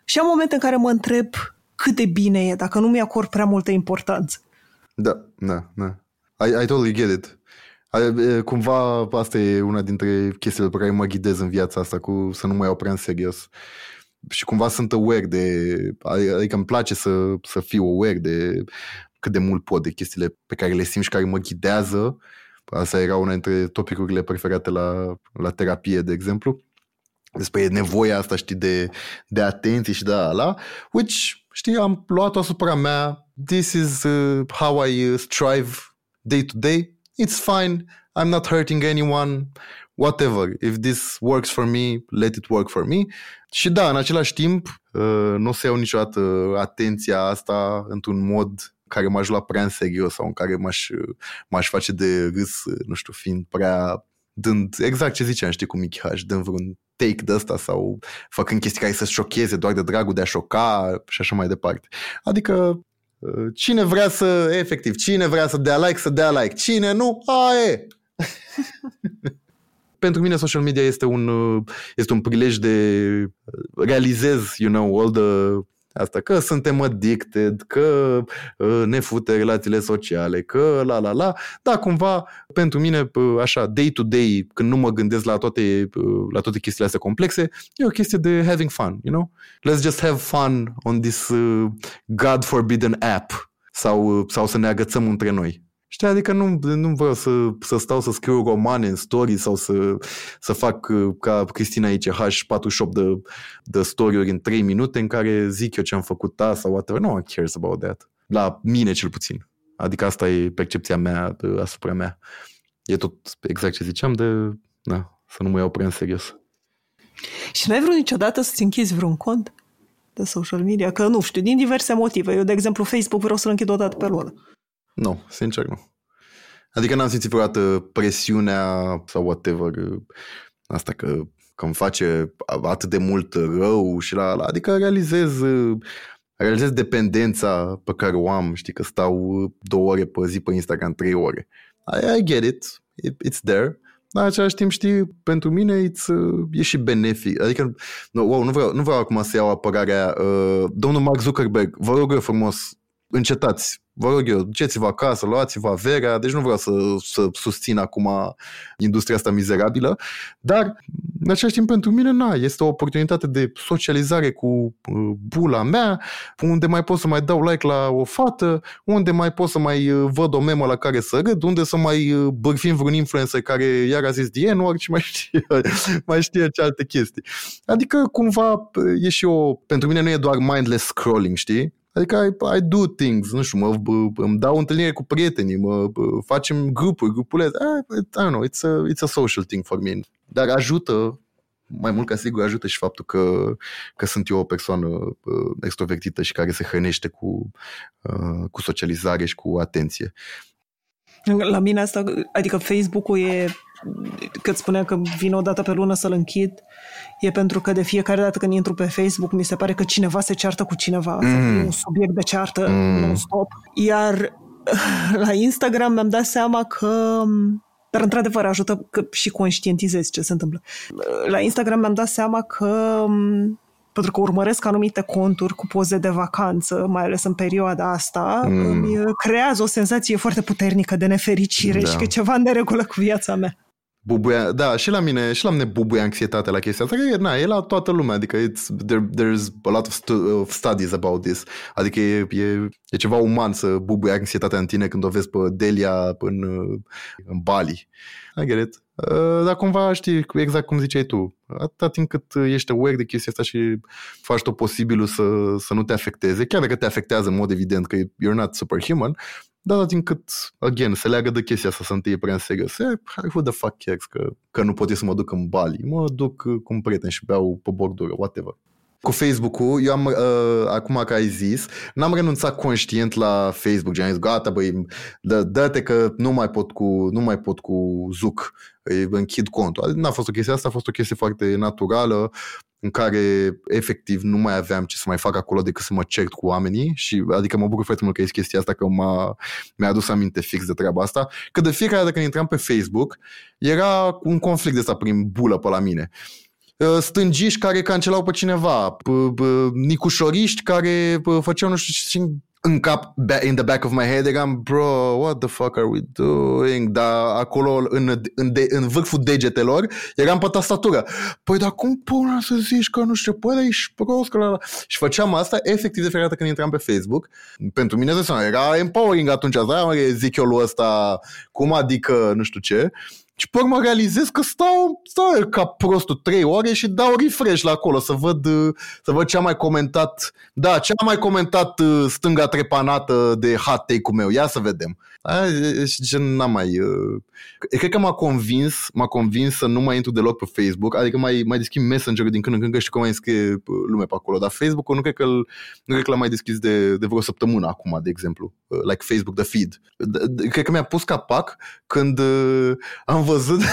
Și 0.04 0.18
am 0.18 0.26
momente 0.26 0.54
în 0.54 0.60
care 0.60 0.76
mă 0.76 0.90
întreb 0.90 1.34
cât 1.74 1.94
de 1.94 2.06
bine 2.06 2.46
e, 2.46 2.54
dacă 2.54 2.78
nu 2.78 2.88
mi-acord 2.88 3.28
prea 3.28 3.44
multă 3.44 3.70
importanță. 3.70 4.38
Da, 4.94 5.24
da, 5.38 5.64
da. 5.74 5.96
I, 6.46 6.62
I 6.62 6.66
totally 6.66 6.92
get 6.92 7.10
it. 7.10 7.38
I, 7.92 8.42
cumva 8.42 9.08
asta 9.10 9.38
e 9.38 9.60
una 9.60 9.82
dintre 9.82 10.30
chestiile 10.38 10.68
pe 10.68 10.78
care 10.78 10.90
mă 10.90 11.04
ghidez 11.04 11.38
în 11.38 11.48
viața 11.48 11.80
asta 11.80 11.98
cu 11.98 12.30
să 12.32 12.46
nu 12.46 12.54
mă 12.54 12.64
iau 12.64 12.76
prea 12.76 12.90
în 12.90 12.96
serios. 12.96 13.48
Și 14.30 14.44
cumva 14.44 14.68
sunt 14.68 14.92
aware 14.92 15.26
de, 15.26 15.74
adică 16.02 16.54
îmi 16.54 16.64
place 16.64 16.94
să, 16.94 17.34
să 17.42 17.60
fiu 17.60 17.84
aware 17.84 18.18
de 18.18 18.64
cât 19.20 19.32
de 19.32 19.38
mult 19.38 19.64
pot 19.64 19.82
de 19.82 19.90
chestiile 19.90 20.36
pe 20.46 20.54
care 20.54 20.72
le 20.72 20.82
simt 20.82 21.04
și 21.04 21.10
care 21.10 21.24
mă 21.24 21.38
ghidează. 21.38 22.18
Asta 22.64 23.00
era 23.00 23.16
una 23.16 23.30
dintre 23.30 23.66
topicurile 23.66 24.22
preferate 24.22 24.70
la, 24.70 25.16
la 25.32 25.50
terapie, 25.50 26.00
de 26.00 26.12
exemplu 26.12 26.62
despre 27.32 27.66
nevoia 27.66 28.18
asta, 28.18 28.36
știi, 28.36 28.56
de, 28.56 28.90
de 29.28 29.42
atenție 29.42 29.92
și 29.92 30.04
de 30.04 30.12
ala, 30.12 30.56
which, 30.92 31.14
știi, 31.52 31.76
am 31.76 32.04
luat-o 32.06 32.38
asupra 32.38 32.74
mea. 32.74 33.28
This 33.44 33.72
is 33.72 34.02
uh, 34.02 34.46
how 34.52 34.84
I 34.84 35.04
uh, 35.04 35.18
strive 35.18 35.70
day 36.20 36.42
to 36.42 36.52
day. 36.56 36.97
It's 37.22 37.40
fine. 37.40 37.84
I'm 38.14 38.28
not 38.28 38.46
hurting 38.46 38.84
anyone. 38.84 39.48
Whatever. 39.96 40.56
If 40.60 40.80
this 40.80 41.18
works 41.20 41.50
for 41.50 41.66
me, 41.66 42.04
let 42.10 42.36
it 42.36 42.48
work 42.48 42.68
for 42.68 42.84
me. 42.84 43.06
Și 43.50 43.70
da, 43.70 43.88
în 43.90 43.96
același 43.96 44.32
timp, 44.32 44.66
uh, 44.92 45.34
nu 45.38 45.48
o 45.48 45.52
să 45.52 45.66
iau 45.66 45.76
niciodată 45.76 46.20
atenția 46.58 47.20
asta 47.20 47.84
într-un 47.88 48.26
mod 48.26 48.74
care 48.88 49.06
m-aș 49.06 49.28
lua 49.28 49.40
prea 49.40 49.62
în 49.62 49.68
serios 49.68 50.14
sau 50.14 50.26
în 50.26 50.32
care 50.32 50.56
m-aș, 50.56 50.88
m-aș 51.48 51.68
face 51.68 51.92
de 51.92 52.24
râs, 52.34 52.62
nu 52.86 52.94
știu, 52.94 53.12
fiind 53.12 53.44
prea 53.48 54.04
dând 54.32 54.74
exact 54.78 55.14
ce 55.14 55.24
ziceam, 55.24 55.50
știi, 55.50 55.66
cu 55.66 55.76
Mickey 55.76 56.10
H, 56.10 56.20
dând 56.26 56.42
vreun 56.42 56.78
take 56.96 57.22
de 57.24 57.34
ăsta 57.34 57.56
sau 57.56 57.98
făcând 58.30 58.60
chestii 58.60 58.80
care 58.80 58.92
să 58.92 59.04
șocheze 59.04 59.56
doar 59.56 59.72
de 59.72 59.82
dragul 59.82 60.14
de 60.14 60.20
a 60.20 60.24
șoca 60.24 61.02
și 61.06 61.20
așa 61.20 61.34
mai 61.34 61.48
departe. 61.48 61.88
Adică 62.22 62.54
uh, 62.54 62.78
cine 63.54 63.84
vrea 63.84 64.08
să, 64.08 64.50
efectiv, 64.52 64.94
cine 64.94 65.26
vrea 65.26 65.48
să 65.48 65.56
dea 65.56 65.78
like, 65.78 65.98
să 65.98 66.10
dea 66.10 66.30
like. 66.30 66.54
Cine 66.54 66.92
nu, 66.92 67.22
aie! 67.26 67.86
Pentru 69.98 70.22
mine 70.22 70.36
social 70.36 70.62
media 70.62 70.82
este 70.82 71.04
un, 71.04 71.28
uh, 71.28 71.62
este 71.96 72.12
un 72.12 72.20
prilej 72.20 72.56
de 72.56 73.04
uh, 73.24 73.84
realizez, 73.86 74.54
you 74.56 74.70
know, 74.70 75.00
all 75.00 75.10
the 75.10 75.66
asta, 75.98 76.20
că 76.20 76.38
suntem 76.38 76.80
addicted, 76.80 77.62
că 77.66 78.20
uh, 78.56 78.82
ne 78.86 79.00
fute 79.00 79.36
relațiile 79.36 79.80
sociale, 79.80 80.42
că 80.42 80.82
la 80.86 80.98
la 80.98 81.12
la, 81.12 81.32
dar 81.62 81.78
cumva 81.78 82.28
pentru 82.52 82.80
mine 82.80 83.10
așa 83.40 83.66
day 83.66 83.90
to 83.90 84.02
day, 84.02 84.46
când 84.54 84.68
nu 84.68 84.76
mă 84.76 84.90
gândesc 84.90 85.24
la 85.24 85.36
toate, 85.36 85.88
la 86.32 86.40
toate 86.40 86.58
chestiile 86.58 86.86
astea 86.86 87.00
complexe, 87.00 87.48
e 87.74 87.84
o 87.84 87.88
chestie 87.88 88.18
de 88.18 88.44
having 88.46 88.70
fun, 88.70 88.98
you 89.02 89.14
know? 89.14 89.30
Let's 89.68 89.82
just 89.82 90.00
have 90.00 90.16
fun 90.16 90.74
on 90.82 91.00
this 91.00 91.28
uh, 91.28 91.66
God 92.04 92.44
forbidden 92.44 92.96
app 93.00 93.50
sau, 93.72 94.24
sau 94.28 94.46
să 94.46 94.58
ne 94.58 94.66
agățăm 94.66 95.08
între 95.08 95.30
noi. 95.30 95.67
Știi, 95.90 96.06
adică 96.06 96.32
nu, 96.32 96.58
nu 96.60 96.94
vreau 96.94 97.14
să, 97.14 97.30
să 97.60 97.78
stau 97.78 98.00
să 98.00 98.10
scriu 98.10 98.42
romane 98.42 98.88
în 98.88 98.96
story 98.96 99.36
sau 99.36 99.54
să, 99.56 99.96
să 100.40 100.52
fac 100.52 100.88
uh, 100.88 101.14
ca 101.20 101.44
Cristina 101.44 101.90
ICH 101.90 102.40
48 102.46 102.94
de, 102.94 103.02
de 103.64 103.82
story-uri 103.82 104.30
în 104.30 104.40
3 104.40 104.62
minute 104.62 104.98
în 104.98 105.06
care 105.06 105.48
zic 105.48 105.76
eu 105.76 105.84
ce 105.84 105.94
am 105.94 106.02
făcut 106.02 106.36
ta 106.36 106.54
sau 106.54 106.72
whatever. 106.72 107.02
No 107.02 107.08
one 107.08 107.22
cares 107.34 107.56
about 107.56 107.80
that. 107.80 108.10
La 108.26 108.60
mine 108.62 108.92
cel 108.92 109.10
puțin. 109.10 109.46
Adică 109.76 110.04
asta 110.04 110.28
e 110.28 110.50
percepția 110.50 110.96
mea 110.96 111.36
uh, 111.42 111.60
asupra 111.60 111.92
mea. 111.92 112.18
E 112.84 112.96
tot 112.96 113.14
exact 113.40 113.74
ce 113.74 113.84
ziceam 113.84 114.12
de 114.12 114.24
na, 114.82 115.20
să 115.28 115.42
nu 115.42 115.48
mă 115.48 115.58
iau 115.58 115.70
prea 115.70 115.84
în 115.84 115.90
serios. 115.90 116.36
Și 117.52 117.68
nu 117.68 117.74
ai 117.74 117.80
vrut 117.80 117.94
niciodată 117.94 118.40
să-ți 118.40 118.62
închizi 118.62 118.94
vreun 118.94 119.16
cont 119.16 119.54
de 120.12 120.24
social 120.24 120.62
media? 120.62 120.92
Că 120.92 121.06
nu 121.06 121.20
știu, 121.20 121.42
din 121.42 121.56
diverse 121.56 121.94
motive. 121.94 122.34
Eu, 122.34 122.42
de 122.42 122.52
exemplu, 122.52 122.84
Facebook 122.84 123.20
vreau 123.20 123.36
să-l 123.36 123.50
închid 123.50 123.68
o 123.68 123.76
dată 123.76 123.96
pe 123.96 124.06
lună. 124.06 124.34
Nu, 124.98 125.22
sincer 125.28 125.66
nu. 125.66 125.92
Adică 126.72 126.94
n-am 126.94 127.08
simțit 127.08 127.30
vreodată 127.30 127.88
presiunea 127.92 129.02
sau 129.06 129.24
whatever, 129.24 129.70
asta 130.66 130.92
că, 130.92 131.22
că 131.54 131.64
îmi 131.64 131.74
face 131.74 132.34
atât 132.62 132.90
de 132.90 132.98
mult 132.98 133.34
rău 133.34 133.98
și 133.98 134.14
la, 134.14 134.34
la 134.34 134.44
adică 134.44 134.76
realizez 134.76 135.40
realizez 136.36 136.70
dependența 136.70 137.80
pe 137.84 137.94
care 137.94 138.16
o 138.16 138.30
am, 138.30 138.54
știi, 138.54 138.72
că 138.72 138.82
stau 138.82 139.54
două 139.60 139.90
ore 139.90 140.04
pe 140.04 140.26
zi 140.26 140.40
pe 140.40 140.54
Instagram, 140.54 140.94
trei 140.94 141.14
ore. 141.14 141.48
I, 141.92 142.18
I 142.18 142.24
get 142.24 142.44
it, 142.44 142.82
it 142.94 143.14
it's 143.28 143.40
there, 143.44 143.80
dar 144.10 144.22
în 144.22 144.28
același 144.28 144.54
timp, 144.54 144.70
știi, 144.70 145.04
pentru 145.22 145.50
mine 145.50 145.88
it's, 145.88 146.06
e 146.52 146.62
și 146.62 146.76
benefic. 146.76 147.42
Adică, 147.42 147.74
no, 148.10 148.22
wow, 148.22 148.42
nu, 148.42 148.50
vreau, 148.50 148.74
nu 148.74 148.82
vreau 148.82 148.98
acum 148.98 149.22
să 149.22 149.36
iau 149.36 149.50
apărarea. 149.50 150.14
Uh, 150.20 150.64
domnul 150.74 151.00
Mark 151.00 151.20
Zuckerberg, 151.20 151.76
vă 151.78 151.92
rog 151.96 152.12
eu 152.12 152.20
frumos, 152.20 152.78
încetați 153.10 153.82
vă 153.98 154.10
rog 154.10 154.28
eu, 154.28 154.42
duceți-vă 154.42 154.86
acasă, 154.86 155.26
luați-vă 155.26 155.68
averea, 155.68 156.18
deci 156.18 156.32
nu 156.32 156.40
vreau 156.40 156.56
să, 156.56 156.70
să 157.04 157.28
susțin 157.32 157.78
acum 157.78 158.08
industria 158.76 159.16
asta 159.16 159.30
mizerabilă, 159.30 159.98
dar 160.40 160.76
în 161.20 161.30
același 161.30 161.56
timp 161.56 161.68
pentru 161.68 161.90
mine, 161.90 162.10
na, 162.10 162.34
este 162.34 162.64
o 162.64 162.66
oportunitate 162.66 163.26
de 163.26 163.52
socializare 163.54 164.32
cu 164.32 164.46
uh, 164.46 165.10
bula 165.28 165.62
mea, 165.62 166.00
unde 166.42 166.66
mai 166.66 166.84
pot 166.84 166.98
să 166.98 167.06
mai 167.06 167.20
dau 167.20 167.48
like 167.48 167.66
la 167.66 167.88
o 167.88 168.04
fată, 168.04 168.62
unde 168.84 169.10
mai 169.10 169.32
pot 169.32 169.48
să 169.48 169.58
mai 169.58 169.90
uh, 169.90 170.10
văd 170.12 170.34
o 170.34 170.40
memă 170.40 170.66
la 170.66 170.76
care 170.76 171.00
să 171.00 171.20
râd, 171.24 171.42
unde 171.42 171.64
să 171.64 171.76
mai 171.76 172.12
uh, 172.12 172.26
bărfim 172.26 172.76
vreun 172.76 172.94
influencer 172.94 173.42
care 173.42 173.64
iar 173.64 174.04
a 174.04 174.10
zis 174.10 174.30
the 174.30 174.52
n 174.52 174.76
și 174.76 174.90
mai 174.90 175.00
știe, 175.00 175.46
mai 176.06 176.22
știe 176.22 176.48
ce 176.48 176.62
alte 176.62 176.84
chestii. 176.84 177.24
Adică 177.64 178.08
cumva 178.12 178.70
e 179.00 179.08
și 179.08 179.24
o, 179.24 179.54
pentru 179.54 179.88
mine 179.88 180.00
nu 180.00 180.08
e 180.08 180.16
doar 180.16 180.36
mindless 180.36 180.84
scrolling, 180.84 181.36
știi? 181.36 181.77
Adică 181.98 182.16
I, 182.16 182.56
I 182.56 182.60
do 182.60 182.86
things, 182.86 183.32
nu 183.32 183.42
știu, 183.42 183.58
mă, 183.58 183.80
îmi 184.16 184.38
dau 184.38 184.56
întâlnire 184.56 184.92
cu 184.92 185.04
prietenii, 185.04 185.56
mă, 185.56 185.90
facem 186.24 186.72
grupuri, 186.72 187.12
grupulețe. 187.12 187.56
I, 187.90 187.98
I 187.98 188.02
don't 188.02 188.28
know, 188.28 188.44
it's 188.44 188.60
a, 188.62 188.92
it's 188.92 189.00
a 189.00 189.06
social 189.06 189.44
thing 189.44 189.64
for 189.64 189.80
me. 189.80 190.00
Dar 190.24 190.48
ajută, 190.48 191.20
mai 191.66 191.90
mult 191.90 192.06
ca 192.06 192.16
sigur 192.16 192.42
ajută 192.42 192.66
și 192.66 192.78
faptul 192.78 193.04
că, 193.04 193.54
că 193.96 194.06
sunt 194.06 194.28
eu 194.28 194.38
o 194.38 194.44
persoană 194.44 194.88
uh, 194.88 195.56
extrovertită 195.62 196.22
și 196.22 196.32
care 196.32 196.50
se 196.50 196.64
hrănește 196.64 197.08
cu, 197.08 197.50
uh, 198.02 198.48
cu 198.50 198.60
socializare 198.60 199.24
și 199.24 199.34
cu 199.34 199.58
atenție. 199.58 200.12
La 201.50 201.58
mine 201.58 201.80
asta, 201.80 202.04
adică 202.32 202.56
Facebook-ul 202.56 203.18
e, 203.18 203.48
cât 204.42 204.56
spunea 204.56 204.84
că 204.84 205.00
vin 205.16 205.34
o 205.34 205.40
dată 205.40 205.62
pe 205.62 205.72
lună 205.72 205.94
să-l 205.94 206.12
închid, 206.12 206.52
e 207.20 207.30
pentru 207.30 207.60
că 207.60 207.72
de 207.72 207.82
fiecare 207.82 208.20
dată 208.20 208.38
când 208.38 208.52
intru 208.52 208.74
pe 208.74 208.84
Facebook 208.84 209.32
mi 209.32 209.44
se 209.44 209.56
pare 209.56 209.72
că 209.72 209.84
cineva 209.84 210.20
se 210.20 210.34
ceartă 210.34 210.64
cu 210.64 210.74
cineva, 210.74 211.18
mm. 211.22 211.64
un 211.64 211.70
subiect 211.70 212.14
de 212.14 212.22
ceartă 212.22 212.68
mm. 212.68 213.00
non-stop. 213.00 213.48
Iar 213.74 214.32
la 215.24 215.32
Instagram 215.32 215.92
mi-am 215.92 216.08
dat 216.08 216.24
seama 216.24 216.64
că 216.64 217.22
dar 217.90 218.02
într-adevăr 218.02 218.44
ajută 218.44 218.86
că 218.90 219.06
și 219.10 219.30
conștientizezi 219.30 220.10
ce 220.10 220.22
se 220.22 220.32
întâmplă. 220.32 220.62
La 221.26 221.40
Instagram 221.40 221.78
mi-am 221.78 221.94
dat 221.94 222.08
seama 222.08 222.42
că 222.42 223.04
pentru 223.92 224.12
că 224.12 224.20
urmăresc 224.20 224.64
anumite 224.64 225.00
conturi 225.00 225.54
cu 225.54 225.66
poze 225.66 225.98
de 225.98 226.08
vacanță, 226.08 226.86
mai 226.88 227.02
ales 227.02 227.24
în 227.24 227.34
perioada 227.34 227.92
asta, 227.92 228.42
mm. 228.44 228.66
îmi 228.66 229.04
creează 229.16 229.62
o 229.62 229.66
senzație 229.66 230.16
foarte 230.16 230.40
puternică 230.40 230.96
de 230.96 231.06
nefericire 231.06 231.80
da. 231.80 231.88
și 231.88 231.96
că 231.96 232.04
ceva 232.04 232.34
în 232.34 232.42
neregulă 232.42 232.84
cu 232.84 232.94
viața 232.96 233.34
mea 233.34 233.56
bubuia, 234.00 234.52
da, 234.52 234.76
și 234.76 234.90
la 234.90 235.00
mine, 235.00 235.32
și 235.32 235.44
la 235.44 235.50
mine 235.50 235.64
bubuia 235.64 236.02
anxietate 236.02 236.50
la 236.50 236.58
chestia 236.58 236.84
asta, 236.84 236.96
că 236.96 237.02
e, 237.02 237.16
na, 237.16 237.36
e 237.36 237.46
la 237.46 237.60
toată 237.60 237.90
lumea, 237.90 238.14
adică 238.14 238.36
it's, 238.36 238.84
there, 238.86 239.08
there's 239.16 239.46
a 239.62 239.70
lot 239.70 239.86
of, 239.86 239.92
stu- 239.92 240.38
of 240.40 240.50
studies 240.50 240.92
about 240.92 241.22
this, 241.22 241.42
adică 241.74 242.00
e, 242.00 242.26
e, 242.30 242.68
e 242.88 242.96
ceva 242.96 243.16
uman 243.16 243.52
să 243.52 243.78
bubuie 243.78 244.12
anxietatea 244.12 244.58
în 244.58 244.66
tine 244.66 244.88
când 244.88 245.04
o 245.04 245.08
vezi 245.08 245.28
pe 245.28 245.38
Delia 245.50 246.16
în, 246.18 246.42
în 247.26 247.38
Bali. 247.42 247.88
I 248.36 248.46
get 248.46 248.66
it. 248.66 248.82
Uh, 249.06 249.44
dar 249.44 249.56
cumva 249.56 249.92
știi 249.92 250.26
exact 250.34 250.66
cum 250.66 250.78
ziceai 250.78 251.04
tu, 251.04 251.36
atâta 251.46 251.88
timp 251.88 252.08
cât 252.08 252.34
ești 252.34 252.72
aware 252.72 252.96
de 252.96 253.04
chestia 253.04 253.32
asta 253.32 253.42
și 253.42 253.80
faci 254.22 254.42
tot 254.42 254.56
posibilul 254.56 255.06
să, 255.06 255.56
să 255.58 255.74
nu 255.74 255.82
te 255.82 255.92
afecteze, 255.92 256.46
chiar 256.46 256.60
dacă 256.60 256.76
te 256.76 256.86
afectează 256.86 257.28
în 257.28 257.34
mod 257.34 257.50
evident 257.50 257.86
că 257.86 257.96
you're 257.96 258.34
not 258.34 258.54
superhuman, 258.54 259.16
dar 259.60 259.84
din 259.84 260.02
cât, 260.02 260.30
again, 260.58 260.94
se 260.94 261.08
leagă 261.08 261.30
de 261.30 261.42
chestia 261.42 261.68
asta 261.68 261.84
să 261.84 261.92
întâi 261.92 262.16
prea 262.16 262.32
în 262.32 262.38
serios. 262.38 262.78
Eh, 262.78 262.98
who 263.34 263.42
the 263.42 263.52
fuck 263.52 263.76
cares 263.84 264.04
că, 264.04 264.30
că 264.50 264.62
nu 264.62 264.72
pot 264.72 264.90
să 264.90 265.04
mă 265.04 265.14
duc 265.14 265.30
în 265.30 265.48
Bali? 265.48 265.84
Mă 265.84 266.08
duc 266.08 266.42
cu 266.42 266.72
un 266.72 266.80
prieten 266.80 267.10
și 267.10 267.24
beau 267.24 267.60
pe 267.62 267.70
bordură, 267.70 268.12
whatever. 268.16 268.52
Cu 269.00 269.10
Facebook-ul, 269.10 269.84
eu 269.84 269.92
am, 269.92 270.04
uh, 270.04 270.66
acum 270.68 271.02
că 271.06 271.14
ai 271.14 271.28
zis, 271.28 271.66
n-am 271.94 272.14
renunțat 272.14 272.56
conștient 272.56 273.14
la 273.14 273.50
Facebook, 273.54 273.94
gen, 273.94 274.04
am 274.04 274.10
zis, 274.10 274.18
gata, 274.18 274.50
băi, 274.50 274.86
dă, 275.20 275.42
dă-te 275.42 275.82
că 275.82 276.12
nu 276.16 276.32
mai 276.32 276.50
pot 276.50 276.72
cu, 276.72 277.08
nu 277.12 277.20
mai 277.20 277.38
pot 277.38 277.60
cu 277.60 278.08
Zuc, 278.12 278.52
îi 278.82 279.08
închid 279.10 279.48
contul. 279.48 279.92
N-a 279.94 280.10
fost 280.10 280.28
o 280.28 280.32
chestie 280.32 280.52
asta, 280.52 280.68
a 280.68 280.70
fost 280.70 280.88
o 280.88 280.90
chestie 280.90 281.16
foarte 281.16 281.54
naturală, 281.56 282.30
în 282.80 282.90
care 282.90 283.20
efectiv 283.68 284.22
nu 284.22 284.36
mai 284.36 284.56
aveam 284.56 284.84
ce 284.84 284.96
să 284.96 285.04
mai 285.06 285.18
fac 285.18 285.36
acolo 285.36 285.62
decât 285.62 285.84
să 285.84 285.94
mă 285.94 286.02
cert 286.06 286.32
cu 286.32 286.46
oamenii 286.46 286.92
și 286.94 287.24
adică 287.30 287.56
mă 287.56 287.68
bucur 287.68 287.84
foarte 287.84 288.04
mult 288.04 288.16
că 288.16 288.22
e 288.22 288.26
chestia 288.26 288.58
asta 288.58 288.72
că 288.72 288.86
m-a, 288.86 289.36
mi-a 289.76 289.88
adus 289.88 290.08
aminte 290.08 290.40
fix 290.40 290.66
de 290.66 290.72
treaba 290.72 291.02
asta, 291.02 291.28
că 291.52 291.60
de 291.60 291.70
fiecare 291.70 291.98
dată 291.98 292.12
când 292.12 292.24
intram 292.24 292.46
pe 292.46 292.56
Facebook 292.56 293.18
era 293.58 294.18
un 294.22 294.38
conflict 294.38 294.74
de 294.74 294.80
asta 294.80 294.94
prin 294.94 295.28
bulă 295.28 295.58
pe 295.58 295.68
la 295.68 295.78
mine. 295.78 296.10
uh, 296.12 296.47
stângiști 297.00 297.58
care 297.58 297.82
cancelau 297.82 298.22
pe 298.22 298.30
cineva, 298.30 298.96
nicușoriști 299.72 300.62
care 300.62 301.22
făceau 301.40 301.68
nu 301.68 301.76
știu 301.76 302.20
ce 302.20 302.30
în 302.60 302.80
cap, 302.80 303.14
in 303.46 303.54
the 303.54 303.64
back 303.64 303.84
of 303.84 303.92
my 303.92 304.04
head, 304.04 304.26
eram, 304.26 304.60
bro, 304.62 305.16
what 305.18 305.38
the 305.38 305.48
fuck 305.48 305.76
are 305.76 305.86
we 305.86 306.00
doing? 306.12 306.88
Dar 306.88 307.36
acolo, 307.36 307.86
în, 307.88 308.20
în, 308.34 308.52
de, 308.52 308.66
în 308.68 308.88
vârful 308.88 309.22
degetelor, 309.22 309.86
eram 310.16 310.38
pe 310.38 310.46
tastatură. 310.50 311.06
Păi, 311.42 311.58
dar 311.58 311.70
cum 311.70 312.00
până 312.04 312.38
să 312.40 312.54
zici 312.54 312.90
că 312.90 313.00
nu 313.00 313.14
știu, 313.14 313.32
păi, 313.32 313.66
ești 313.68 313.92
prost, 313.94 314.30
că 314.30 314.38
la... 314.38 314.58
Și 314.86 314.96
făceam 314.96 315.34
asta 315.34 315.58
efectiv 315.62 316.02
de 316.02 316.08
fiecare 316.08 316.34
când 316.34 316.48
intram 316.48 316.70
pe 316.70 316.76
Facebook. 316.76 317.28
Pentru 317.72 317.98
mine, 317.98 318.12
de 318.14 318.20
era 318.46 318.76
empowering 318.76 319.28
atunci, 319.28 319.56
asta 319.56 319.94
zic 320.12 320.36
eu 320.36 320.44
lui 320.44 320.62
ăsta, 320.62 321.20
cum 321.52 321.72
adică, 321.72 322.32
nu 322.36 322.42
știu 322.42 322.60
ce. 322.60 322.90
Și 323.40 323.50
pe 323.50 323.58
urmă 323.58 323.80
realizez 323.82 324.28
că 324.28 324.42
stau, 324.42 325.00
stau 325.04 325.48
ca 325.50 325.64
prostul 325.64 326.14
trei 326.14 326.42
ore 326.42 326.72
și 326.72 326.88
dau 326.88 327.14
refresh 327.16 327.62
la 327.62 327.70
acolo 327.70 327.98
să 327.98 328.12
văd, 328.12 328.46
să 329.02 329.12
văd 329.12 329.26
ce 329.26 329.36
a 329.36 329.40
mai 329.40 329.56
comentat. 329.56 330.32
Da, 330.52 330.78
ce 330.78 330.92
a 330.96 331.04
mai 331.04 331.16
comentat 331.16 331.80
uh, 331.80 332.06
stânga 332.08 332.46
trepanată 332.46 333.34
de 333.38 333.56
hot 333.56 333.86
take-ul 333.86 334.14
meu. 334.14 334.28
Ia 334.30 334.46
să 334.46 334.58
vedem. 334.58 334.96
Și 335.86 336.02
gen 336.02 336.36
n-am 336.36 336.50
mai... 336.50 336.78
Uh, 336.78 337.22
cred 337.78 337.90
că 337.90 337.98
m-a 337.98 338.12
convins, 338.12 338.74
m-a 338.92 339.06
convins 339.06 339.56
să 339.56 339.66
nu 339.66 339.80
mai 339.80 339.96
intru 339.96 340.10
deloc 340.10 340.38
pe 340.38 340.62
Facebook, 340.62 340.96
adică 340.96 341.18
mai, 341.18 341.42
mai 341.46 341.58
deschid 341.58 341.82
Messenger 341.82 342.28
din 342.28 342.40
când 342.40 342.54
în 342.54 342.60
când, 342.60 342.72
că 342.72 342.78
știu 342.78 342.92
că 342.92 342.98
mai 342.98 343.14
scrie 343.14 343.52
uh, 343.52 343.60
lume 343.88 344.04
pe 344.04 344.14
acolo, 344.14 344.38
dar 344.38 344.50
Facebook-ul 344.50 344.94
nu 344.94 345.00
cred 345.00 345.14
că, 345.14 345.24
nu 345.24 345.94
cred 345.94 346.02
că 346.02 346.10
l-am 346.10 346.18
mai 346.18 346.28
deschis 346.28 346.58
de, 346.58 346.96
de 346.96 347.06
vreo 347.06 347.20
săptămână 347.20 347.66
acum, 347.66 348.00
de 348.02 348.10
exemplu, 348.10 348.54
like 348.88 349.04
Facebook, 349.04 349.34
the 349.34 349.44
feed. 349.44 349.80
Cred 350.50 350.64
că 350.64 350.70
mi-a 350.70 350.82
pus 350.82 351.04
capac 351.04 351.56
când 351.86 352.20
am 353.04 353.24
văzut 353.24 353.60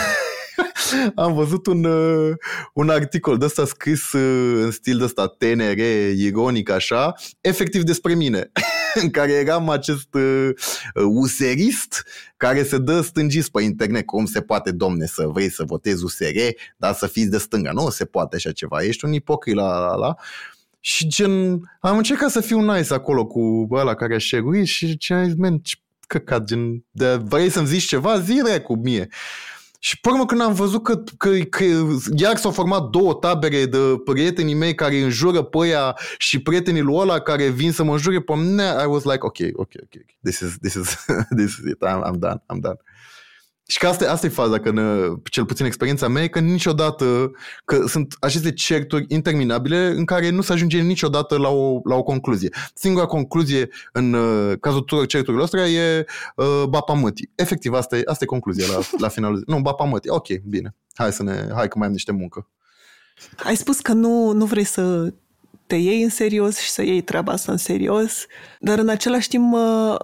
am 1.16 1.34
văzut 1.34 1.66
un, 1.66 1.84
uh, 1.84 2.34
un 2.74 2.90
articol 2.90 3.38
de 3.38 3.46
ăsta 3.46 3.66
scris 3.66 4.12
uh, 4.12 4.64
în 4.64 4.72
stil 4.72 4.98
de 4.98 5.04
ăsta 5.04 5.28
TNR, 5.28 5.78
ironic 6.16 6.70
așa, 6.70 7.14
efectiv 7.42 7.82
despre 7.82 8.16
mine, 8.16 8.52
în 9.02 9.10
care 9.10 9.32
eram 9.32 9.70
acest 9.70 10.14
uh, 10.14 10.50
userist 10.94 12.06
care 12.38 12.64
se 12.64 12.78
dă 12.78 13.02
stângist 13.02 13.52
pe 13.52 13.62
internet. 13.62 14.06
Cum 14.06 14.26
se 14.26 14.42
poate, 14.42 14.72
domne, 14.72 15.06
să 15.06 15.28
vrei 15.28 15.50
să 15.50 15.64
votezi 15.64 16.04
USR, 16.04 16.38
dar 16.78 16.94
să 16.94 17.08
fiți 17.08 17.30
de 17.30 17.38
stânga? 17.38 17.72
Nu 17.72 17.90
se 17.90 18.06
poate 18.06 18.36
așa 18.36 18.52
ceva. 18.52 18.84
Ești 18.84 19.06
un 19.06 19.14
ipocrit 19.14 19.56
la, 19.56 19.80
la, 19.80 19.96
la. 19.96 20.16
Și 20.80 21.08
gen, 21.08 21.62
am 21.80 21.98
încercat 21.98 22.30
să 22.30 22.42
fiu 22.42 22.74
nice 22.74 22.94
acolo 22.94 23.26
cu 23.26 23.68
ăla 23.72 23.94
care 23.94 24.16
a 24.16 24.20
share 24.20 24.64
și 24.64 24.98
ce 24.98 25.14
ai 25.14 25.26
zis, 25.26 25.36
man, 25.36 25.58
ce 25.58 25.76
căcat, 26.08 26.44
gen, 26.44 26.84
de, 26.92 27.16
vrei 27.16 27.50
să-mi 27.50 27.68
zici 27.68 27.84
ceva? 27.84 28.20
Zi 28.20 28.42
cu 28.64 28.76
mie. 28.76 29.08
Și 29.86 30.00
pe 30.00 30.10
urmă 30.10 30.26
când 30.26 30.42
am 30.42 30.54
văzut 30.54 30.84
că, 30.84 31.04
că, 31.18 31.30
că 31.50 31.64
iar 32.16 32.38
s-au 32.38 32.52
format 32.52 32.84
două 32.84 33.14
tabere 33.14 33.66
de 33.66 33.78
prietenii 34.06 34.54
mei 34.54 34.76
care 34.76 34.98
înjură 34.98 35.44
pe 35.44 35.58
ăia 35.58 35.98
și 36.18 36.42
prietenii 36.42 36.82
lui 36.82 36.96
ăla 36.96 37.20
care 37.20 37.50
vin 37.50 37.72
să 37.72 37.84
mă 37.84 37.92
înjure 37.92 38.22
pe 38.22 38.36
mine, 38.36 38.64
I 38.64 38.86
was 38.88 39.04
like, 39.04 39.20
ok, 39.22 39.38
ok, 39.54 39.72
ok, 39.84 40.02
this 40.22 40.40
is, 40.40 40.58
this 40.62 40.74
is, 40.74 41.06
this 41.38 41.52
is 41.52 41.72
it, 41.72 41.78
I'm, 41.88 42.02
I'm 42.04 42.20
done, 42.20 42.44
I'm 42.54 42.60
done. 42.60 42.80
Și 43.68 43.78
că 43.78 43.88
asta, 43.88 44.12
asta 44.12 44.26
e 44.26 44.30
faza, 44.30 44.60
că 44.60 44.70
în, 44.70 45.16
cel 45.24 45.46
puțin 45.46 45.66
experiența 45.66 46.08
mea 46.08 46.24
e 46.24 46.28
că 46.28 46.40
niciodată, 46.40 47.32
că 47.66 47.88
sunt 47.88 48.16
aceste 48.20 48.54
certuri 48.54 49.06
interminabile 49.08 49.88
în 49.88 50.06
care 50.06 50.30
nu 50.30 50.42
se 50.42 50.54
ajunge 50.54 50.82
niciodată 50.82 51.38
la 51.38 51.50
o, 51.50 51.80
la 51.84 51.96
o 51.96 52.04
concluzie. 52.04 52.50
Singura 52.74 53.06
concluzie 53.06 53.70
în 53.92 54.14
uh, 54.14 54.54
cazul 54.60 54.80
tuturor 54.80 55.06
certurilor 55.06 55.44
astea 55.44 55.68
e 55.68 56.06
uh, 56.36 56.64
Bapa 56.70 56.94
Mătii. 56.94 57.32
Efectiv, 57.36 57.74
asta 57.74 57.98
e, 57.98 58.02
asta 58.06 58.24
e 58.24 58.28
concluzia 58.28 58.66
la, 58.68 58.80
la 58.98 59.08
finalul 59.08 59.44
Nu, 59.46 59.60
Bapa 59.60 59.84
Mătii. 59.84 60.10
Ok, 60.10 60.28
bine. 60.44 60.76
Hai 60.94 61.14
să 61.14 61.24
ne, 61.24 61.48
hai 61.54 61.68
că 61.68 61.78
mai 61.78 61.88
am 61.88 61.94
niște 61.94 62.12
muncă. 62.12 62.48
Ai 63.44 63.56
spus 63.56 63.80
că 63.80 63.94
nu, 63.94 64.32
nu 64.32 64.46
vrei 64.46 64.64
să 64.64 65.14
te 65.68 65.76
iei 65.76 66.04
în 66.04 66.10
serios 66.10 66.58
și 66.58 66.70
să 66.70 66.84
iei 66.84 67.02
treaba 67.02 67.32
asta 67.32 67.52
în 67.52 67.58
serios, 67.58 68.26
dar 68.60 68.78
în 68.78 68.90
același 68.90 69.28
timp 69.28 69.44
mă 69.52 69.98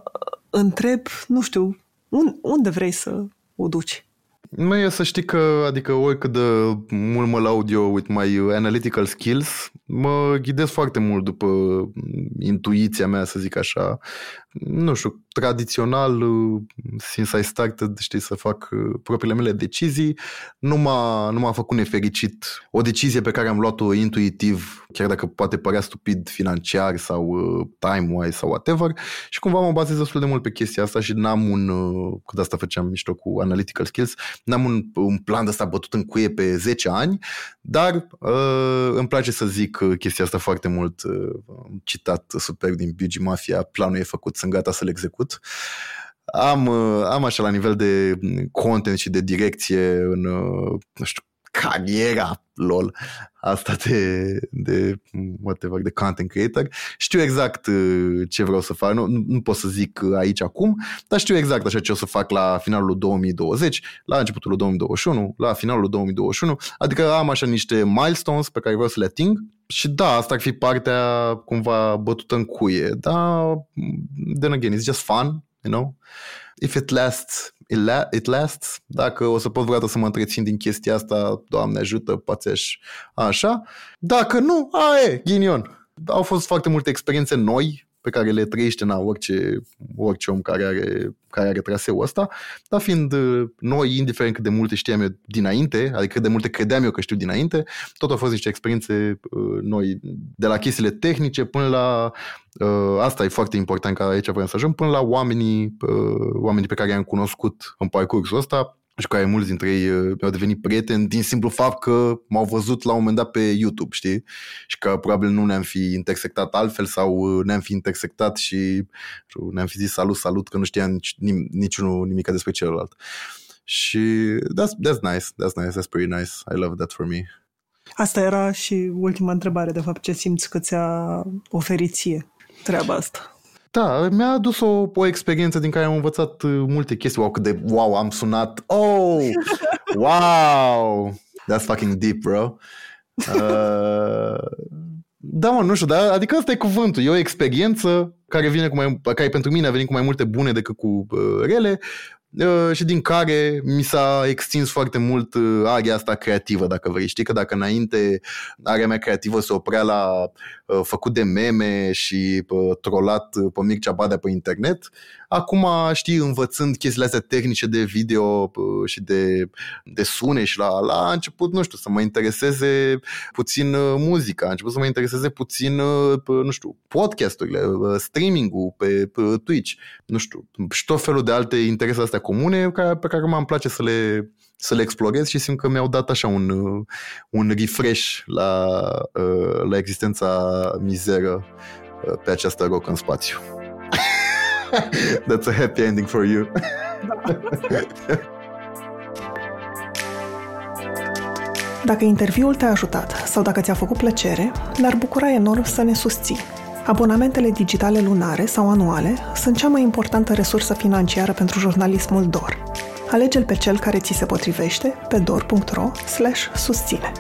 întreb, 0.49 1.01
nu 1.28 1.41
știu, 1.41 1.78
unde 2.41 2.70
vrei 2.70 2.91
să 2.91 3.26
o 3.62 3.68
duci. 3.68 4.05
e 4.78 4.89
să 4.89 5.03
știi 5.03 5.26
că, 5.26 5.64
adică 5.68 5.93
oricât 5.93 6.32
de 6.32 6.39
mult 6.89 7.28
mă 7.28 7.39
laud 7.39 7.70
eu 7.70 7.93
with 7.93 8.07
my 8.09 8.38
analytical 8.55 9.05
skills, 9.05 9.72
mă 9.86 10.38
ghidez 10.41 10.70
foarte 10.70 10.99
mult 10.99 11.24
după 11.24 11.47
intuiția 12.39 13.07
mea, 13.07 13.24
să 13.24 13.39
zic 13.39 13.55
așa. 13.55 13.97
Nu 14.51 14.93
știu, 14.93 15.23
tradițional, 15.33 16.23
since 16.97 17.39
I 17.39 17.43
started, 17.43 17.97
știi, 17.97 18.19
să 18.19 18.35
fac 18.35 18.69
uh, 18.71 18.99
propriile 19.03 19.35
mele 19.35 19.51
decizii, 19.51 20.17
nu 20.59 20.77
m-a, 20.77 21.29
nu 21.29 21.39
m-a 21.39 21.51
făcut 21.51 21.77
nefericit 21.77 22.45
o 22.71 22.81
decizie 22.81 23.21
pe 23.21 23.31
care 23.31 23.47
am 23.47 23.59
luat-o 23.59 23.93
intuitiv, 23.93 24.85
chiar 24.93 25.07
dacă 25.07 25.25
poate 25.25 25.57
părea 25.57 25.81
stupid 25.81 26.29
financiar 26.29 26.97
sau 26.97 27.27
uh, 27.27 27.67
time-wise 27.79 28.37
sau 28.37 28.49
whatever, 28.49 28.91
și 29.29 29.39
cumva 29.39 29.59
mă 29.59 29.71
bazez 29.71 29.97
destul 29.97 30.19
de 30.19 30.25
mult 30.27 30.41
pe 30.41 30.51
chestia 30.51 30.83
asta 30.83 30.99
și 30.99 31.13
n-am 31.13 31.49
un, 31.49 31.69
uh, 31.69 32.17
că 32.25 32.35
de 32.35 32.41
asta 32.41 32.57
făceam 32.57 32.85
mișto 32.85 33.13
cu 33.13 33.39
analytical 33.39 33.85
skills, 33.85 34.13
n-am 34.43 34.65
un, 34.65 34.83
un 34.93 35.17
plan 35.17 35.43
de 35.43 35.49
asta 35.49 35.65
bătut 35.65 35.93
în 35.93 36.05
cuie 36.05 36.29
pe 36.29 36.57
10 36.57 36.89
ani, 36.89 37.17
dar 37.61 38.07
uh, 38.19 38.91
îmi 38.93 39.07
place 39.07 39.31
să 39.31 39.45
zic 39.45 39.79
chestia 39.99 40.25
asta 40.25 40.37
foarte 40.37 40.67
mult, 40.67 41.03
uh, 41.03 41.13
citat 41.83 42.33
super 42.37 42.73
din 42.73 42.91
Biugi 42.95 43.21
Mafia, 43.21 43.63
planul 43.63 43.97
e 43.97 44.03
făcut, 44.03 44.35
sunt 44.41 44.53
gata 44.53 44.71
să-l 44.71 44.87
execut. 44.87 45.39
Am, 46.25 46.67
uh, 46.67 47.03
am 47.05 47.23
așa 47.23 47.43
la 47.43 47.49
nivel 47.49 47.75
de 47.75 48.19
content 48.51 48.97
și 48.97 49.09
de 49.09 49.21
direcție 49.21 49.91
în, 49.91 50.25
uh, 50.25 50.79
nu 50.93 51.05
știu, 51.05 51.23
cariera, 51.51 52.43
lol, 52.53 52.95
asta 53.41 53.75
de, 53.85 54.39
de 54.51 55.01
whatever, 55.41 55.81
de 55.81 55.91
content 55.91 56.29
creator. 56.29 56.67
Știu 56.97 57.21
exact 57.21 57.65
uh, 57.67 58.21
ce 58.29 58.43
vreau 58.43 58.61
să 58.61 58.73
fac, 58.73 58.93
nu, 58.93 59.05
nu 59.27 59.41
pot 59.41 59.55
să 59.55 59.67
zic 59.67 60.03
aici 60.17 60.41
acum, 60.41 60.75
dar 61.07 61.19
știu 61.19 61.37
exact 61.37 61.65
așa 61.65 61.79
ce 61.79 61.91
o 61.91 61.95
să 61.95 62.05
fac 62.05 62.29
la 62.29 62.57
finalul 62.61 62.97
2020, 62.97 63.81
la 64.05 64.17
începutul 64.19 64.55
2021, 64.55 65.33
la 65.37 65.53
finalul 65.53 65.89
2021, 65.89 66.57
adică 66.77 67.11
am 67.11 67.29
așa 67.29 67.45
niște 67.45 67.85
milestones 67.85 68.49
pe 68.49 68.59
care 68.59 68.75
vreau 68.75 68.89
să 68.89 68.99
le 68.99 69.05
ating 69.05 69.39
și 69.72 69.89
da, 69.89 70.15
asta 70.15 70.34
ar 70.34 70.41
fi 70.41 70.51
partea 70.51 71.34
cumva 71.45 71.95
bătută 71.95 72.36
în 72.36 72.45
cuie, 72.45 72.89
dar 72.89 73.55
then 74.39 74.51
again, 74.51 74.74
it's 74.74 74.84
just 74.84 75.01
fun, 75.01 75.26
you 75.61 75.74
know? 75.74 75.95
If 76.55 76.76
it 76.76 76.89
lasts, 76.89 77.53
it, 77.67 77.78
la- 77.78 78.07
it 78.11 78.26
lasts. 78.26 78.80
Dacă 78.86 79.26
o 79.26 79.38
să 79.38 79.49
pot 79.49 79.63
vreodată 79.63 79.91
să 79.91 79.97
mă 79.97 80.05
întrețin 80.05 80.43
din 80.43 80.57
chestia 80.57 80.95
asta, 80.95 81.43
Doamne 81.47 81.80
ajută, 81.80 82.15
pățeș, 82.15 82.78
așa. 83.13 83.61
Dacă 83.99 84.39
nu, 84.39 84.69
aia 84.72 85.17
ghinion. 85.24 85.89
Au 86.05 86.24
fost 86.24 86.47
foarte 86.47 86.69
multe 86.69 86.89
experiențe 86.89 87.36
noi 87.36 87.89
pe 88.01 88.09
care 88.09 88.31
le 88.31 88.45
trăiește 88.45 88.85
na, 88.85 88.97
orice, 88.97 89.61
orice 89.95 90.31
om 90.31 90.41
care 90.41 90.63
are, 90.63 91.15
care 91.29 91.47
are 91.47 91.61
traseul 91.61 92.01
ăsta, 92.01 92.29
dar 92.69 92.81
fiind 92.81 93.13
uh, 93.13 93.49
noi, 93.59 93.97
indiferent 93.97 94.35
cât 94.35 94.43
de 94.43 94.49
multe 94.49 94.75
știam 94.75 95.01
eu 95.01 95.07
dinainte, 95.25 95.91
adică 95.95 96.13
cât 96.13 96.21
de 96.21 96.27
multe 96.27 96.49
credeam 96.49 96.83
eu 96.83 96.91
că 96.91 97.01
știu 97.01 97.15
dinainte, 97.15 97.63
tot 97.97 98.11
au 98.11 98.17
fost 98.17 98.31
niște 98.31 98.49
experiențe 98.49 99.19
uh, 99.31 99.61
noi, 99.61 99.99
de 100.35 100.47
la 100.47 100.57
chestiile 100.57 100.91
tehnice 100.91 101.45
până 101.45 101.67
la, 101.67 102.11
uh, 102.59 102.99
asta 102.99 103.23
e 103.23 103.27
foarte 103.27 103.57
important 103.57 103.95
ca 103.95 104.07
aici 104.07 104.29
vreau 104.29 104.47
să 104.47 104.55
ajung, 104.55 104.75
până 104.75 104.89
la 104.89 105.01
oamenii, 105.01 105.77
oamenii 106.33 106.67
pe 106.67 106.73
care 106.73 106.89
i-am 106.89 107.03
cunoscut 107.03 107.75
în 107.77 107.87
parcursul 107.87 108.37
ăsta, 108.37 108.80
și 108.97 109.07
care 109.07 109.25
mulți 109.25 109.47
dintre 109.47 109.71
ei 109.71 109.89
uh, 109.89 110.15
mi-au 110.19 110.31
devenit 110.31 110.61
prieteni 110.61 111.07
din 111.07 111.23
simplu 111.23 111.49
fapt 111.49 111.79
că 111.79 112.21
m-au 112.27 112.45
văzut 112.45 112.83
la 112.83 112.91
un 112.91 112.97
moment 112.97 113.15
dat 113.15 113.31
pe 113.31 113.39
YouTube, 113.39 113.95
știi? 113.95 114.23
Și 114.67 114.77
că 114.77 114.97
probabil 114.97 115.29
nu 115.29 115.45
ne-am 115.45 115.61
fi 115.61 115.93
intersectat 115.93 116.53
altfel 116.53 116.85
sau 116.85 117.15
uh, 117.15 117.45
ne-am 117.45 117.59
fi 117.59 117.73
intersectat 117.73 118.37
și 118.37 118.83
ne-am 119.51 119.67
fi 119.67 119.77
zis 119.77 119.91
salut, 119.91 120.17
salut, 120.17 120.47
că 120.47 120.57
nu 120.57 120.63
știam 120.63 120.91
nici, 120.91 121.15
niciunul 121.51 122.07
nimic 122.07 122.27
despre 122.27 122.51
celălalt. 122.51 122.95
Și 123.63 123.99
that's, 124.39 124.89
that's 124.89 124.99
nice, 125.01 125.25
that's 125.25 125.55
nice, 125.55 125.79
that's 125.79 125.89
pretty 125.89 126.13
nice. 126.13 126.31
I 126.53 126.57
love 126.57 126.75
that 126.75 126.91
for 126.91 127.05
me. 127.05 127.23
Asta 127.93 128.21
era 128.21 128.51
și 128.51 128.91
ultima 128.93 129.31
întrebare, 129.31 129.71
de 129.71 129.81
fapt, 129.81 130.01
ce 130.01 130.11
simți 130.11 130.49
că 130.49 130.59
ți-a 130.59 131.23
oferit 131.49 131.93
ție 131.93 132.27
treaba 132.63 132.93
asta? 132.93 133.40
Da, 133.72 134.07
mi-a 134.11 134.28
adus 134.28 134.59
o, 134.59 134.89
o 134.93 135.05
experiență 135.05 135.59
din 135.59 135.72
care 135.72 135.86
am 135.86 135.93
învățat 135.93 136.41
uh, 136.41 136.63
multe 136.67 136.95
chestii. 136.95 137.22
Wow, 137.22 137.32
cât 137.32 137.43
de 137.43 137.59
wow 137.63 137.95
am 137.95 138.09
sunat. 138.09 138.63
Oh! 138.65 139.30
Wow! 139.95 141.13
That's 141.51 141.65
fucking 141.65 141.93
deep, 141.93 142.17
bro. 142.17 142.57
Uh, 143.15 144.36
da, 145.17 145.49
mă, 145.49 145.61
nu 145.61 145.74
știu, 145.74 145.88
dar 145.88 146.11
adică 146.11 146.36
asta 146.36 146.51
e 146.51 146.55
cuvântul. 146.55 147.03
E 147.03 147.09
o 147.09 147.15
experiență 147.15 148.15
care 148.28 148.49
vine 148.49 148.67
cu 148.67 148.76
mai, 148.76 148.99
care 149.15 149.30
pentru 149.30 149.51
mine 149.51 149.67
a 149.67 149.72
venit 149.72 149.88
cu 149.88 149.93
mai 149.93 150.01
multe 150.01 150.24
bune 150.24 150.51
decât 150.51 150.76
cu 150.76 151.05
uh, 151.09 151.45
rele. 151.45 151.80
Uh, 152.39 152.69
și 152.73 152.84
din 152.86 153.01
care 153.01 153.61
mi 153.63 153.82
s-a 153.82 154.23
extins 154.27 154.71
foarte 154.71 154.97
mult 154.97 155.34
uh, 155.34 155.63
area 155.65 155.95
asta 155.95 156.15
creativă, 156.15 156.67
dacă 156.67 156.89
vrei. 156.89 157.07
Știi 157.07 157.23
că 157.23 157.34
dacă 157.34 157.55
înainte 157.55 158.21
area 158.63 158.88
mea 158.88 158.97
creativă 158.97 159.39
se 159.39 159.53
oprea 159.53 159.82
la 159.82 160.32
uh, 160.65 160.79
făcut 160.84 161.13
de 161.13 161.23
meme 161.23 161.91
și 161.91 162.45
trollat 162.82 163.36
pe 163.53 163.61
Mircea 163.61 163.91
Badea 163.91 164.17
pe 164.17 164.29
internet, 164.29 164.89
Acum, 165.34 165.67
știi, 165.93 166.15
învățând 166.15 166.77
chestiile 166.77 167.05
astea 167.05 167.19
tehnice 167.19 167.65
de 167.65 167.84
video 167.84 168.51
și 168.86 169.01
de, 169.01 169.49
de 169.84 170.03
sune 170.03 170.43
și 170.43 170.57
la, 170.57 170.79
la 170.79 171.11
început, 171.11 171.53
nu 171.53 171.63
știu, 171.63 171.77
să 171.77 171.89
mă 171.89 172.01
intereseze 172.01 172.99
puțin 173.32 173.73
uh, 173.73 173.95
muzica, 173.97 174.47
a 174.47 174.49
început 174.49 174.71
să 174.71 174.79
mă 174.79 174.86
intereseze 174.86 175.29
puțin, 175.29 175.79
uh, 175.79 176.19
nu 176.27 176.51
știu, 176.51 176.77
podcasturile, 176.88 177.65
uh, 177.65 177.99
streaming-ul 177.99 178.73
pe, 178.77 179.07
pe 179.13 179.21
Twitch, 179.43 179.71
nu 180.05 180.17
știu, 180.17 180.47
și 180.69 180.86
tot 180.86 181.03
felul 181.03 181.23
de 181.23 181.32
alte 181.32 181.55
interese 181.55 182.01
astea 182.01 182.19
comune 182.19 182.69
pe 182.71 183.07
care 183.07 183.23
m-am 183.27 183.45
place 183.45 183.69
să 183.69 183.84
le, 183.84 184.32
să 184.55 184.75
le 184.75 184.82
explorez 184.82 185.27
și 185.27 185.38
simt 185.38 185.57
că 185.57 185.69
mi-au 185.69 185.88
dat 185.88 186.09
așa 186.09 186.27
un, 186.27 186.49
un 187.29 187.53
refresh 187.57 188.19
la, 188.25 188.67
la 189.69 189.77
existența 189.77 190.61
mizeră 190.82 191.45
pe 192.23 192.32
această 192.32 192.63
rocă 192.63 192.89
în 192.89 192.95
spațiu. 192.95 193.61
That's 195.30 195.47
a 195.47 195.51
happy 195.51 195.82
ending 195.82 196.07
for 196.07 196.26
you. 196.26 196.47
Dacă 201.86 202.03
interviul 202.03 202.55
te-a 202.55 202.69
ajutat 202.69 203.11
sau 203.26 203.43
dacă 203.43 203.61
ți-a 203.61 203.74
făcut 203.74 203.97
plăcere, 203.97 204.51
ne-ar 204.78 204.95
bucura 204.95 205.32
enorm 205.32 205.63
să 205.63 205.82
ne 205.84 205.93
susții. 205.93 206.38
Abonamentele 206.86 207.49
digitale 207.49 207.99
lunare 207.99 208.45
sau 208.45 208.69
anuale 208.69 209.15
sunt 209.36 209.57
cea 209.57 209.67
mai 209.67 209.82
importantă 209.82 210.34
resursă 210.34 210.74
financiară 210.74 211.34
pentru 211.34 211.59
jurnalismul 211.59 212.28
DOR. 212.28 212.63
Alege-l 213.11 213.43
pe 213.43 213.55
cel 213.55 213.80
care 213.80 213.99
ți 213.99 214.13
se 214.13 214.26
potrivește 214.26 214.93
pe 215.07 215.17
dor.ro/susține. 215.17 217.11